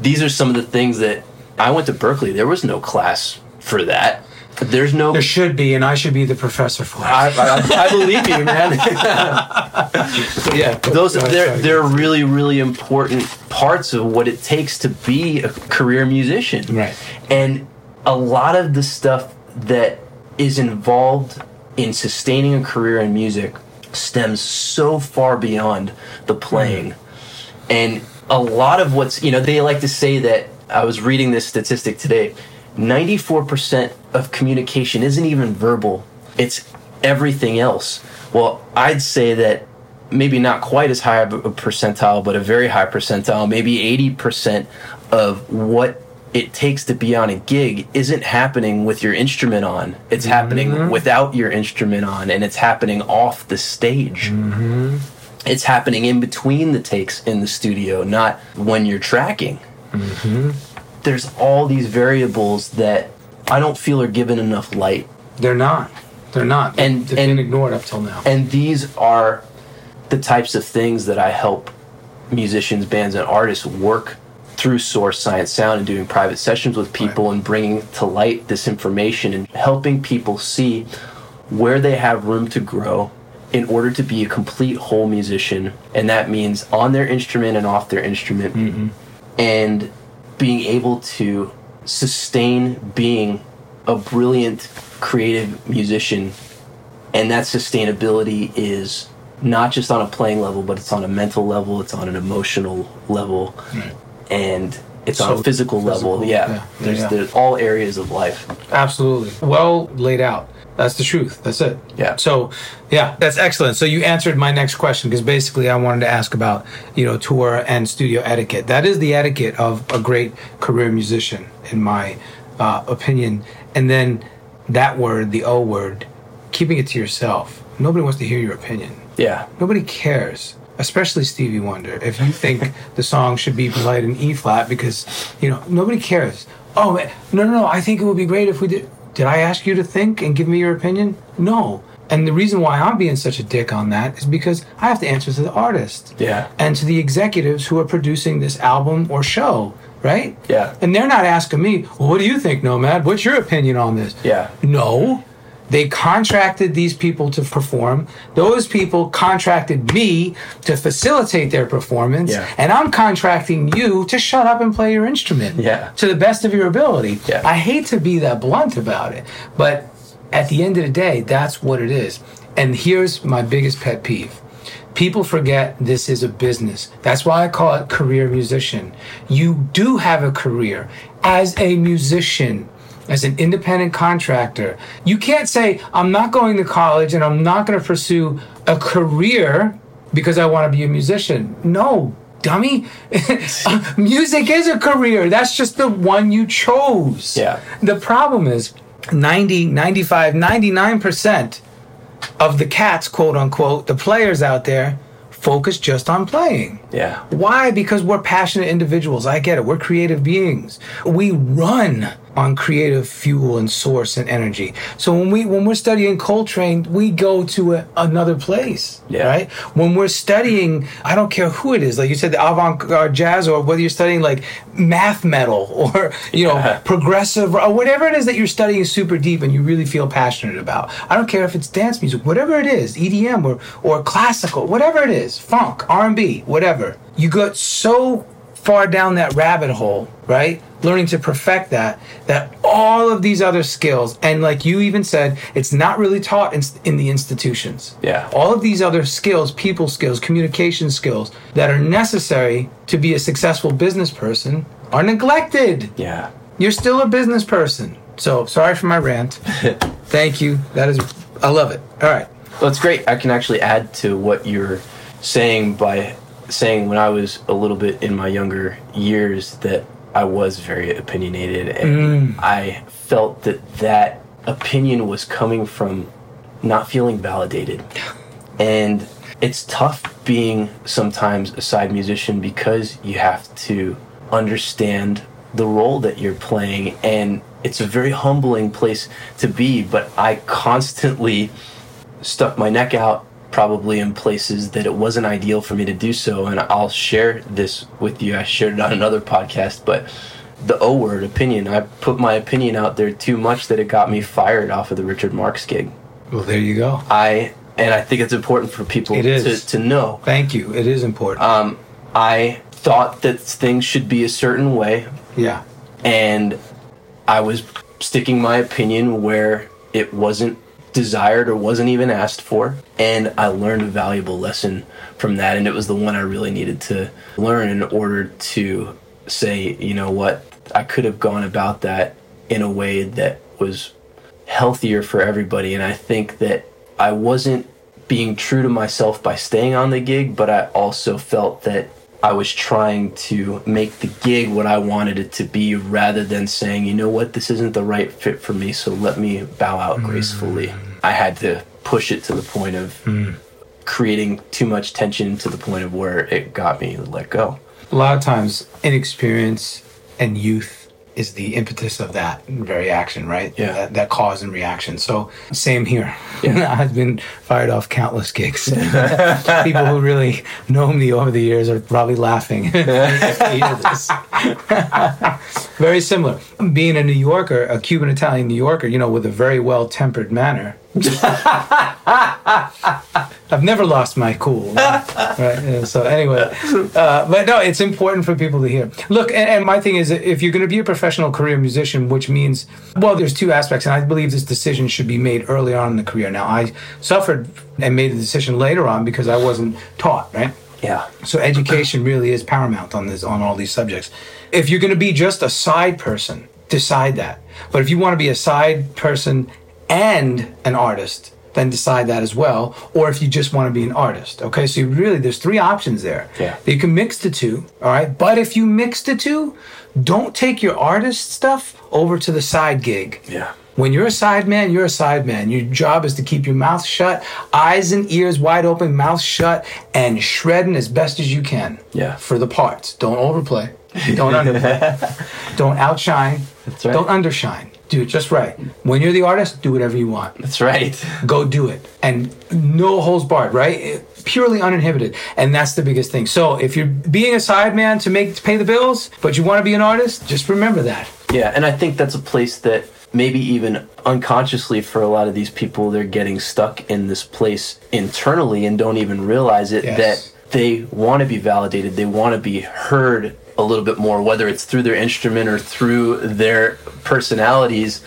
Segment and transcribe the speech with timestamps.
[0.00, 1.24] these are some of the things that
[1.58, 4.24] I went to Berklee there was no class for that.
[4.60, 7.06] There's no There should be, and I should be the professor for it.
[7.06, 8.72] I, I, I believe you, man.
[10.54, 15.48] yeah, Those they're they're really really important parts of what it takes to be a
[15.48, 16.64] career musician.
[16.74, 16.94] Right.
[17.30, 17.66] And
[18.04, 19.98] a lot of the stuff that
[20.38, 21.42] is involved
[21.76, 23.54] in sustaining a career in music
[23.92, 25.92] stems so far beyond
[26.26, 26.90] the playing.
[26.90, 27.72] Mm-hmm.
[27.72, 31.30] And a lot of what's, you know, they like to say that I was reading
[31.30, 32.34] this statistic today
[32.80, 36.04] 94% of communication isn't even verbal,
[36.38, 36.68] it's
[37.02, 38.02] everything else.
[38.32, 39.66] Well, I'd say that
[40.10, 43.76] maybe not quite as high of a percentile, but a very high percentile, maybe
[44.16, 44.66] 80%
[45.12, 46.02] of what
[46.32, 49.96] it takes to be on a gig isn't happening with your instrument on.
[50.10, 50.32] It's mm-hmm.
[50.32, 54.98] happening without your instrument on, and it's happening off the stage mm-hmm.
[55.44, 59.58] it's happening in between the takes in the studio, not when you're tracking.
[59.92, 60.50] Mm-hmm.
[61.02, 63.10] There's all these variables that
[63.50, 65.08] I don't feel are given enough light.
[65.36, 65.90] They're not.
[66.32, 66.78] They're not.
[66.78, 68.22] And- they've been ignored up till now.
[68.24, 69.42] And these are
[70.10, 71.70] the types of things that I help
[72.30, 74.16] musicians, bands, and artists work
[74.56, 78.68] through Source Science Sound and doing private sessions with people and bringing to light this
[78.68, 80.84] information and helping people see
[81.48, 83.10] where they have room to grow
[83.52, 85.72] in order to be a complete whole musician.
[85.94, 88.54] And that means on their instrument and off their instrument.
[88.54, 88.88] Mm-hmm.
[89.38, 89.90] And
[90.40, 91.52] being able to
[91.84, 93.44] sustain being
[93.86, 94.68] a brilliant
[95.00, 96.32] creative musician
[97.12, 99.08] and that sustainability is
[99.42, 102.16] not just on a playing level but it's on a mental level it's on an
[102.16, 103.80] emotional level hmm.
[104.32, 107.08] and it's on a physical, level yeah, yeah, There's, yeah.
[107.08, 109.32] there's all areas of life Absolutely.
[109.46, 110.48] Well laid out.
[110.80, 111.42] That's the truth.
[111.42, 111.76] That's it.
[111.98, 112.16] Yeah.
[112.16, 112.52] So,
[112.90, 113.76] yeah, that's excellent.
[113.76, 116.64] So you answered my next question because basically I wanted to ask about,
[116.96, 118.66] you know, tour and studio etiquette.
[118.66, 122.16] That is the etiquette of a great career musician, in my
[122.58, 123.44] uh, opinion.
[123.74, 124.24] And then
[124.70, 126.06] that word, the O word,
[126.50, 127.62] keeping it to yourself.
[127.78, 128.98] Nobody wants to hear your opinion.
[129.18, 132.02] yeah Nobody cares, especially Stevie Wonder.
[132.02, 135.04] If you think the song should be played in E flat, because
[135.42, 136.46] you know nobody cares.
[136.74, 137.66] Oh man, no, no, no!
[137.66, 138.88] I think it would be great if we did.
[139.20, 141.14] Did I ask you to think and give me your opinion?
[141.36, 141.84] No.
[142.08, 144.98] And the reason why I'm being such a dick on that is because I have
[145.00, 146.14] to answer to the artist.
[146.18, 146.50] Yeah.
[146.58, 150.38] And to the executives who are producing this album or show, right?
[150.48, 150.74] Yeah.
[150.80, 153.04] And they're not asking me, well, what do you think, Nomad?
[153.04, 154.14] What's your opinion on this?
[154.24, 154.50] Yeah.
[154.62, 155.22] No.
[155.70, 158.06] They contracted these people to perform.
[158.34, 162.32] Those people contracted me to facilitate their performance.
[162.32, 162.46] Yeah.
[162.58, 165.90] And I'm contracting you to shut up and play your instrument Yeah.
[165.96, 167.20] to the best of your ability.
[167.28, 167.42] Yeah.
[167.44, 169.24] I hate to be that blunt about it,
[169.56, 169.86] but
[170.32, 172.20] at the end of the day, that's what it is.
[172.56, 174.40] And here's my biggest pet peeve.
[174.94, 176.90] People forget this is a business.
[177.02, 178.92] That's why I call it career musician.
[179.28, 180.88] You do have a career
[181.22, 182.68] as a musician,
[183.10, 184.78] as an independent contractor.
[185.04, 188.76] You can't say, I'm not going to college and I'm not going to pursue a
[188.78, 189.78] career
[190.14, 191.56] because I want to be a musician.
[191.62, 192.86] No, dummy.
[193.66, 195.28] Uh, music is a career.
[195.28, 197.36] That's just the one you chose.
[197.36, 197.60] Yeah.
[197.82, 198.72] The problem is
[199.12, 201.60] 90, 95, 99%
[202.38, 204.98] of the cats, quote unquote, the players out there,
[205.30, 206.80] focus just on playing.
[206.92, 207.24] Yeah.
[207.30, 207.70] Why?
[207.70, 209.26] Because we're passionate individuals.
[209.26, 209.64] I get it.
[209.64, 210.78] We're creative beings.
[211.04, 214.72] We run on creative fuel and source and energy.
[214.96, 219.26] So when we when we're studying Coltrane, we go to a, another place, Yeah.
[219.26, 219.50] right?
[219.74, 223.48] When we're studying, I don't care who it is, like you said, the avant-garde jazz,
[223.48, 226.78] or whether you're studying like math metal or you know Yeah.
[226.84, 230.56] progressive or whatever it is that you're studying super deep and you really feel passionate
[230.58, 230.90] about.
[231.10, 235.00] I don't care if it's dance music, whatever it is, EDM or or classical, whatever
[235.02, 236.96] it is, funk, R&B, whatever.
[237.16, 238.24] You got so
[238.62, 240.62] far down that rabbit hole, right?
[240.82, 245.38] Learning to perfect that, that all of these other skills, and like you even said,
[245.54, 247.96] it's not really taught in, in the institutions.
[248.02, 248.30] Yeah.
[248.34, 253.18] All of these other skills, people skills, communication skills that are necessary to be a
[253.18, 255.90] successful business person are neglected.
[255.96, 256.30] Yeah.
[256.58, 257.96] You're still a business person.
[258.16, 259.34] So sorry for my rant.
[260.04, 260.58] Thank you.
[260.74, 260.98] That is,
[261.42, 261.80] I love it.
[262.02, 262.28] All right.
[262.60, 263.08] Well, it's great.
[263.08, 264.80] I can actually add to what you're
[265.22, 266.16] saying by
[266.50, 269.84] saying when I was a little bit in my younger years that
[270.14, 272.38] I was very opinionated and mm.
[272.38, 276.10] I felt that that opinion was coming from
[276.62, 277.84] not feeling validated.
[278.58, 279.08] And
[279.40, 283.96] it's tough being sometimes a side musician because you have to
[284.30, 285.22] understand
[285.54, 290.36] the role that you're playing and it's a very humbling place to be but I
[290.46, 291.50] constantly
[292.22, 296.12] stuck my neck out probably in places that it wasn't ideal for me to do
[296.12, 300.08] so and I'll share this with you I shared it on another podcast but
[300.64, 304.10] the O word opinion I put my opinion out there too much that it got
[304.10, 305.90] me fired off of the Richard Marx gig
[306.32, 307.00] Well, there you go.
[307.10, 309.64] I and I think it's important for people It is.
[309.66, 310.74] to, to know Thank you.
[310.74, 311.42] It is important.
[311.44, 311.78] um,
[312.14, 315.64] I thought that things should be a certain way yeah.
[316.04, 316.58] and
[317.26, 317.62] I was
[318.00, 320.58] sticking my opinion where it wasn't
[320.92, 322.76] desired or wasn't even asked for.
[322.98, 324.86] And I learned a valuable lesson
[325.16, 325.56] from that.
[325.56, 329.94] And it was the one I really needed to learn in order to say, you
[329.94, 332.16] know what, I could have gone about that
[332.48, 333.92] in a way that was
[334.46, 335.74] healthier for everybody.
[335.74, 336.64] And I think that
[336.98, 337.66] I wasn't
[338.08, 341.88] being true to myself by staying on the gig, but I also felt that
[342.22, 346.46] I was trying to make the gig what I wanted it to be rather than
[346.46, 349.78] saying, you know what, this isn't the right fit for me, so let me bow
[349.78, 350.04] out mm.
[350.04, 350.72] gracefully.
[351.02, 353.34] I had to push it to the point of mm.
[353.86, 357.58] creating too much tension to the point of where it got me to let go.
[357.90, 359.82] A lot of times, inexperience
[360.18, 360.79] and youth
[361.16, 363.52] is the impetus of that very action, right?
[363.58, 363.72] Yeah.
[363.72, 364.98] That, that cause and reaction.
[364.98, 366.14] So, same here.
[366.42, 366.76] Yeah.
[366.78, 368.72] I've been fired off countless gigs.
[368.72, 372.70] Uh, people who really know me over the years are probably laughing.
[372.72, 374.10] if they hear this.
[375.76, 376.40] very similar.
[376.72, 379.88] Being a New Yorker, a Cuban Italian New Yorker, you know, with a very well
[379.88, 380.76] tempered manner.
[383.52, 384.72] I've never lost my cool.
[384.74, 385.82] right?
[385.84, 386.52] So anyway,
[386.94, 388.90] uh, but no, it's important for people to hear.
[389.08, 392.08] Look, and, and my thing is, if you're going to be a professional career musician,
[392.08, 392.66] which means,
[392.96, 395.96] well, there's two aspects, and I believe this decision should be made early on in
[395.96, 396.30] the career.
[396.30, 400.52] Now, I suffered and made the decision later on because I wasn't taught, right?
[400.82, 401.08] Yeah.
[401.24, 404.10] So education really is paramount on this on all these subjects.
[404.50, 407.40] If you're going to be just a side person, decide that.
[407.70, 409.50] But if you want to be a side person
[409.90, 412.74] and an artist, then decide that as well.
[412.94, 414.66] Or if you just want to be an artist, okay.
[414.66, 416.30] So you really, there's three options there.
[416.38, 416.56] Yeah.
[416.64, 418.16] You can mix the two, all right.
[418.16, 419.56] But if you mix the two,
[420.02, 423.20] don't take your artist stuff over to the side gig.
[423.28, 423.52] Yeah.
[423.76, 425.50] When you're a side man, you're a side man.
[425.50, 429.64] Your job is to keep your mouth shut, eyes and ears wide open, mouth shut,
[429.94, 431.78] and shredding as best as you can.
[431.92, 432.16] Yeah.
[432.16, 432.94] For the parts.
[432.94, 433.74] Don't overplay.
[434.14, 435.56] Don't underplay.
[435.56, 436.42] Don't outshine.
[436.66, 436.92] That's right.
[436.92, 437.69] Don't undershine.
[437.90, 438.56] Do it just right.
[438.84, 440.36] When you're the artist, do whatever you want.
[440.38, 440.94] That's right.
[441.26, 441.86] Go do it.
[442.02, 444.02] And no holds barred, right?
[444.24, 445.16] Purely uninhibited.
[445.36, 446.26] And that's the biggest thing.
[446.26, 449.42] So if you're being a side man to make to pay the bills, but you
[449.42, 451.08] want to be an artist, just remember that.
[451.32, 455.34] Yeah, and I think that's a place that maybe even unconsciously for a lot of
[455.34, 459.98] these people, they're getting stuck in this place internally and don't even realize it Yes.
[459.98, 464.22] that they want to be validated, they want to be heard a little bit more,
[464.22, 468.02] whether it's through their instrument or through their personalities.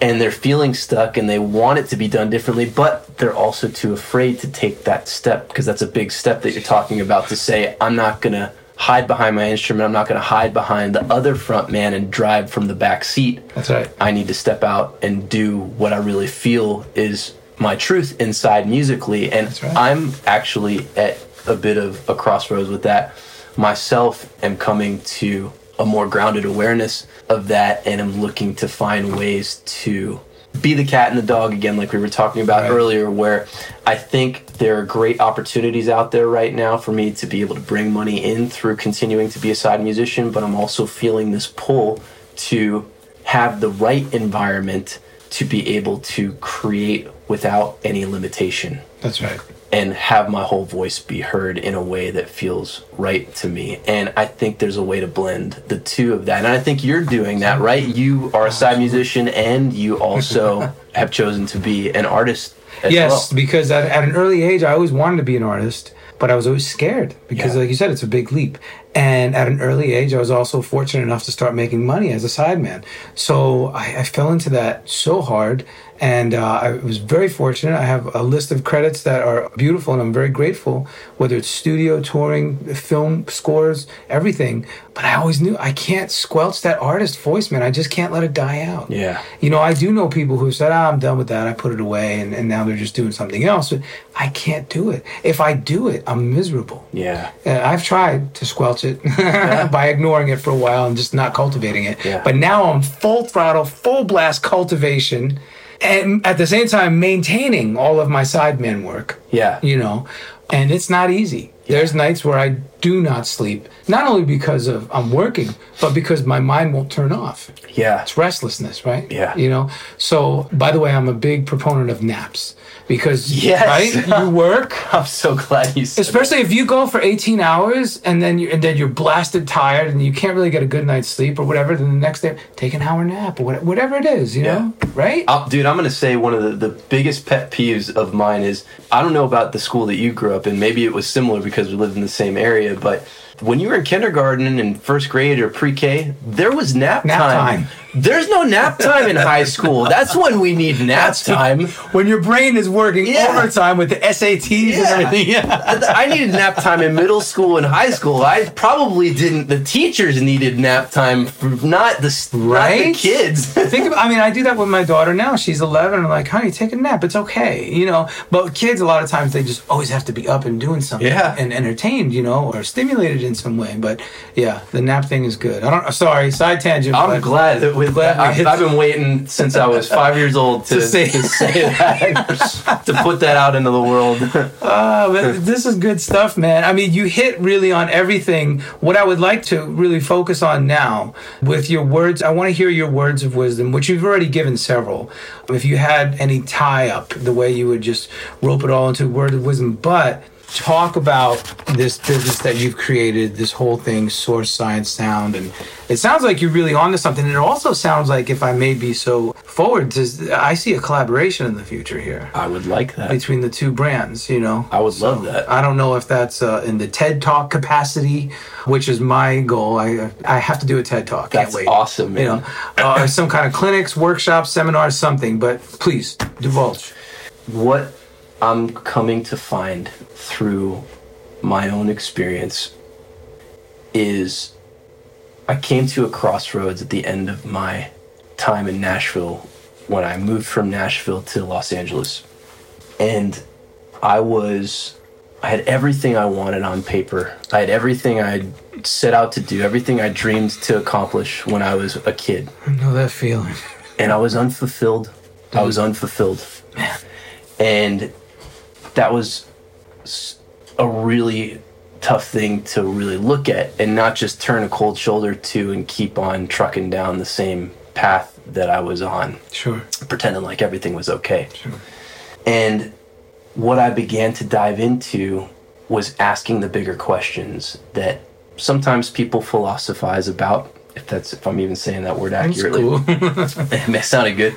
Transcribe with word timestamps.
And 0.00 0.20
they're 0.20 0.32
feeling 0.32 0.74
stuck 0.74 1.16
and 1.16 1.30
they 1.30 1.38
want 1.38 1.78
it 1.78 1.86
to 1.88 1.96
be 1.96 2.08
done 2.08 2.28
differently, 2.28 2.68
but 2.68 3.16
they're 3.18 3.34
also 3.34 3.68
too 3.68 3.92
afraid 3.92 4.40
to 4.40 4.50
take 4.50 4.84
that 4.84 5.08
step 5.08 5.48
because 5.48 5.64
that's 5.64 5.82
a 5.82 5.86
big 5.86 6.10
step 6.10 6.42
that 6.42 6.52
you're 6.52 6.62
talking 6.62 7.00
about 7.00 7.28
to 7.28 7.36
say, 7.36 7.76
I'm 7.80 7.94
not 7.94 8.20
going 8.20 8.32
to 8.34 8.52
hide 8.76 9.06
behind 9.06 9.36
my 9.36 9.50
instrument. 9.50 9.84
I'm 9.84 9.92
not 9.92 10.08
going 10.08 10.20
to 10.20 10.26
hide 10.26 10.52
behind 10.52 10.94
the 10.94 11.04
other 11.04 11.34
front 11.34 11.70
man 11.70 11.94
and 11.94 12.10
drive 12.10 12.50
from 12.50 12.66
the 12.66 12.74
back 12.74 13.04
seat. 13.04 13.48
That's 13.50 13.70
right. 13.70 13.88
I 14.00 14.10
need 14.10 14.26
to 14.28 14.34
step 14.34 14.62
out 14.64 14.98
and 15.00 15.28
do 15.28 15.58
what 15.58 15.92
I 15.92 15.98
really 15.98 16.26
feel 16.26 16.84
is 16.94 17.34
my 17.58 17.76
truth 17.76 18.20
inside 18.20 18.68
musically. 18.68 19.30
And 19.30 19.46
right. 19.62 19.76
I'm 19.76 20.12
actually 20.26 20.86
at 20.96 21.24
a 21.46 21.54
bit 21.54 21.76
of 21.76 22.06
a 22.08 22.14
crossroads 22.14 22.68
with 22.68 22.82
that 22.82 23.14
myself. 23.56 24.32
Am 24.42 24.56
coming 24.56 25.00
to 25.00 25.52
a 25.78 25.84
more 25.84 26.06
grounded 26.06 26.44
awareness 26.44 27.06
of 27.28 27.48
that, 27.48 27.86
and 27.86 28.00
I'm 28.00 28.20
looking 28.20 28.54
to 28.56 28.68
find 28.68 29.16
ways 29.16 29.56
to 29.66 30.20
be 30.60 30.74
the 30.74 30.84
cat 30.84 31.08
and 31.10 31.18
the 31.18 31.22
dog 31.26 31.52
again, 31.52 31.76
like 31.76 31.92
we 31.92 31.98
were 31.98 32.08
talking 32.08 32.40
about 32.42 32.62
Right. 32.62 32.70
earlier, 32.70 33.10
where 33.10 33.48
I 33.84 33.96
think 33.96 34.46
there 34.58 34.78
are 34.78 34.84
great 34.84 35.20
opportunities 35.20 35.88
out 35.88 36.12
there 36.12 36.28
right 36.28 36.54
now 36.54 36.76
for 36.76 36.92
me 36.92 37.10
to 37.10 37.26
be 37.26 37.40
able 37.40 37.56
to 37.56 37.60
bring 37.60 37.92
money 37.92 38.22
in 38.22 38.48
through 38.48 38.76
continuing 38.76 39.28
to 39.30 39.40
be 39.40 39.50
a 39.50 39.54
side 39.56 39.82
musician, 39.82 40.30
but 40.30 40.44
I'm 40.44 40.54
also 40.54 40.86
feeling 40.86 41.32
this 41.32 41.48
pull 41.48 42.00
to 42.36 42.88
have 43.24 43.60
the 43.60 43.68
right 43.68 44.06
environment 44.14 45.00
to 45.30 45.44
be 45.44 45.76
able 45.76 45.98
to 45.98 46.34
create 46.34 47.08
without 47.26 47.78
any 47.82 48.04
limitation 48.04 48.80
That's 49.00 49.20
right. 49.20 49.40
And 49.74 49.92
have 49.92 50.30
my 50.30 50.44
whole 50.44 50.64
voice 50.64 51.00
be 51.00 51.20
heard 51.20 51.58
in 51.58 51.74
a 51.74 51.82
way 51.82 52.10
that 52.12 52.28
feels 52.28 52.84
right 52.96 53.34
to 53.34 53.48
me. 53.48 53.80
And 53.88 54.12
I 54.16 54.24
think 54.24 54.58
there's 54.60 54.76
a 54.76 54.84
way 54.84 55.00
to 55.00 55.08
blend 55.08 55.54
the 55.66 55.80
two 55.80 56.12
of 56.14 56.26
that. 56.26 56.38
And 56.44 56.46
I 56.46 56.60
think 56.60 56.84
you're 56.84 57.02
doing 57.04 57.40
that, 57.40 57.60
right? 57.60 57.84
You 57.84 58.30
are 58.34 58.46
a 58.46 58.52
side 58.52 58.78
musician 58.78 59.26
and 59.28 59.72
you 59.72 59.98
also 60.00 60.72
have 60.94 61.10
chosen 61.10 61.46
to 61.46 61.58
be 61.58 61.90
an 61.90 62.06
artist 62.06 62.54
as 62.84 62.92
yes, 62.92 63.10
well. 63.10 63.28
because 63.34 63.70
at, 63.72 63.84
at 63.90 64.04
an 64.04 64.12
early 64.14 64.42
age, 64.42 64.62
I 64.62 64.72
always 64.72 64.92
wanted 64.92 65.16
to 65.16 65.22
be 65.24 65.36
an 65.36 65.42
artist, 65.42 65.92
but 66.20 66.30
I 66.30 66.36
was 66.36 66.46
always 66.46 66.66
scared 66.66 67.16
because, 67.26 67.54
Yeah. 67.54 67.60
like 67.62 67.68
you 67.68 67.74
said, 67.74 67.90
it's 67.90 68.02
a 68.04 68.06
big 68.06 68.30
leap. 68.30 68.58
And 68.94 69.34
at 69.34 69.48
an 69.48 69.60
early 69.60 69.92
age, 69.92 70.14
I 70.14 70.18
was 70.20 70.30
also 70.30 70.62
fortunate 70.62 71.02
enough 71.02 71.24
to 71.24 71.32
start 71.32 71.52
making 71.54 71.84
money 71.84 72.12
as 72.12 72.22
a 72.22 72.28
sideman. 72.28 72.84
So 73.16 73.66
I, 73.68 73.86
I 73.98 74.04
fell 74.04 74.30
into 74.30 74.50
that 74.50 74.88
so 74.88 75.20
hard. 75.20 75.64
And 76.00 76.34
uh, 76.34 76.58
I 76.62 76.72
was 76.72 76.98
very 76.98 77.28
fortunate. 77.28 77.78
I 77.78 77.84
have 77.84 78.14
a 78.14 78.22
list 78.22 78.50
of 78.50 78.64
credits 78.64 79.04
that 79.04 79.22
are 79.22 79.50
beautiful, 79.56 79.92
and 79.92 80.02
I'm 80.02 80.12
very 80.12 80.28
grateful, 80.28 80.88
whether 81.18 81.36
it's 81.36 81.48
studio, 81.48 82.02
touring, 82.02 82.58
film 82.74 83.26
scores, 83.28 83.86
everything. 84.08 84.66
But 84.94 85.04
I 85.04 85.14
always 85.14 85.40
knew 85.40 85.56
I 85.58 85.72
can't 85.72 86.10
squelch 86.10 86.62
that 86.62 86.78
artist 86.78 87.18
voice, 87.18 87.50
man. 87.50 87.62
I 87.62 87.72
just 87.72 87.90
can't 87.90 88.12
let 88.12 88.22
it 88.22 88.32
die 88.32 88.62
out. 88.62 88.90
Yeah. 88.90 89.22
You 89.40 89.50
know, 89.50 89.58
I 89.58 89.74
do 89.74 89.92
know 89.92 90.08
people 90.08 90.36
who 90.38 90.52
said, 90.52 90.70
ah, 90.70 90.88
I'm 90.88 91.00
done 91.00 91.18
with 91.18 91.28
that. 91.28 91.48
I 91.48 91.52
put 91.52 91.72
it 91.72 91.80
away 91.80 92.20
and, 92.20 92.32
and 92.32 92.48
now 92.48 92.62
they're 92.62 92.76
just 92.76 92.94
doing 92.94 93.10
something 93.10 93.42
else. 93.42 93.70
But 93.70 93.80
I 94.14 94.28
can't 94.28 94.68
do 94.68 94.90
it. 94.90 95.04
If 95.24 95.40
I 95.40 95.54
do 95.54 95.88
it, 95.88 96.04
I'm 96.06 96.32
miserable. 96.32 96.86
Yeah. 96.92 97.32
And 97.44 97.58
I've 97.58 97.82
tried 97.82 98.34
to 98.34 98.46
squelch 98.46 98.84
it 98.84 99.02
by 99.72 99.88
ignoring 99.88 100.28
it 100.28 100.40
for 100.40 100.50
a 100.50 100.56
while 100.56 100.86
and 100.86 100.96
just 100.96 101.12
not 101.12 101.34
cultivating 101.34 101.84
it. 101.84 102.04
Yeah. 102.04 102.22
But 102.22 102.36
now 102.36 102.72
I'm 102.72 102.80
full 102.80 103.24
throttle, 103.24 103.64
full 103.64 104.04
blast 104.04 104.44
cultivation. 104.44 105.40
And 105.84 106.26
at 106.26 106.38
the 106.38 106.46
same 106.46 106.66
time, 106.66 106.98
maintaining 106.98 107.76
all 107.76 108.00
of 108.00 108.08
my 108.08 108.22
sideman 108.22 108.82
work. 108.82 109.20
Yeah. 109.30 109.60
You 109.62 109.76
know, 109.76 110.06
and 110.50 110.70
it's 110.70 110.88
not 110.90 111.10
easy. 111.10 111.52
There's 111.66 111.94
nights 111.94 112.24
where 112.24 112.38
I 112.38 112.48
do 112.82 113.00
not 113.00 113.26
sleep, 113.26 113.68
not 113.88 114.06
only 114.06 114.24
because 114.24 114.66
of 114.66 114.90
I'm 114.92 115.10
working, 115.10 115.54
but 115.80 115.94
because 115.94 116.24
my 116.26 116.38
mind 116.38 116.74
won't 116.74 116.92
turn 116.92 117.10
off 117.10 117.50
Yeah. 117.70 118.02
it's 118.02 118.18
restlessness, 118.18 118.84
right? 118.84 119.10
Yeah. 119.10 119.34
You 119.36 119.48
know. 119.48 119.70
So, 119.96 120.48
by 120.52 120.70
the 120.72 120.80
way, 120.80 120.90
I'm 120.92 121.08
a 121.08 121.14
big 121.14 121.46
proponent 121.46 121.88
of 121.90 122.02
naps 122.02 122.54
because 122.86 123.32
Yes. 123.32 123.66
right, 123.66 124.22
you 124.24 124.30
work, 124.30 124.92
I'm 124.94 125.06
so 125.06 125.34
glad 125.34 125.76
you 125.76 125.86
said 125.86 126.02
especially 126.02 126.38
if 126.38 126.52
you 126.52 126.66
go 126.66 126.86
for 126.86 127.00
18 127.00 127.40
hours 127.40 128.00
and 128.02 128.22
then 128.22 128.38
you 128.38 128.48
and 128.50 128.62
then 128.62 128.76
you're 128.76 128.88
blasted 128.88 129.48
tired 129.48 129.88
and 129.88 130.04
you 130.04 130.12
can't 130.12 130.34
really 130.34 130.50
get 130.50 130.62
a 130.62 130.66
good 130.66 130.86
night's 130.86 131.08
sleep 131.08 131.38
or 131.38 131.44
whatever. 131.44 131.74
Then 131.76 131.88
the 131.94 131.98
next 131.98 132.20
day, 132.20 132.36
take 132.56 132.74
an 132.74 132.82
hour 132.82 133.04
nap 133.04 133.40
or 133.40 133.54
whatever 133.56 133.96
it 133.96 134.04
is, 134.06 134.36
you 134.36 134.44
Yeah. 134.44 134.58
know, 134.58 134.72
right? 134.94 135.24
Uh, 135.28 135.48
dude, 135.48 135.66
I'm 135.66 135.76
gonna 135.76 135.90
say 135.90 136.16
one 136.16 136.34
of 136.34 136.42
the, 136.42 136.50
the 136.50 136.68
biggest 136.88 137.26
pet 137.26 137.50
peeves 137.50 137.94
of 137.94 138.12
mine 138.14 138.42
is 138.42 138.64
I 138.92 139.02
don't 139.02 139.12
know 139.12 139.24
about 139.24 139.52
the 139.52 139.58
school 139.58 139.86
that 139.86 139.96
you 139.96 140.12
grew 140.12 140.34
up 140.34 140.46
in. 140.46 140.58
Maybe 140.58 140.84
it 140.84 140.92
was 140.92 141.06
similar 141.06 141.40
because 141.40 141.68
we 141.68 141.74
lived 141.76 141.96
in 141.96 142.02
the 142.02 142.08
same 142.08 142.36
area, 142.36 142.74
but 142.78 143.06
when 143.40 143.58
you 143.60 143.68
were 143.68 143.74
in 143.76 143.84
kindergarten 143.84 144.58
and 144.60 144.80
first 144.80 145.08
grade 145.08 145.40
or 145.40 145.48
pre-K, 145.48 146.14
there 146.24 146.52
was 146.52 146.74
nap, 146.76 147.04
Nap 147.04 147.18
time. 147.18 147.64
time. 147.64 147.68
There's 147.94 148.28
no 148.28 148.42
nap 148.42 148.78
time 148.78 149.08
in 149.08 149.16
high 149.16 149.44
school. 149.56 149.84
That's 149.84 150.16
when 150.16 150.40
we 150.40 150.54
need 150.54 150.80
nap 150.80 151.14
time. 151.16 151.68
when 151.92 152.06
your 152.06 152.20
brain 152.20 152.56
is 152.56 152.68
working 152.68 153.06
Yeah. 153.06 153.28
overtime 153.38 153.76
with 153.76 153.90
the 153.90 153.96
SATs 153.96 154.74
and 154.74 154.86
everything. 154.86 155.28
Yeah. 155.28 155.90
I 155.94 156.06
needed 156.06 156.32
nap 156.32 156.56
time 156.56 156.82
in 156.82 156.94
middle 156.94 157.20
school 157.20 157.56
and 157.56 157.64
high 157.66 157.90
school. 157.90 158.22
I 158.22 158.48
probably 158.50 159.14
didn't. 159.14 159.46
The 159.48 159.62
teachers 159.62 160.20
needed 160.20 160.58
nap 160.58 160.90
time, 160.90 161.26
for 161.26 161.50
not 161.64 161.98
the 162.00 162.06
s- 162.08 162.32
not 162.32 162.40
the 162.40 162.48
Right? 162.48 162.94
kids. 162.94 163.46
Think 163.74 163.86
about, 163.86 164.04
I 164.04 164.08
mean, 164.08 164.18
I 164.18 164.30
do 164.30 164.42
that 164.44 164.56
with 164.56 164.68
my 164.68 164.84
daughter 164.84 165.14
now. 165.14 165.36
She's 165.36 165.60
11. 165.60 166.00
I'm 166.00 166.08
like, 166.08 166.28
honey, 166.28 166.50
take 166.50 166.72
a 166.72 166.76
nap. 166.76 167.04
It's 167.04 167.16
okay. 167.16 167.72
You 167.72 167.86
know, 167.86 168.08
but 168.30 168.54
kids, 168.54 168.80
a 168.80 168.84
lot 168.86 169.02
of 169.02 169.10
times, 169.10 169.32
they 169.32 169.42
just 169.42 169.62
always 169.70 169.88
have 169.90 170.04
to 170.06 170.12
be 170.12 170.28
up 170.28 170.44
and 170.44 170.60
doing 170.60 170.80
something 170.80 171.06
Yeah. 171.06 171.34
and 171.38 171.52
entertained, 171.52 172.12
you 172.12 172.22
know, 172.22 172.50
or 172.52 172.62
stimulated 172.64 173.22
in 173.22 173.34
some 173.34 173.56
way. 173.56 173.76
But 173.78 174.00
yeah, 174.34 174.60
the 174.72 174.80
nap 174.82 175.04
thing 175.06 175.24
is 175.24 175.36
good. 175.36 175.62
I 175.64 175.70
don't, 175.70 175.92
sorry, 175.92 176.30
side 176.30 176.60
tangent. 176.60 176.94
I'm 176.96 177.08
but 177.08 177.22
glad 177.22 177.60
that 177.60 177.74
with 177.86 177.94
that, 177.96 178.18
I've, 178.18 178.46
I've 178.46 178.58
been 178.58 178.76
waiting 178.76 179.26
since 179.26 179.56
I 179.56 179.66
was 179.66 179.88
five 179.88 180.16
years 180.16 180.36
old 180.36 180.64
to, 180.66 180.74
To 180.80 180.80
say- 180.82 181.08
to 181.08 181.22
say 181.22 181.52
that, 181.62 182.82
to 182.86 182.94
put 183.02 183.20
that 183.20 183.36
out 183.36 183.54
into 183.56 183.70
the 183.70 183.82
world. 183.82 184.22
Uh, 184.62 185.12
but 185.12 185.44
this 185.44 185.66
is 185.66 185.76
good 185.76 186.00
stuff, 186.00 186.36
man. 186.36 186.64
I 186.64 186.72
mean, 186.72 186.92
you 186.92 187.04
hit 187.04 187.38
really 187.40 187.72
on 187.72 187.88
everything. 187.90 188.60
What 188.80 188.96
I 188.96 189.04
would 189.04 189.20
like 189.20 189.42
to 189.44 189.64
really 189.64 190.00
focus 190.00 190.42
on 190.42 190.66
now 190.66 191.14
with 191.42 191.70
your 191.70 191.84
words, 191.84 192.22
I 192.22 192.30
want 192.30 192.48
to 192.48 192.52
hear 192.52 192.68
your 192.68 192.90
words 192.90 193.22
of 193.22 193.34
wisdom, 193.36 193.72
which 193.72 193.88
you've 193.88 194.04
already 194.04 194.28
given 194.28 194.56
several. 194.56 195.10
If 195.48 195.64
you 195.64 195.76
had 195.76 196.14
any 196.20 196.40
tie 196.42 196.88
up, 196.88 197.10
the 197.10 197.32
way 197.32 197.52
you 197.52 197.68
would 197.68 197.82
just 197.82 198.08
rope 198.42 198.64
it 198.64 198.70
all 198.70 198.88
into 198.88 199.04
a 199.04 199.08
word 199.08 199.34
of 199.34 199.44
wisdom, 199.44 199.72
but 199.74 200.22
talk 200.48 200.96
about 200.96 201.36
this 201.74 201.98
business 201.98 202.38
that 202.40 202.56
you've 202.56 202.76
created, 202.76 203.36
this 203.36 203.52
whole 203.52 203.76
thing, 203.76 204.08
Source 204.08 204.50
Science 204.50 204.88
Sound, 204.90 205.34
and 205.34 205.52
it 205.88 205.96
sounds 205.96 206.22
like 206.22 206.40
you're 206.40 206.50
really 206.50 206.74
onto 206.74 206.96
something. 206.96 207.24
And 207.24 207.32
it 207.34 207.38
also 207.38 207.72
sounds 207.72 208.08
like, 208.08 208.30
if 208.30 208.42
I 208.42 208.52
may 208.52 208.74
be 208.74 208.92
so 208.92 209.32
forward, 209.32 209.90
to, 209.92 210.30
I 210.32 210.54
see 210.54 210.74
a 210.74 210.80
collaboration 210.80 211.46
in 211.46 211.54
the 211.54 211.64
future 211.64 211.98
here 212.00 212.30
I 212.34 212.46
would 212.46 212.66
like 212.66 212.94
that. 212.96 213.10
between 213.10 213.40
the 213.40 213.50
two 213.50 213.72
brands, 213.72 214.28
you 214.30 214.40
know. 214.40 214.66
I 214.70 214.80
would 214.80 214.98
love 215.00 215.24
that. 215.24 215.48
I 215.50 215.60
don't 215.60 215.76
know 215.76 215.96
if 215.96 216.06
that's 216.06 216.42
uh, 216.42 216.62
in 216.66 216.78
the 216.78 216.86
TED 216.88 217.20
Talk 217.20 217.50
capacity, 217.50 218.30
which 218.66 218.88
is 218.88 219.00
my 219.00 219.40
goal. 219.40 219.78
I 219.78 220.10
I 220.24 220.38
have 220.38 220.58
to 220.60 220.66
do 220.66 220.78
a 220.78 220.82
TED 220.82 221.06
Talk. 221.06 221.30
Can't 221.32 221.44
That's 221.46 221.54
wait. 221.56 221.66
awesome, 221.66 222.16
You 222.16 222.28
man. 222.28 222.42
know, 222.78 222.84
uh, 222.84 223.02
or 223.02 223.08
some 223.08 223.28
kind 223.28 223.46
of 223.46 223.52
clinics, 223.52 223.96
workshops, 223.96 224.50
seminars, 224.50 224.96
something. 224.96 225.38
But 225.38 225.60
please 225.60 226.16
divulge. 226.40 226.92
What 227.46 227.92
I'm 228.42 228.70
coming 228.70 229.22
to 229.24 229.36
find 229.36 229.88
through 229.88 230.82
my 231.42 231.68
own 231.68 231.88
experience 231.88 232.74
is 233.92 234.52
I 235.48 235.56
came 235.56 235.86
to 235.88 236.04
a 236.04 236.10
crossroads 236.10 236.82
at 236.82 236.90
the 236.90 237.06
end 237.06 237.28
of 237.28 237.44
my 237.44 237.90
time 238.36 238.66
in 238.66 238.80
Nashville 238.80 239.46
when 239.86 240.04
I 240.04 240.16
moved 240.16 240.46
from 240.46 240.70
Nashville 240.70 241.22
to 241.22 241.44
Los 241.44 241.72
Angeles. 241.72 242.24
And 242.98 243.42
I 244.02 244.20
was 244.20 244.98
I 245.42 245.48
had 245.48 245.60
everything 245.60 246.16
I 246.16 246.24
wanted 246.24 246.62
on 246.62 246.82
paper. 246.82 247.36
I 247.52 247.60
had 247.60 247.68
everything 247.68 248.18
I 248.18 248.46
set 248.82 249.12
out 249.12 249.32
to 249.32 249.40
do, 249.40 249.60
everything 249.60 250.00
I 250.00 250.08
dreamed 250.08 250.52
to 250.62 250.78
accomplish 250.78 251.46
when 251.46 251.62
I 251.62 251.74
was 251.74 251.96
a 251.96 252.12
kid. 252.14 252.48
I 252.66 252.70
know 252.76 252.94
that 252.94 253.10
feeling. 253.10 253.54
And 253.98 254.10
I 254.10 254.16
was 254.16 254.34
unfulfilled. 254.34 255.12
I 255.52 255.62
was 255.62 255.78
unfulfilled. 255.78 256.42
Man. 256.74 256.98
And 257.58 258.12
that 258.94 259.12
was 259.12 259.46
a 260.78 260.86
really 260.86 261.60
tough 262.00 262.26
thing 262.26 262.62
to 262.62 262.82
really 262.82 263.16
look 263.16 263.48
at 263.48 263.70
and 263.80 263.94
not 263.94 264.14
just 264.14 264.40
turn 264.40 264.62
a 264.62 264.68
cold 264.68 264.98
shoulder 264.98 265.34
to 265.34 265.72
and 265.72 265.88
keep 265.88 266.18
on 266.18 266.46
trucking 266.46 266.90
down 266.90 267.18
the 267.18 267.24
same 267.24 267.70
path 267.94 268.38
that 268.46 268.68
I 268.68 268.80
was 268.80 269.00
on 269.00 269.38
Sure. 269.52 269.80
pretending 270.08 270.42
like 270.42 270.60
everything 270.60 270.94
was 270.94 271.08
okay. 271.08 271.48
And 272.46 272.92
what 273.54 273.78
I 273.78 273.90
began 273.90 274.32
to 274.34 274.44
dive 274.44 274.80
into 274.80 275.48
was 275.88 276.14
asking 276.18 276.60
the 276.60 276.68
bigger 276.68 276.94
questions 276.94 277.78
that 277.94 278.20
sometimes 278.56 279.10
people 279.10 279.40
philosophize 279.40 280.28
about. 280.28 280.74
If 280.94 281.06
that's 281.06 281.32
if 281.32 281.46
I'm 281.46 281.60
even 281.60 281.76
saying 281.76 282.04
that 282.04 282.18
word 282.18 282.32
accurately, 282.32 282.82
cool. 282.82 283.02
it 283.06 284.04
sounded 284.04 284.36
good. 284.36 284.56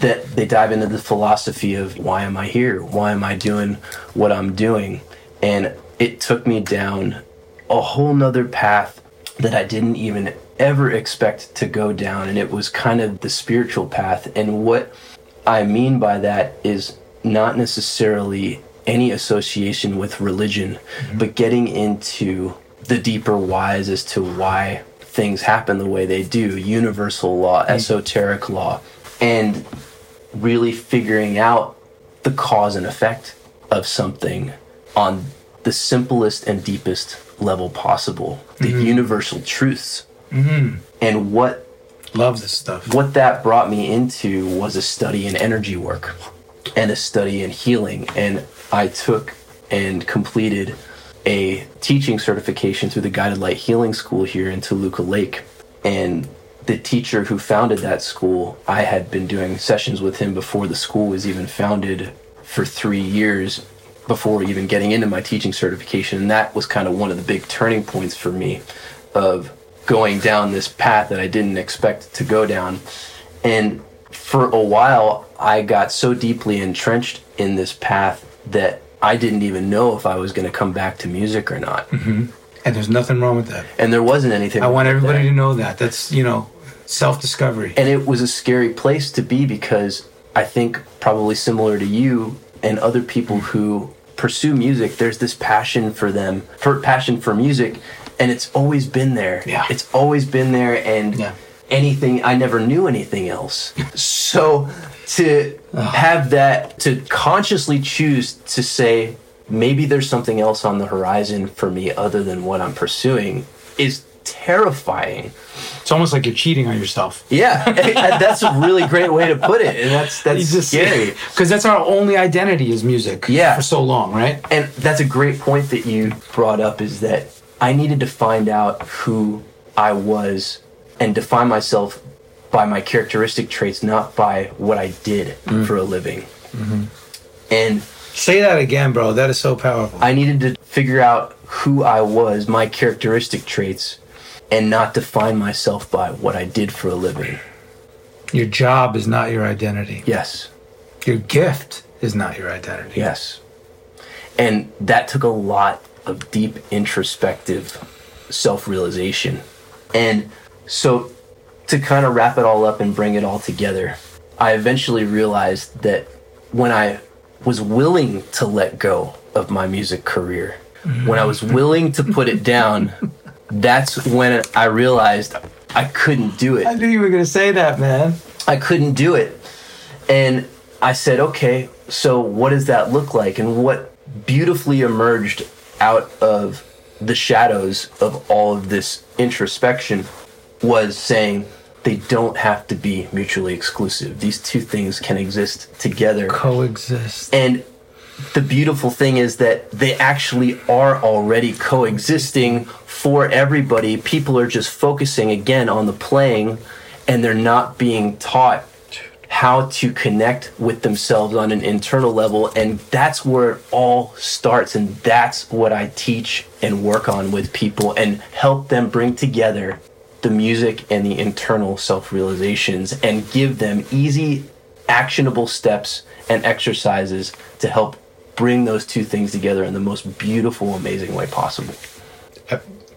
That 0.00 0.24
they 0.36 0.46
dive 0.46 0.72
into 0.72 0.86
the 0.86 0.98
philosophy 0.98 1.74
of 1.74 1.98
why 1.98 2.22
am 2.22 2.36
I 2.36 2.46
here? 2.46 2.82
Why 2.82 3.12
am 3.12 3.22
I 3.22 3.36
doing 3.36 3.74
what 4.14 4.32
I'm 4.32 4.54
doing? 4.54 5.00
And 5.42 5.74
it 5.98 6.20
took 6.20 6.46
me 6.46 6.60
down 6.60 7.22
a 7.70 7.80
whole 7.80 8.14
nother 8.14 8.44
path 8.44 9.00
that 9.38 9.54
I 9.54 9.64
didn't 9.64 9.96
even 9.96 10.34
ever 10.58 10.90
expect 10.90 11.54
to 11.56 11.66
go 11.66 11.92
down. 11.92 12.28
And 12.28 12.38
it 12.38 12.50
was 12.50 12.68
kind 12.68 13.00
of 13.00 13.20
the 13.20 13.30
spiritual 13.30 13.86
path. 13.86 14.30
And 14.36 14.64
what 14.64 14.92
I 15.46 15.64
mean 15.64 15.98
by 15.98 16.18
that 16.18 16.54
is 16.62 16.98
not 17.22 17.56
necessarily 17.56 18.60
any 18.86 19.10
association 19.10 19.96
with 19.96 20.20
religion, 20.20 20.74
mm-hmm. 20.74 21.18
but 21.18 21.34
getting 21.34 21.68
into 21.68 22.54
the 22.84 22.98
deeper 22.98 23.36
whys 23.36 23.88
as 23.88 24.04
to 24.04 24.22
why 24.22 24.82
things 25.14 25.42
happen 25.42 25.78
the 25.78 25.86
way 25.86 26.06
they 26.06 26.24
do 26.24 26.58
universal 26.58 27.38
law, 27.38 27.64
mm. 27.64 27.70
esoteric 27.70 28.48
law, 28.50 28.80
and 29.20 29.64
really 30.34 30.72
figuring 30.72 31.38
out 31.38 31.76
the 32.24 32.32
cause 32.32 32.74
and 32.74 32.84
effect 32.84 33.36
of 33.70 33.86
something 33.86 34.52
on 34.96 35.24
the 35.62 35.72
simplest 35.72 36.48
and 36.48 36.64
deepest 36.64 37.16
level 37.40 37.70
possible, 37.70 38.44
the 38.58 38.72
mm-hmm. 38.72 38.80
universal 38.80 39.40
truths. 39.40 40.04
Mm-hmm. 40.32 40.78
And 41.00 41.32
what 41.32 41.68
Love 42.12 42.40
this 42.40 42.52
stuff. 42.52 42.92
what 42.92 43.14
that 43.14 43.44
brought 43.44 43.70
me 43.70 43.92
into 43.92 44.48
was 44.58 44.74
a 44.74 44.82
study 44.82 45.28
in 45.28 45.36
energy 45.36 45.76
work 45.76 46.16
and 46.74 46.90
a 46.90 46.96
study 46.96 47.44
in 47.44 47.50
healing. 47.50 48.08
And 48.16 48.44
I 48.72 48.88
took 48.88 49.34
and 49.70 50.04
completed 50.06 50.74
a 51.26 51.66
teaching 51.80 52.18
certification 52.18 52.90
through 52.90 53.02
the 53.02 53.10
Guided 53.10 53.38
Light 53.38 53.56
Healing 53.56 53.94
School 53.94 54.24
here 54.24 54.50
in 54.50 54.60
Toluca 54.60 55.02
Lake. 55.02 55.42
And 55.84 56.28
the 56.66 56.78
teacher 56.78 57.24
who 57.24 57.38
founded 57.38 57.78
that 57.80 58.02
school, 58.02 58.58
I 58.66 58.82
had 58.82 59.10
been 59.10 59.26
doing 59.26 59.58
sessions 59.58 60.00
with 60.00 60.18
him 60.18 60.34
before 60.34 60.66
the 60.66 60.76
school 60.76 61.08
was 61.08 61.26
even 61.26 61.46
founded 61.46 62.12
for 62.42 62.64
three 62.64 63.00
years 63.00 63.66
before 64.06 64.42
even 64.42 64.66
getting 64.66 64.92
into 64.92 65.06
my 65.06 65.20
teaching 65.20 65.52
certification. 65.52 66.20
And 66.20 66.30
that 66.30 66.54
was 66.54 66.66
kind 66.66 66.86
of 66.86 66.98
one 66.98 67.10
of 67.10 67.16
the 67.16 67.22
big 67.22 67.46
turning 67.48 67.84
points 67.84 68.16
for 68.16 68.30
me 68.30 68.60
of 69.14 69.50
going 69.86 70.18
down 70.18 70.52
this 70.52 70.68
path 70.68 71.08
that 71.10 71.20
I 71.20 71.26
didn't 71.26 71.58
expect 71.58 72.14
to 72.14 72.24
go 72.24 72.46
down. 72.46 72.80
And 73.42 73.82
for 74.10 74.50
a 74.50 74.60
while, 74.60 75.26
I 75.38 75.62
got 75.62 75.92
so 75.92 76.14
deeply 76.14 76.60
entrenched 76.60 77.20
in 77.38 77.56
this 77.56 77.72
path 77.72 78.24
that 78.46 78.82
I 79.04 79.16
didn't 79.16 79.42
even 79.42 79.68
know 79.68 79.96
if 79.96 80.06
I 80.06 80.16
was 80.16 80.32
going 80.32 80.46
to 80.46 80.52
come 80.52 80.72
back 80.72 80.96
to 80.98 81.08
music 81.08 81.52
or 81.52 81.58
not. 81.58 81.88
Mm-hmm. 81.90 82.26
And 82.64 82.74
there's 82.74 82.88
nothing 82.88 83.20
wrong 83.20 83.36
with 83.36 83.48
that. 83.48 83.66
And 83.78 83.92
there 83.92 84.02
wasn't 84.02 84.32
anything. 84.32 84.62
I 84.62 84.68
want 84.68 84.88
everybody 84.88 85.24
that. 85.24 85.28
to 85.28 85.34
know 85.34 85.52
that. 85.54 85.76
That's, 85.76 86.10
you 86.10 86.24
know, 86.24 86.48
self 86.86 87.20
discovery. 87.20 87.74
And 87.76 87.86
it 87.88 88.06
was 88.06 88.22
a 88.22 88.26
scary 88.26 88.70
place 88.72 89.12
to 89.12 89.22
be 89.22 89.44
because 89.44 90.08
I 90.34 90.44
think 90.44 90.80
probably 91.00 91.34
similar 91.34 91.78
to 91.78 91.84
you 91.84 92.36
and 92.62 92.78
other 92.78 93.02
people 93.02 93.40
who 93.40 93.92
pursue 94.16 94.54
music, 94.56 94.96
there's 94.96 95.18
this 95.18 95.34
passion 95.34 95.92
for 95.92 96.10
them, 96.10 96.40
for 96.56 96.80
passion 96.80 97.20
for 97.20 97.34
music, 97.34 97.78
and 98.18 98.30
it's 98.30 98.50
always 98.52 98.86
been 98.86 99.14
there. 99.14 99.42
Yeah. 99.44 99.66
It's 99.68 99.92
always 99.92 100.24
been 100.24 100.52
there 100.52 100.82
and 100.86 101.14
Yeah. 101.18 101.34
anything 101.68 102.24
I 102.24 102.34
never 102.36 102.58
knew 102.60 102.86
anything 102.88 103.28
else. 103.28 103.74
so 103.94 104.70
to 105.16 105.58
have 105.74 106.30
that 106.30 106.78
to 106.80 107.00
consciously 107.08 107.80
choose 107.80 108.34
to 108.34 108.62
say 108.62 109.16
maybe 109.48 109.86
there's 109.86 110.08
something 110.08 110.40
else 110.40 110.64
on 110.64 110.78
the 110.78 110.86
horizon 110.86 111.46
for 111.46 111.70
me 111.70 111.92
other 111.92 112.22
than 112.22 112.44
what 112.44 112.60
I'm 112.60 112.74
pursuing 112.74 113.46
is 113.78 114.04
terrifying. 114.24 115.32
It's 115.82 115.92
almost 115.92 116.12
like 116.12 116.24
you're 116.24 116.34
cheating 116.34 116.66
on 116.66 116.78
yourself. 116.78 117.26
Yeah, 117.28 117.70
that's 118.18 118.42
a 118.42 118.52
really 118.58 118.86
great 118.86 119.12
way 119.12 119.28
to 119.28 119.36
put 119.36 119.60
it, 119.60 119.76
and 119.76 119.90
that's 119.90 120.22
that's 120.22 120.48
scary. 120.66 121.14
Because 121.30 121.48
that's 121.48 121.64
our 121.64 121.84
only 121.84 122.16
identity 122.16 122.70
is 122.72 122.82
music. 122.82 123.26
Yeah. 123.28 123.56
For 123.56 123.62
so 123.62 123.82
long, 123.82 124.12
right? 124.12 124.40
And 124.50 124.66
that's 124.74 125.00
a 125.00 125.04
great 125.04 125.38
point 125.38 125.70
that 125.70 125.84
you 125.84 126.12
brought 126.32 126.60
up 126.60 126.80
is 126.80 127.00
that 127.00 127.26
I 127.60 127.72
needed 127.72 128.00
to 128.00 128.06
find 128.06 128.48
out 128.48 128.82
who 128.82 129.42
I 129.76 129.92
was 129.92 130.60
and 131.00 131.14
define 131.14 131.48
myself 131.48 132.02
by 132.54 132.64
my 132.64 132.80
characteristic 132.80 133.50
traits, 133.50 133.82
not 133.82 134.14
by 134.14 134.44
what 134.58 134.78
I 134.78 134.92
did 135.02 135.36
mm-hmm. 135.38 135.64
for 135.64 135.76
a 135.76 135.82
living. 135.82 136.20
Mm-hmm. 136.52 136.84
And 137.50 137.82
Say 137.82 138.42
that 138.42 138.60
again, 138.60 138.92
bro. 138.92 139.12
That 139.12 139.28
is 139.28 139.40
so 139.40 139.56
powerful. 139.56 139.98
I 140.00 140.14
needed 140.14 140.38
to 140.40 140.54
figure 140.62 141.00
out 141.00 141.36
who 141.46 141.82
I 141.82 142.00
was, 142.00 142.46
my 142.46 142.66
characteristic 142.66 143.44
traits, 143.44 143.98
and 144.52 144.70
not 144.70 144.94
define 144.94 145.36
myself 145.36 145.90
by 145.90 146.12
what 146.12 146.36
I 146.36 146.44
did 146.44 146.72
for 146.72 146.88
a 146.88 146.94
living. 146.94 147.40
Your 148.32 148.46
job 148.46 148.94
is 148.94 149.08
not 149.08 149.32
your 149.32 149.44
identity. 149.44 150.04
Yes. 150.06 150.48
Your 151.04 151.16
gift 151.16 151.82
is 152.00 152.14
not 152.14 152.38
your 152.38 152.52
identity. 152.52 153.00
Yes. 153.00 153.40
And 154.38 154.70
that 154.80 155.08
took 155.08 155.24
a 155.24 155.28
lot 155.28 155.82
of 156.06 156.30
deep 156.30 156.58
introspective 156.70 157.84
self 158.30 158.68
realization. 158.68 159.40
And 159.92 160.30
so, 160.66 161.10
to 161.68 161.78
kind 161.78 162.04
of 162.04 162.14
wrap 162.14 162.38
it 162.38 162.44
all 162.44 162.64
up 162.64 162.80
and 162.80 162.94
bring 162.94 163.14
it 163.14 163.24
all 163.24 163.38
together, 163.38 163.96
I 164.38 164.54
eventually 164.54 165.04
realized 165.04 165.82
that 165.82 166.04
when 166.52 166.70
I 166.70 167.00
was 167.44 167.60
willing 167.60 168.22
to 168.32 168.46
let 168.46 168.78
go 168.78 169.14
of 169.34 169.50
my 169.50 169.66
music 169.66 170.04
career, 170.04 170.56
when 171.06 171.18
I 171.18 171.24
was 171.24 171.40
mm-hmm. 171.40 171.54
willing 171.54 171.92
to 171.92 172.04
put 172.04 172.28
it 172.28 172.42
down, 172.42 172.92
that's 173.50 174.04
when 174.06 174.42
I 174.54 174.64
realized 174.64 175.34
I 175.74 175.84
couldn't 175.84 176.38
do 176.38 176.56
it. 176.56 176.66
I 176.66 176.74
knew 176.74 176.86
you 176.86 177.00
were 177.00 177.08
going 177.08 177.24
to 177.24 177.30
say 177.30 177.52
that, 177.52 177.80
man. 177.80 178.14
I 178.46 178.56
couldn't 178.56 178.94
do 178.94 179.14
it. 179.14 179.40
And 180.08 180.46
I 180.82 180.92
said, 180.92 181.20
okay, 181.20 181.70
so 181.88 182.20
what 182.20 182.50
does 182.50 182.66
that 182.66 182.92
look 182.92 183.14
like? 183.14 183.38
And 183.38 183.64
what 183.64 183.90
beautifully 184.26 184.82
emerged 184.82 185.48
out 185.80 186.12
of 186.22 186.62
the 187.00 187.14
shadows 187.14 187.90
of 188.00 188.30
all 188.30 188.56
of 188.56 188.68
this 188.68 189.04
introspection 189.18 190.04
was 190.64 190.96
saying 190.96 191.46
they 191.84 191.96
don't 191.96 192.36
have 192.38 192.66
to 192.68 192.74
be 192.74 193.08
mutually 193.12 193.54
exclusive. 193.54 194.20
These 194.20 194.42
two 194.42 194.60
things 194.60 194.98
can 194.98 195.16
exist 195.16 195.78
together. 195.78 196.28
Coexist. 196.28 197.32
And 197.34 197.62
the 198.32 198.40
beautiful 198.40 198.90
thing 198.90 199.18
is 199.18 199.36
that 199.36 199.70
they 199.70 199.94
actually 199.94 200.60
are 200.68 200.96
already 201.02 201.52
coexisting 201.52 202.64
for 202.64 203.28
everybody. 203.28 203.96
People 203.96 204.38
are 204.38 204.46
just 204.46 204.70
focusing 204.70 205.30
again 205.30 205.68
on 205.68 205.86
the 205.86 205.92
playing 205.92 206.58
and 207.06 207.22
they're 207.22 207.34
not 207.34 207.76
being 207.76 208.16
taught 208.16 208.64
how 209.28 209.66
to 209.66 209.92
connect 209.92 210.52
with 210.60 210.82
themselves 210.82 211.34
on 211.34 211.50
an 211.50 211.60
internal 211.60 212.12
level. 212.12 212.52
And 212.54 212.78
that's 212.78 213.24
where 213.24 213.52
it 213.52 213.62
all 213.72 214.14
starts. 214.16 214.76
And 214.76 214.90
that's 214.96 215.50
what 215.50 215.72
I 215.72 215.88
teach 215.96 216.46
and 216.62 216.84
work 216.84 217.08
on 217.08 217.32
with 217.32 217.52
people 217.52 217.92
and 217.94 218.18
help 218.20 218.68
them 218.68 218.88
bring 218.88 219.16
together 219.16 219.80
the 220.24 220.30
music 220.30 220.90
and 220.90 221.06
the 221.06 221.16
internal 221.16 221.76
self 221.76 222.10
realizations 222.10 222.98
and 223.02 223.30
give 223.30 223.58
them 223.58 223.84
easy, 223.92 224.42
actionable 224.88 225.46
steps 225.46 226.02
and 226.28 226.44
exercises 226.44 227.32
to 227.60 227.68
help 227.68 227.96
bring 228.34 228.64
those 228.64 228.84
two 228.84 229.04
things 229.04 229.30
together 229.30 229.62
in 229.62 229.74
the 229.74 229.80
most 229.80 230.18
beautiful, 230.18 230.74
amazing 230.74 231.14
way 231.14 231.26
possible. 231.26 231.74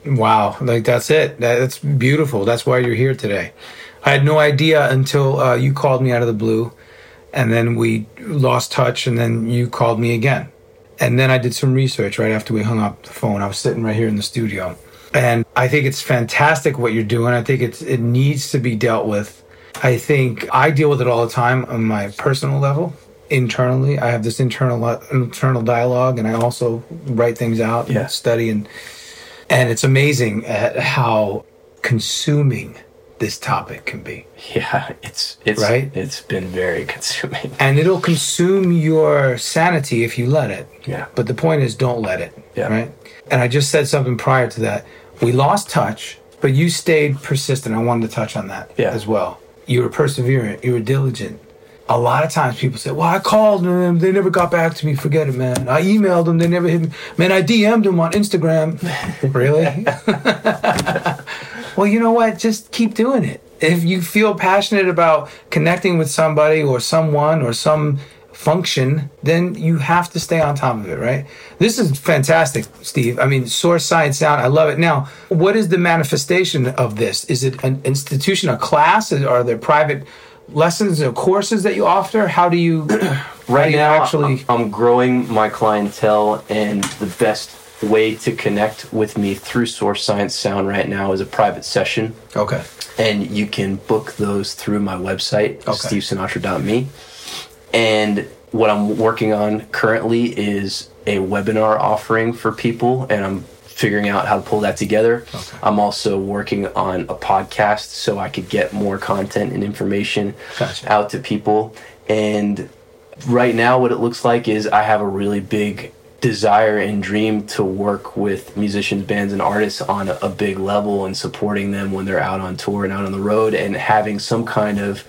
Wow, 0.05 0.55
like 0.61 0.85
that's 0.85 1.11
it. 1.11 1.39
That's 1.39 1.77
beautiful. 1.77 2.45
That's 2.45 2.65
why 2.65 2.79
you're 2.79 2.95
here 2.95 3.13
today. 3.13 3.51
I 4.03 4.11
had 4.11 4.23
no 4.23 4.39
idea 4.39 4.89
until 4.89 5.39
uh, 5.41 5.55
you 5.55 5.73
called 5.73 6.01
me 6.01 6.13
out 6.13 6.21
of 6.21 6.27
the 6.27 6.33
blue, 6.33 6.71
and 7.33 7.51
then 7.51 7.75
we 7.75 8.05
lost 8.21 8.71
touch, 8.71 9.05
and 9.05 9.17
then 9.17 9.49
you 9.49 9.69
called 9.69 9.99
me 9.99 10.15
again. 10.15 10.49
And 10.99 11.19
then 11.19 11.29
I 11.29 11.37
did 11.37 11.53
some 11.53 11.73
research 11.73 12.17
right 12.17 12.31
after 12.31 12.53
we 12.53 12.63
hung 12.63 12.79
up 12.79 13.03
the 13.03 13.11
phone. 13.11 13.41
I 13.41 13.47
was 13.47 13.57
sitting 13.57 13.83
right 13.83 13.95
here 13.95 14.07
in 14.07 14.15
the 14.15 14.23
studio. 14.23 14.77
And 15.17 15.45
I 15.55 15.67
think 15.67 15.85
it's 15.85 16.01
fantastic 16.01 16.77
what 16.77 16.93
you're 16.93 17.03
doing. 17.03 17.33
I 17.33 17.43
think 17.43 17.61
it's 17.61 17.81
it 17.81 17.99
needs 17.99 18.51
to 18.51 18.59
be 18.59 18.75
dealt 18.75 19.07
with. 19.07 19.43
I 19.83 19.97
think 19.97 20.47
I 20.53 20.71
deal 20.71 20.89
with 20.89 21.01
it 21.01 21.07
all 21.07 21.25
the 21.25 21.31
time 21.31 21.65
on 21.65 21.83
my 21.83 22.09
personal 22.17 22.59
level. 22.59 22.93
Internally, 23.29 23.99
I 23.99 24.07
have 24.11 24.23
this 24.23 24.39
internal 24.39 24.79
internal 25.11 25.61
dialogue, 25.61 26.17
and 26.19 26.27
I 26.27 26.33
also 26.33 26.83
write 27.07 27.37
things 27.37 27.59
out 27.59 27.89
Yeah. 27.89 28.01
and 28.01 28.11
study 28.11 28.49
and 28.49 28.67
and 29.49 29.69
it's 29.69 29.83
amazing 29.83 30.45
at 30.45 30.77
how 30.79 31.45
consuming 31.81 32.75
this 33.19 33.39
topic 33.39 33.85
can 33.85 34.01
be. 34.03 34.25
Yeah, 34.55 34.93
it's 35.01 35.37
it's 35.45 35.61
Right? 35.61 35.89
it's 35.95 36.21
been 36.21 36.47
very 36.47 36.85
consuming. 36.85 37.51
And 37.59 37.79
it'll 37.79 37.99
consume 38.01 38.71
your 38.71 39.37
sanity 39.37 40.03
if 40.03 40.17
you 40.19 40.27
let 40.27 40.51
it. 40.51 40.67
Yeah. 40.85 41.05
But 41.15 41.25
the 41.27 41.33
point 41.33 41.63
is, 41.63 41.75
don't 41.75 42.01
let 42.01 42.21
it. 42.21 42.37
Yeah. 42.55 42.67
Right. 42.67 42.91
And 43.31 43.41
I 43.41 43.47
just 43.47 43.69
said 43.71 43.87
something 43.87 44.17
prior 44.17 44.47
to 44.49 44.59
that. 44.61 44.85
We 45.21 45.31
lost 45.31 45.69
touch, 45.69 46.17
but 46.41 46.53
you 46.53 46.69
stayed 46.69 47.21
persistent. 47.23 47.75
I 47.75 47.79
wanted 47.83 48.09
to 48.09 48.15
touch 48.15 48.35
on 48.37 48.47
that 48.49 48.71
Yeah. 48.77 48.89
as 48.91 49.07
well. 49.07 49.39
You 49.65 49.81
were 49.83 49.89
perseverant. 49.89 50.63
You 50.63 50.73
were 50.73 50.79
diligent. 50.79 51.39
A 51.89 51.97
lot 51.97 52.25
of 52.25 52.31
times 52.31 52.57
people 52.59 52.77
say, 52.77 52.91
"Well, 52.91 53.07
I 53.07 53.19
called 53.19 53.63
them. 53.63 53.99
They 53.99 54.11
never 54.11 54.29
got 54.29 54.51
back 54.51 54.73
to 54.75 54.85
me. 54.85 54.93
Forget 54.95 55.29
it, 55.29 55.35
man. 55.35 55.69
I 55.69 55.81
emailed 55.81 56.25
them. 56.25 56.37
They 56.37 56.47
never 56.47 56.67
hit 56.67 56.81
me. 56.81 56.89
Man, 57.17 57.31
I 57.31 57.41
DM'd 57.41 57.85
them 57.85 57.99
on 58.01 58.11
Instagram. 58.11 58.77
really? 59.33 59.85
well, 61.77 61.87
you 61.87 61.99
know 61.99 62.11
what? 62.11 62.37
Just 62.37 62.71
keep 62.71 62.93
doing 62.93 63.23
it. 63.23 63.41
If 63.61 63.83
you 63.85 64.01
feel 64.01 64.35
passionate 64.35 64.87
about 64.89 65.29
connecting 65.49 65.97
with 65.97 66.11
somebody 66.11 66.61
or 66.61 66.79
someone 66.79 67.41
or 67.41 67.53
some 67.53 67.99
function, 68.37 69.09
then 69.23 69.55
you 69.55 69.77
have 69.77 70.09
to 70.11 70.19
stay 70.19 70.39
on 70.39 70.53
top 70.55 70.75
of 70.75 70.87
it, 70.87 70.99
right? 70.99 71.25
This 71.57 71.79
is 71.79 71.97
fantastic, 71.99 72.65
Steve. 72.83 73.19
I 73.19 73.25
mean, 73.25 73.47
Source 73.47 73.83
Science 73.83 74.19
Sound, 74.19 74.41
I 74.41 74.47
love 74.47 74.69
it. 74.69 74.77
Now, 74.77 75.09
what 75.29 75.55
is 75.55 75.69
the 75.69 75.77
manifestation 75.79 76.67
of 76.67 76.97
this? 76.97 77.25
Is 77.25 77.43
it 77.43 77.63
an 77.63 77.81
institution, 77.83 78.49
a 78.49 78.57
class? 78.57 79.11
Are 79.11 79.43
there 79.43 79.57
private 79.57 80.05
lessons 80.49 81.01
or 81.01 81.11
courses 81.11 81.63
that 81.63 81.75
you 81.75 81.85
offer? 81.87 82.27
How 82.27 82.47
do 82.47 82.57
you 82.57 82.85
Right 83.49 83.65
do 83.65 83.71
you 83.71 83.77
now, 83.77 84.03
actually 84.03 84.45
I'm 84.47 84.69
growing 84.69 85.27
my 85.31 85.49
clientele, 85.49 86.43
and 86.49 86.83
the 86.99 87.07
best 87.17 87.49
way 87.81 88.15
to 88.15 88.31
connect 88.35 88.91
with 88.93 89.17
me 89.17 89.33
through 89.33 89.65
Source 89.65 90.03
Science 90.03 90.35
Sound 90.35 90.67
right 90.67 90.87
now 90.87 91.11
is 91.11 91.21
a 91.21 91.25
private 91.25 91.65
session. 91.65 92.13
Okay. 92.35 92.61
and 92.99 93.17
you 93.39 93.45
can 93.47 93.75
book 93.87 94.13
those 94.17 94.53
through 94.53 94.79
my 94.79 94.95
website, 94.95 95.53
Okay. 95.67 95.71
stevesinatra.me. 95.97 96.87
And 97.77 98.27
what 98.49 98.71
I'm 98.71 98.97
working 98.97 99.33
on 99.33 99.67
currently 99.67 100.35
is 100.35 100.89
a 101.05 101.17
webinar 101.17 101.79
offering 101.79 102.33
for 102.33 102.51
people, 102.51 103.05
and 103.07 103.23
I'm 103.23 103.41
figuring 103.41 104.09
out 104.09 104.25
how 104.25 104.37
to 104.37 104.41
pull 104.41 104.61
that 104.61 104.77
together. 104.77 105.27
I'm 105.61 105.79
also 105.79 106.19
working 106.19 106.65
on 106.69 107.01
a 107.01 107.13
podcast 107.13 107.91
so 107.91 108.17
I 108.17 108.29
could 108.29 108.49
get 108.49 108.73
more 108.73 108.97
content 108.97 109.53
and 109.53 109.63
information 109.63 110.33
Gotcha. 110.57 110.91
out 110.91 111.11
to 111.11 111.19
people. 111.19 111.75
And 112.09 112.67
right 113.27 113.53
now, 113.53 113.77
what 113.77 113.91
it 113.91 113.97
looks 113.97 114.25
like 114.25 114.47
is 114.47 114.65
I 114.65 114.81
have 114.81 114.99
a 114.99 115.07
really 115.07 115.39
big 115.39 115.93
desire 116.19 116.79
and 116.79 117.03
dream 117.03 117.45
to 117.45 117.63
work 117.63 118.17
with 118.17 118.57
musicians, 118.57 119.05
bands, 119.05 119.33
and 119.33 119.41
artists 119.41 119.83
on 119.83 120.09
a, 120.09 120.17
a 120.23 120.29
big 120.29 120.57
level 120.57 121.05
and 121.05 121.15
supporting 121.15 121.69
them 121.69 121.91
when 121.91 122.05
they're 122.05 122.19
out 122.19 122.39
on 122.39 122.57
tour 122.57 122.85
and 122.85 122.91
out 122.91 123.05
on 123.05 123.11
the 123.11 123.19
road 123.19 123.53
and 123.53 123.75
having 123.77 124.17
some 124.17 124.47
kind 124.47 124.79
of 124.79 125.03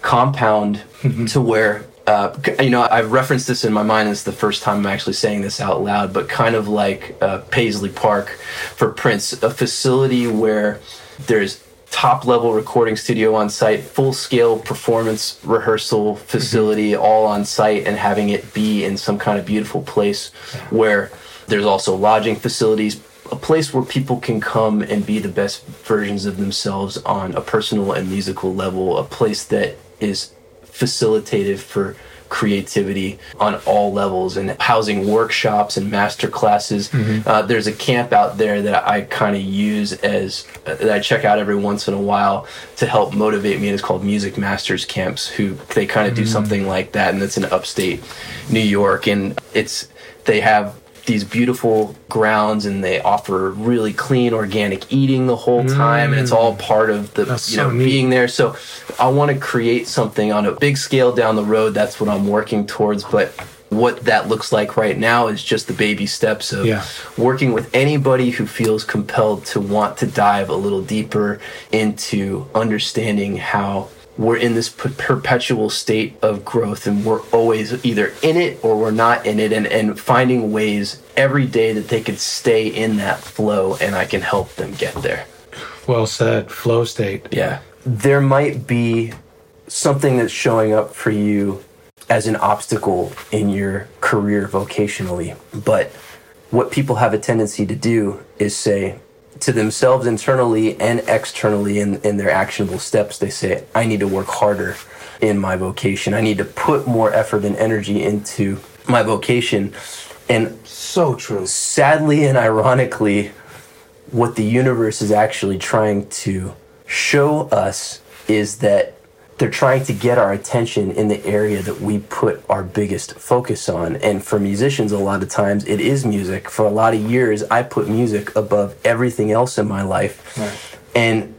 compound 0.00 0.76
mm-hmm. 1.02 1.26
to 1.26 1.40
where 1.40 1.87
uh, 2.08 2.34
you 2.58 2.70
know, 2.70 2.88
I've 2.90 3.12
referenced 3.12 3.46
this 3.46 3.66
in 3.66 3.72
my 3.72 3.82
mind. 3.82 4.08
It's 4.08 4.22
the 4.22 4.32
first 4.32 4.62
time 4.62 4.78
I'm 4.78 4.86
actually 4.86 5.12
saying 5.12 5.42
this 5.42 5.60
out 5.60 5.84
loud, 5.84 6.14
but 6.14 6.26
kind 6.26 6.54
of 6.54 6.66
like 6.66 7.14
uh, 7.20 7.40
Paisley 7.50 7.90
Park 7.90 8.30
for 8.76 8.90
Prince, 8.90 9.34
a 9.42 9.50
facility 9.50 10.26
where 10.26 10.80
there's 11.26 11.62
top 11.90 12.24
level 12.24 12.54
recording 12.54 12.96
studio 12.96 13.34
on 13.34 13.50
site, 13.50 13.82
full 13.82 14.14
scale 14.14 14.58
performance 14.58 15.38
rehearsal 15.44 16.16
facility, 16.16 16.96
all 16.96 17.26
on 17.26 17.44
site, 17.44 17.86
and 17.86 17.98
having 17.98 18.30
it 18.30 18.54
be 18.54 18.86
in 18.86 18.96
some 18.96 19.18
kind 19.18 19.38
of 19.38 19.44
beautiful 19.44 19.82
place 19.82 20.30
where 20.70 21.10
there's 21.48 21.66
also 21.66 21.94
lodging 21.94 22.36
facilities. 22.36 23.02
A 23.30 23.36
place 23.36 23.74
where 23.74 23.84
people 23.84 24.18
can 24.18 24.40
come 24.40 24.80
and 24.80 25.04
be 25.04 25.18
the 25.18 25.28
best 25.28 25.66
versions 25.66 26.24
of 26.24 26.38
themselves 26.38 26.96
on 26.98 27.34
a 27.34 27.42
personal 27.42 27.92
and 27.92 28.08
musical 28.08 28.54
level. 28.54 28.96
A 28.96 29.04
place 29.04 29.44
that 29.44 29.76
is 30.00 30.32
facilitative 30.78 31.58
for 31.58 31.96
creativity 32.28 33.18
on 33.40 33.54
all 33.66 33.90
levels 33.90 34.36
and 34.36 34.50
housing 34.60 35.08
workshops 35.08 35.78
and 35.78 35.90
master 35.90 36.28
classes. 36.28 36.90
Uh, 37.26 37.40
there's 37.40 37.66
a 37.66 37.72
camp 37.72 38.12
out 38.12 38.36
there 38.36 38.60
that 38.62 38.86
I 38.86 39.00
kind 39.02 39.34
of 39.34 39.40
use 39.42 39.94
as 39.94 40.46
uh, 40.66 40.74
that 40.74 40.90
I 40.90 41.00
check 41.00 41.24
out 41.24 41.38
every 41.38 41.56
once 41.56 41.88
in 41.88 41.94
a 41.94 42.00
while 42.00 42.46
to 42.76 42.86
help 42.86 43.14
motivate 43.14 43.60
me. 43.60 43.68
And 43.68 43.74
it's 43.74 43.82
called 43.82 44.04
Music 44.04 44.36
Masters 44.36 44.84
Camps. 44.84 45.26
Who 45.26 45.54
they 45.74 45.86
kind 45.86 46.06
of 46.06 46.14
do 46.14 46.26
something 46.26 46.66
like 46.66 46.92
that, 46.92 47.14
and 47.14 47.22
it's 47.22 47.38
in 47.38 47.46
upstate 47.46 48.02
New 48.50 48.60
York, 48.60 49.06
and 49.06 49.40
it's 49.54 49.88
they 50.26 50.40
have 50.40 50.78
these 51.08 51.24
beautiful 51.24 51.96
grounds 52.08 52.66
and 52.66 52.84
they 52.84 53.00
offer 53.00 53.50
really 53.50 53.92
clean 53.92 54.32
organic 54.32 54.92
eating 54.92 55.26
the 55.26 55.34
whole 55.34 55.64
time 55.64 56.12
and 56.12 56.20
it's 56.20 56.30
all 56.30 56.54
mm. 56.54 56.58
part 56.60 56.90
of 56.90 57.12
the 57.14 57.24
That's 57.24 57.50
you 57.50 57.56
know 57.56 57.70
neat. 57.70 57.84
being 57.84 58.10
there 58.10 58.28
so 58.28 58.56
i 59.00 59.08
want 59.08 59.32
to 59.32 59.38
create 59.38 59.88
something 59.88 60.32
on 60.32 60.46
a 60.46 60.52
big 60.52 60.76
scale 60.76 61.10
down 61.12 61.34
the 61.34 61.44
road 61.44 61.70
that's 61.70 61.98
what 61.98 62.08
i'm 62.08 62.28
working 62.28 62.66
towards 62.66 63.04
but 63.04 63.32
what 63.70 64.04
that 64.04 64.28
looks 64.28 64.52
like 64.52 64.76
right 64.76 64.96
now 64.96 65.28
is 65.28 65.42
just 65.42 65.66
the 65.66 65.72
baby 65.72 66.06
steps 66.06 66.52
of 66.52 66.66
Yeah. 66.66 66.84
working 67.16 67.52
with 67.52 67.74
anybody 67.74 68.30
who 68.30 68.46
feels 68.46 68.84
compelled 68.84 69.44
to 69.46 69.60
want 69.60 69.96
to 69.98 70.06
dive 70.06 70.50
a 70.50 70.54
little 70.54 70.82
deeper 70.82 71.40
into 71.72 72.46
understanding 72.54 73.36
how 73.36 73.88
we're 74.18 74.36
in 74.36 74.54
this 74.54 74.68
per- 74.68 74.90
perpetual 74.90 75.70
state 75.70 76.18
of 76.22 76.44
growth 76.44 76.86
and 76.86 77.04
we're 77.04 77.22
always 77.28 77.84
either 77.84 78.12
in 78.22 78.36
it 78.36 78.62
or 78.64 78.76
we're 78.76 78.90
not 78.90 79.24
in 79.24 79.38
it 79.38 79.52
and, 79.52 79.66
and 79.66 79.98
finding 79.98 80.52
ways 80.52 81.00
every 81.16 81.46
day 81.46 81.72
that 81.72 81.88
they 81.88 82.02
could 82.02 82.18
stay 82.18 82.66
in 82.66 82.96
that 82.96 83.20
flow 83.20 83.76
and 83.80 83.94
I 83.94 84.04
can 84.04 84.20
help 84.20 84.54
them 84.56 84.74
get 84.74 84.94
there. 84.96 85.24
Well 85.86 86.06
said. 86.06 86.50
Flow 86.50 86.84
state. 86.84 87.28
Yeah. 87.30 87.60
There 87.86 88.20
might 88.20 88.66
be 88.66 89.12
something 89.68 90.18
that's 90.18 90.32
showing 90.32 90.72
up 90.72 90.94
for 90.94 91.10
you 91.10 91.64
as 92.10 92.26
an 92.26 92.36
obstacle 92.36 93.12
in 93.30 93.48
your 93.48 93.86
career 94.00 94.48
vocationally, 94.48 95.36
but 95.64 95.90
what 96.50 96.70
people 96.70 96.96
have 96.96 97.12
a 97.12 97.18
tendency 97.18 97.66
to 97.66 97.76
do 97.76 98.24
is 98.38 98.56
say 98.56 98.98
to 99.40 99.52
themselves 99.52 100.06
internally 100.06 100.78
and 100.80 101.00
externally 101.06 101.80
in, 101.80 102.00
in 102.02 102.16
their 102.16 102.30
actionable 102.30 102.78
steps, 102.78 103.18
they 103.18 103.30
say, 103.30 103.64
I 103.74 103.86
need 103.86 104.00
to 104.00 104.08
work 104.08 104.26
harder 104.26 104.76
in 105.20 105.38
my 105.38 105.56
vocation. 105.56 106.14
I 106.14 106.20
need 106.20 106.38
to 106.38 106.44
put 106.44 106.86
more 106.86 107.12
effort 107.12 107.44
and 107.44 107.56
energy 107.56 108.02
into 108.02 108.60
my 108.88 109.02
vocation. 109.02 109.72
And 110.28 110.58
So 110.64 111.14
true. 111.14 111.46
sadly 111.46 112.24
and 112.26 112.36
ironically, 112.38 113.32
what 114.10 114.36
the 114.36 114.44
universe 114.44 115.02
is 115.02 115.10
actually 115.10 115.58
trying 115.58 116.08
to 116.08 116.54
show 116.86 117.42
us 117.48 118.00
is 118.26 118.58
that 118.58 118.97
they're 119.38 119.50
trying 119.50 119.84
to 119.84 119.92
get 119.92 120.18
our 120.18 120.32
attention 120.32 120.90
in 120.90 121.06
the 121.08 121.24
area 121.24 121.62
that 121.62 121.80
we 121.80 122.00
put 122.00 122.44
our 122.50 122.64
biggest 122.64 123.14
focus 123.14 123.68
on. 123.68 123.96
And 123.96 124.22
for 124.22 124.40
musicians, 124.40 124.90
a 124.90 124.98
lot 124.98 125.22
of 125.22 125.28
times 125.28 125.64
it 125.64 125.80
is 125.80 126.04
music. 126.04 126.50
For 126.50 126.66
a 126.66 126.70
lot 126.70 126.92
of 126.92 127.00
years, 127.00 127.44
I 127.44 127.62
put 127.62 127.88
music 127.88 128.34
above 128.34 128.76
everything 128.84 129.30
else 129.30 129.56
in 129.56 129.68
my 129.68 129.82
life. 129.82 130.36
And 130.94 131.34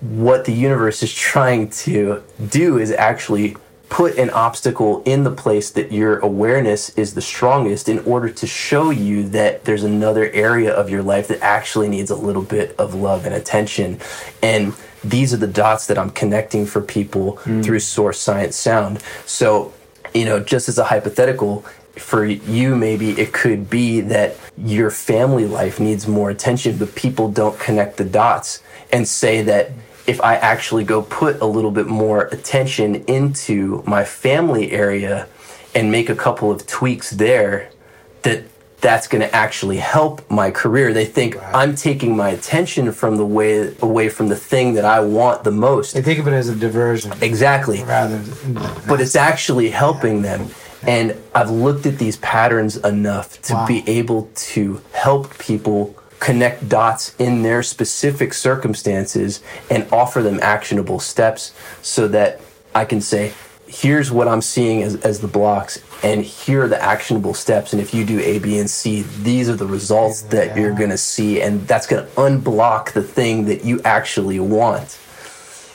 what 0.00 0.44
the 0.44 0.52
universe 0.52 1.02
is 1.02 1.12
trying 1.12 1.70
to 1.70 2.22
do 2.50 2.78
is 2.78 2.92
actually 2.92 3.56
put 3.88 4.16
an 4.16 4.30
obstacle 4.30 5.02
in 5.04 5.24
the 5.24 5.30
place 5.30 5.70
that 5.70 5.92
your 5.92 6.18
awareness 6.18 6.90
is 6.90 7.14
the 7.14 7.20
strongest 7.20 7.88
in 7.88 7.98
order 8.00 8.28
to 8.28 8.46
show 8.46 8.90
you 8.90 9.28
that 9.28 9.64
there's 9.64 9.84
another 9.84 10.30
area 10.30 10.72
of 10.72 10.88
your 10.90 11.02
life 11.02 11.28
that 11.28 11.40
actually 11.42 11.88
needs 11.88 12.10
a 12.10 12.16
little 12.16 12.42
bit 12.42 12.74
of 12.78 12.94
love 12.94 13.26
and 13.26 13.34
attention. 13.34 13.98
And 14.42 14.74
these 15.04 15.34
are 15.34 15.36
the 15.36 15.46
dots 15.46 15.86
that 15.86 15.98
I'm 15.98 16.10
connecting 16.10 16.66
for 16.66 16.80
people 16.80 17.36
mm. 17.44 17.64
through 17.64 17.80
Source 17.80 18.18
Science 18.18 18.56
Sound. 18.56 19.02
So, 19.26 19.72
you 20.14 20.24
know, 20.24 20.40
just 20.40 20.68
as 20.68 20.78
a 20.78 20.84
hypothetical, 20.84 21.64
for 21.96 22.24
you, 22.24 22.74
maybe 22.74 23.10
it 23.10 23.32
could 23.32 23.70
be 23.70 24.00
that 24.00 24.36
your 24.56 24.90
family 24.90 25.46
life 25.46 25.78
needs 25.78 26.08
more 26.08 26.30
attention, 26.30 26.76
but 26.76 26.94
people 26.94 27.30
don't 27.30 27.58
connect 27.58 27.96
the 27.98 28.04
dots 28.04 28.62
and 28.92 29.06
say 29.06 29.42
that 29.42 29.70
if 30.06 30.20
I 30.20 30.34
actually 30.36 30.84
go 30.84 31.02
put 31.02 31.40
a 31.40 31.46
little 31.46 31.70
bit 31.70 31.86
more 31.86 32.24
attention 32.26 32.96
into 33.04 33.82
my 33.86 34.04
family 34.04 34.72
area 34.72 35.28
and 35.74 35.90
make 35.90 36.08
a 36.08 36.14
couple 36.14 36.50
of 36.50 36.66
tweaks 36.66 37.10
there, 37.10 37.70
that 38.22 38.44
that's 38.84 39.08
going 39.08 39.22
to 39.22 39.34
actually 39.34 39.78
help 39.78 40.30
my 40.30 40.50
career. 40.50 40.92
They 40.92 41.06
think 41.06 41.38
I'm 41.54 41.74
taking 41.74 42.14
my 42.14 42.28
attention 42.28 42.92
from 42.92 43.16
the 43.16 43.24
way 43.24 43.74
away 43.80 44.10
from 44.10 44.28
the 44.28 44.36
thing 44.36 44.74
that 44.74 44.84
I 44.84 45.00
want 45.00 45.42
the 45.42 45.50
most. 45.50 45.94
They 45.94 46.02
think 46.02 46.18
of 46.18 46.28
it 46.28 46.34
as 46.34 46.50
a 46.50 46.54
diversion 46.54 47.10
Exactly 47.22 47.82
rather 47.84 48.20
but 48.86 49.00
it's 49.00 49.16
actually 49.16 49.70
helping 49.70 50.20
them. 50.20 50.50
And 50.86 51.16
I've 51.34 51.50
looked 51.50 51.86
at 51.86 51.96
these 51.98 52.18
patterns 52.18 52.76
enough 52.76 53.40
to 53.48 53.54
Wow. 53.54 53.66
be 53.66 53.82
able 53.88 54.28
to 54.52 54.82
help 54.92 55.38
people 55.38 55.94
connect 56.20 56.68
dots 56.68 57.14
in 57.18 57.42
their 57.42 57.62
specific 57.62 58.34
circumstances 58.34 59.40
and 59.70 59.86
offer 59.90 60.20
them 60.20 60.38
actionable 60.42 61.00
steps 61.00 61.52
so 61.80 62.06
that 62.08 62.38
I 62.74 62.84
can 62.84 63.00
say, 63.00 63.32
here's 63.74 64.12
what 64.12 64.28
I'm 64.28 64.40
seeing 64.40 64.82
as, 64.82 64.96
as 64.96 65.20
the 65.20 65.26
blocks, 65.26 65.82
and 66.02 66.22
here 66.22 66.64
are 66.64 66.68
the 66.68 66.82
actionable 66.82 67.34
steps. 67.34 67.72
And 67.72 67.82
if 67.82 67.92
you 67.92 68.04
do 68.04 68.20
A, 68.20 68.38
B, 68.38 68.58
and 68.58 68.70
C, 68.70 69.02
these 69.22 69.48
are 69.48 69.56
the 69.56 69.66
results 69.66 70.22
that 70.22 70.56
you're 70.56 70.74
going 70.74 70.90
to 70.90 70.98
see. 70.98 71.42
And 71.42 71.66
that's 71.66 71.86
going 71.86 72.04
to 72.04 72.10
unblock 72.12 72.92
the 72.92 73.02
thing 73.02 73.46
that 73.46 73.64
you 73.64 73.80
actually 73.84 74.38
want. 74.38 74.98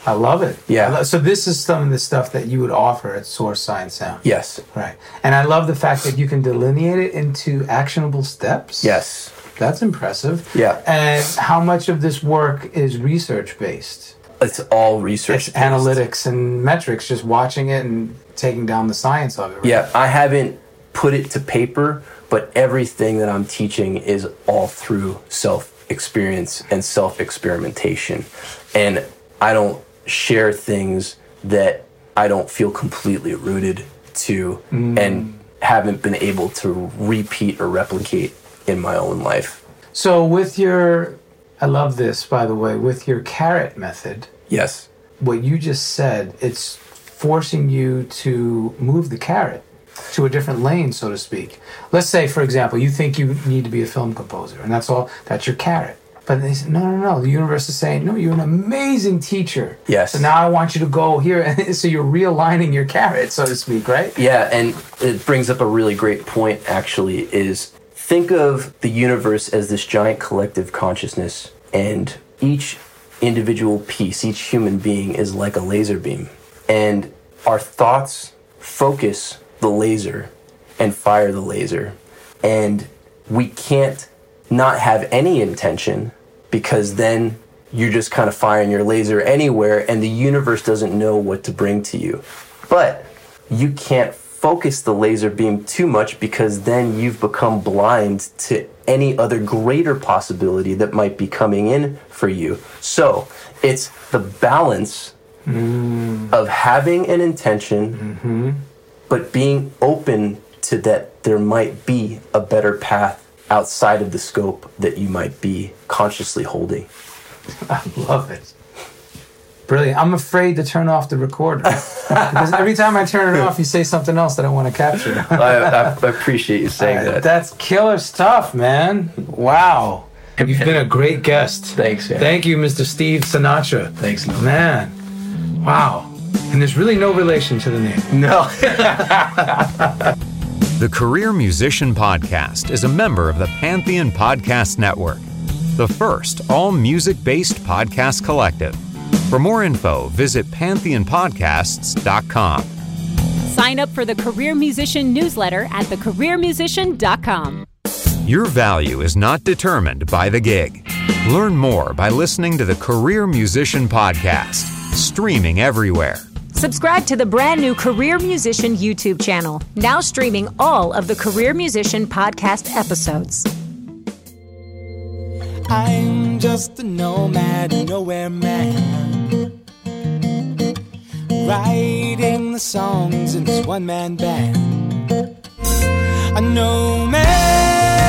I 0.06 0.14
love 0.14 0.41
it. 0.43 0.58
Yeah. 0.68 0.88
I 0.88 0.89
lo- 0.89 1.04
so 1.04 1.20
this 1.20 1.45
is 1.45 1.60
some 1.60 1.84
of 1.84 1.89
the 1.89 2.00
stuff 2.00 2.32
that 2.32 2.47
you 2.47 2.62
would 2.62 2.72
offer 2.72 3.16
at 3.16 3.26
Source 3.26 3.62
Science 3.62 3.95
Sound. 3.95 4.22
Yes. 4.24 4.62
Right. 4.76 4.95
And 5.24 5.36
I 5.36 5.43
love 5.43 5.68
the 5.68 5.76
fact 5.76 6.04
that 6.06 6.18
you 6.18 6.28
can 6.28 6.41
delineate 6.41 7.00
it 7.00 7.14
into 7.14 7.66
actionable 7.66 8.24
steps. 8.24 8.84
Yes. 8.84 9.34
That's 9.58 9.82
impressive. 9.82 10.50
Yeah. 10.56 10.82
And 10.88 11.24
how 11.38 11.60
much 11.60 11.89
of 11.89 12.02
this 12.02 12.24
work 12.24 12.74
is 12.74 12.97
research 12.97 13.60
based? 13.60 14.16
It's 14.41 14.59
all 14.71 15.01
research. 15.01 15.49
It's 15.49 15.57
analytics 15.57 16.25
and 16.25 16.63
metrics, 16.63 17.07
just 17.07 17.23
watching 17.23 17.69
it 17.69 17.85
and 17.85 18.15
taking 18.35 18.65
down 18.65 18.87
the 18.87 18.93
science 18.93 19.37
of 19.37 19.51
it. 19.51 19.55
Right? 19.55 19.65
Yeah, 19.65 19.91
I 19.93 20.07
haven't 20.07 20.59
put 20.93 21.13
it 21.13 21.29
to 21.31 21.39
paper, 21.39 22.03
but 22.29 22.51
everything 22.55 23.17
that 23.19 23.29
I'm 23.29 23.45
teaching 23.45 23.97
is 23.97 24.27
all 24.47 24.67
through 24.67 25.19
self 25.29 25.85
experience 25.89 26.63
and 26.71 26.83
self 26.83 27.19
experimentation. 27.19 28.25
And 28.73 29.05
I 29.41 29.53
don't 29.53 29.83
share 30.05 30.53
things 30.53 31.17
that 31.43 31.85
I 32.15 32.27
don't 32.27 32.49
feel 32.49 32.71
completely 32.71 33.35
rooted 33.35 33.85
to 34.13 34.61
mm. 34.71 34.97
and 34.97 35.39
haven't 35.61 36.01
been 36.01 36.15
able 36.15 36.49
to 36.49 36.91
repeat 36.97 37.59
or 37.59 37.69
replicate 37.69 38.33
in 38.67 38.79
my 38.79 38.95
own 38.95 39.19
life. 39.19 39.65
So 39.93 40.25
with 40.25 40.57
your, 40.57 41.18
I 41.62 41.66
love 41.66 41.97
this 41.97 42.26
by 42.26 42.45
the 42.45 42.55
way, 42.55 42.76
with 42.76 43.07
your 43.07 43.22
carrot 43.22 43.78
method, 43.78 44.28
Yes. 44.47 44.89
what 45.20 45.43
you 45.43 45.57
just 45.57 45.88
said, 45.91 46.34
it's 46.41 46.76
forcing 46.76 47.70
you 47.70 48.03
to 48.03 48.74
move 48.80 49.10
the 49.10 49.18
carrot 49.18 49.64
to 50.14 50.26
a 50.26 50.30
different 50.30 50.62
lane, 50.62 50.93
so 50.93 51.10
to 51.10 51.18
speak. 51.18 51.60
Let's 51.91 52.07
say, 52.07 52.28
for 52.28 52.41
example, 52.41 52.80
you 52.80 52.89
think 52.89 53.20
you 53.20 53.36
need 53.45 53.66
to 53.66 53.70
be 53.70 53.82
a 53.84 53.86
film 53.86 54.14
composer, 54.16 54.62
and 54.62 54.72
that's 54.72 54.89
all, 54.89 55.10
that's 55.26 55.45
your 55.45 55.57
carrot. 55.57 55.97
But 56.26 56.41
they 56.43 56.53
said, 56.53 56.72
no, 56.72 56.80
no, 56.80 56.97
no. 56.97 57.22
The 57.22 57.30
universe 57.30 57.68
is 57.70 57.76
saying, 57.76 58.05
no, 58.05 58.16
you're 58.16 58.34
an 58.34 58.39
amazing 58.39 59.20
teacher. 59.20 59.80
Yes. 59.88 60.12
So 60.12 60.20
now 60.20 60.36
I 60.36 60.47
want 60.47 60.76
you 60.76 60.80
to 60.82 60.86
go 60.86 61.18
here. 61.18 61.74
so 61.74 61.88
you're 61.88 62.03
realigning 62.03 62.72
your 62.72 62.86
carrot, 62.86 63.32
so 63.32 63.45
to 63.47 63.55
speak, 63.55 63.88
right? 63.88 64.16
Yeah, 64.18 64.47
and 64.53 64.76
it 65.01 65.26
brings 65.26 65.49
up 65.49 65.60
a 65.60 65.66
really 65.66 65.95
great 65.95 66.28
point 66.28 66.62
actually 66.70 67.22
is 67.34 67.72
think 68.10 68.32
of 68.32 68.74
the 68.82 68.89
universe 68.89 69.49
as 69.49 69.70
this 69.70 69.86
giant 69.86 70.20
collective 70.20 70.72
consciousness 70.72 71.51
and 71.72 72.18
each 72.41 72.76
individual 73.22 73.82
piece, 73.82 74.26
each 74.26 74.39
human 74.39 74.80
being 74.80 75.14
is 75.14 75.36
like 75.36 75.55
a 75.55 75.60
laser 75.60 75.99
beam. 75.99 76.28
And 76.68 77.14
our 77.45 77.60
thoughts 77.60 78.34
focus 78.57 79.38
the 79.60 79.70
laser 79.70 80.32
and 80.80 80.95
fire 80.95 81.32
the 81.32 81.39
laser. 81.39 81.93
And 82.43 82.88
we 83.30 83.47
can't 83.49 84.10
not 84.49 84.80
have 84.80 85.07
any 85.12 85.39
intention 85.39 86.12
because 86.49 86.95
then 86.95 87.38
you're 87.72 87.91
just 87.91 88.10
kind 88.10 88.28
of 88.28 88.34
firing 88.34 88.72
your 88.72 88.84
laser 88.84 89.22
anywhere 89.22 89.88
and 89.88 90.01
the 90.01 90.10
universe 90.10 90.64
doesn't 90.64 90.97
know 90.97 91.16
what 91.16 91.43
to 91.43 91.51
bring 91.51 91.84
to 91.84 91.97
you. 91.99 92.24
But 92.72 93.05
you 93.51 93.72
can't 93.72 94.16
focus 94.39 94.81
the 94.81 94.93
laser 94.93 95.29
beam 95.29 95.65
too 95.65 95.85
much 95.85 96.17
because 96.17 96.61
then 96.61 96.97
you've 96.97 97.19
become 97.19 97.59
blind 97.59 98.21
to 98.37 98.65
any 98.87 99.17
other 99.17 99.37
greater 99.37 99.95
possibility 99.95 100.73
that 100.75 100.93
might 100.93 101.17
be 101.17 101.27
coming 101.27 101.67
in 101.67 101.97
for 102.07 102.29
you. 102.29 102.57
So 102.79 103.27
it's 103.61 103.89
the 104.11 104.19
balance 104.19 105.13
mm. 105.45 106.31
of 106.31 106.47
having 106.47 107.09
an 107.09 107.19
intention, 107.19 107.97
mm-hmm. 107.97 108.51
but 109.09 109.33
being 109.33 109.73
open 109.81 110.41
to 110.61 110.77
that 110.79 111.23
there 111.23 111.39
might 111.39 111.85
be 111.85 112.21
a 112.33 112.39
better 112.39 112.77
path 112.77 113.25
outside 113.49 114.01
of 114.01 114.13
the 114.13 114.19
scope 114.19 114.71
that 114.79 114.97
you 114.97 115.09
might 115.09 115.41
be 115.41 115.73
consciously 115.89 116.43
holding. 116.43 116.87
I 117.69 117.81
love 117.97 118.31
it. 118.31 118.53
Brilliant. 119.70 119.97
I'm 119.99 120.15
afraid 120.15 120.55
to 120.55 120.63
turn 120.63 120.89
off 120.89 121.09
the 121.09 121.17
recorder 121.17 121.61
because 121.61 122.53
every 122.53 122.74
time 122.74 122.97
I 122.97 123.05
turn 123.05 123.36
it 123.36 123.39
off, 123.39 123.59
you 123.59 123.65
say 123.65 123.84
something 123.84 124.17
else 124.17 124.36
that 124.38 124.43
I 124.43 124.49
want 124.49 124.67
to 124.67 124.76
capture. 124.76 125.24
I, 125.30 125.36
I, 125.36 126.09
appreciate 126.09 126.61
you 126.61 126.70
saying 126.70 126.97
uh, 126.97 127.03
that. 127.03 127.24
That's 127.24 127.51
killer 127.59 127.99
stuff, 127.99 128.55
man. 128.55 129.11
Wow. 129.28 130.05
You've 130.39 130.57
been 130.57 130.78
a 130.78 130.86
great 130.86 131.22
guest. 131.22 131.65
Thanks, 131.65 132.09
man. 132.09 132.20
Thank 132.20 132.47
you, 132.47 132.57
Mr. 132.57 132.84
Steve 132.84 133.22
Sinatra. 133.22 133.93
Thanks, 133.93 134.26
man. 134.26 134.43
Man. 134.43 135.63
Wow. 135.63 136.11
And 136.51 136.59
there's 136.59 136.76
really 136.76 136.95
no 136.95 137.13
relation 137.13 137.59
to 137.59 137.70
the 137.70 137.80
name. 137.80 138.01
No. 138.20 138.45
the 140.80 140.89
Career 140.91 141.32
Musician 141.32 141.93
Podcast 141.93 142.72
is 142.72 142.86
a 142.86 142.89
member 142.89 143.30
of 143.30 143.38
the 143.38 143.45
Pantheon 143.59 144.09
Podcast 144.09 144.80
Network, 144.80 145.20
the 145.76 145.88
first 145.88 146.49
all 146.49 146.72
music 146.72 147.24
based 147.24 147.57
podcast 147.57 148.26
collective. 148.26 148.76
For 149.30 149.38
more 149.38 149.63
info, 149.63 150.07
visit 150.09 150.47
pantheonpodcasts.com. 150.47 152.63
Sign 153.49 153.80
up 153.80 153.89
for 153.89 154.03
the 154.03 154.15
Career 154.15 154.55
Musician 154.55 155.13
newsletter 155.13 155.67
at 155.71 155.86
thecareermusician.com. 155.86 157.65
Your 158.25 158.45
value 158.45 159.01
is 159.01 159.15
not 159.15 159.43
determined 159.43 160.07
by 160.07 160.30
the 160.30 160.39
gig. 160.39 160.84
Learn 161.27 161.55
more 161.55 161.93
by 161.93 162.09
listening 162.09 162.57
to 162.57 162.65
the 162.65 162.75
Career 162.75 163.27
Musician 163.27 163.88
Podcast, 163.88 164.65
streaming 164.93 165.59
everywhere. 165.59 166.17
Subscribe 166.53 167.05
to 167.05 167.15
the 167.15 167.25
brand 167.25 167.61
new 167.61 167.75
Career 167.75 168.17
Musician 168.17 168.75
YouTube 168.75 169.21
channel, 169.21 169.61
now 169.75 169.99
streaming 169.99 170.47
all 170.57 170.91
of 170.91 171.07
the 171.07 171.15
Career 171.15 171.53
Musician 171.53 172.07
podcast 172.07 172.75
episodes. 172.75 173.45
I'm 175.69 176.39
just 176.39 176.80
a 176.80 176.84
nomad, 176.84 177.88
nowhere 177.88 178.30
man. 178.30 179.18
Writing 181.50 182.52
the 182.52 182.60
songs 182.60 183.34
in 183.34 183.43
this 183.43 183.66
one 183.66 183.84
man 183.84 184.18
band. 184.18 184.56
A 186.38 186.41
nomad. 186.41 187.30
sometime. 187.60 188.09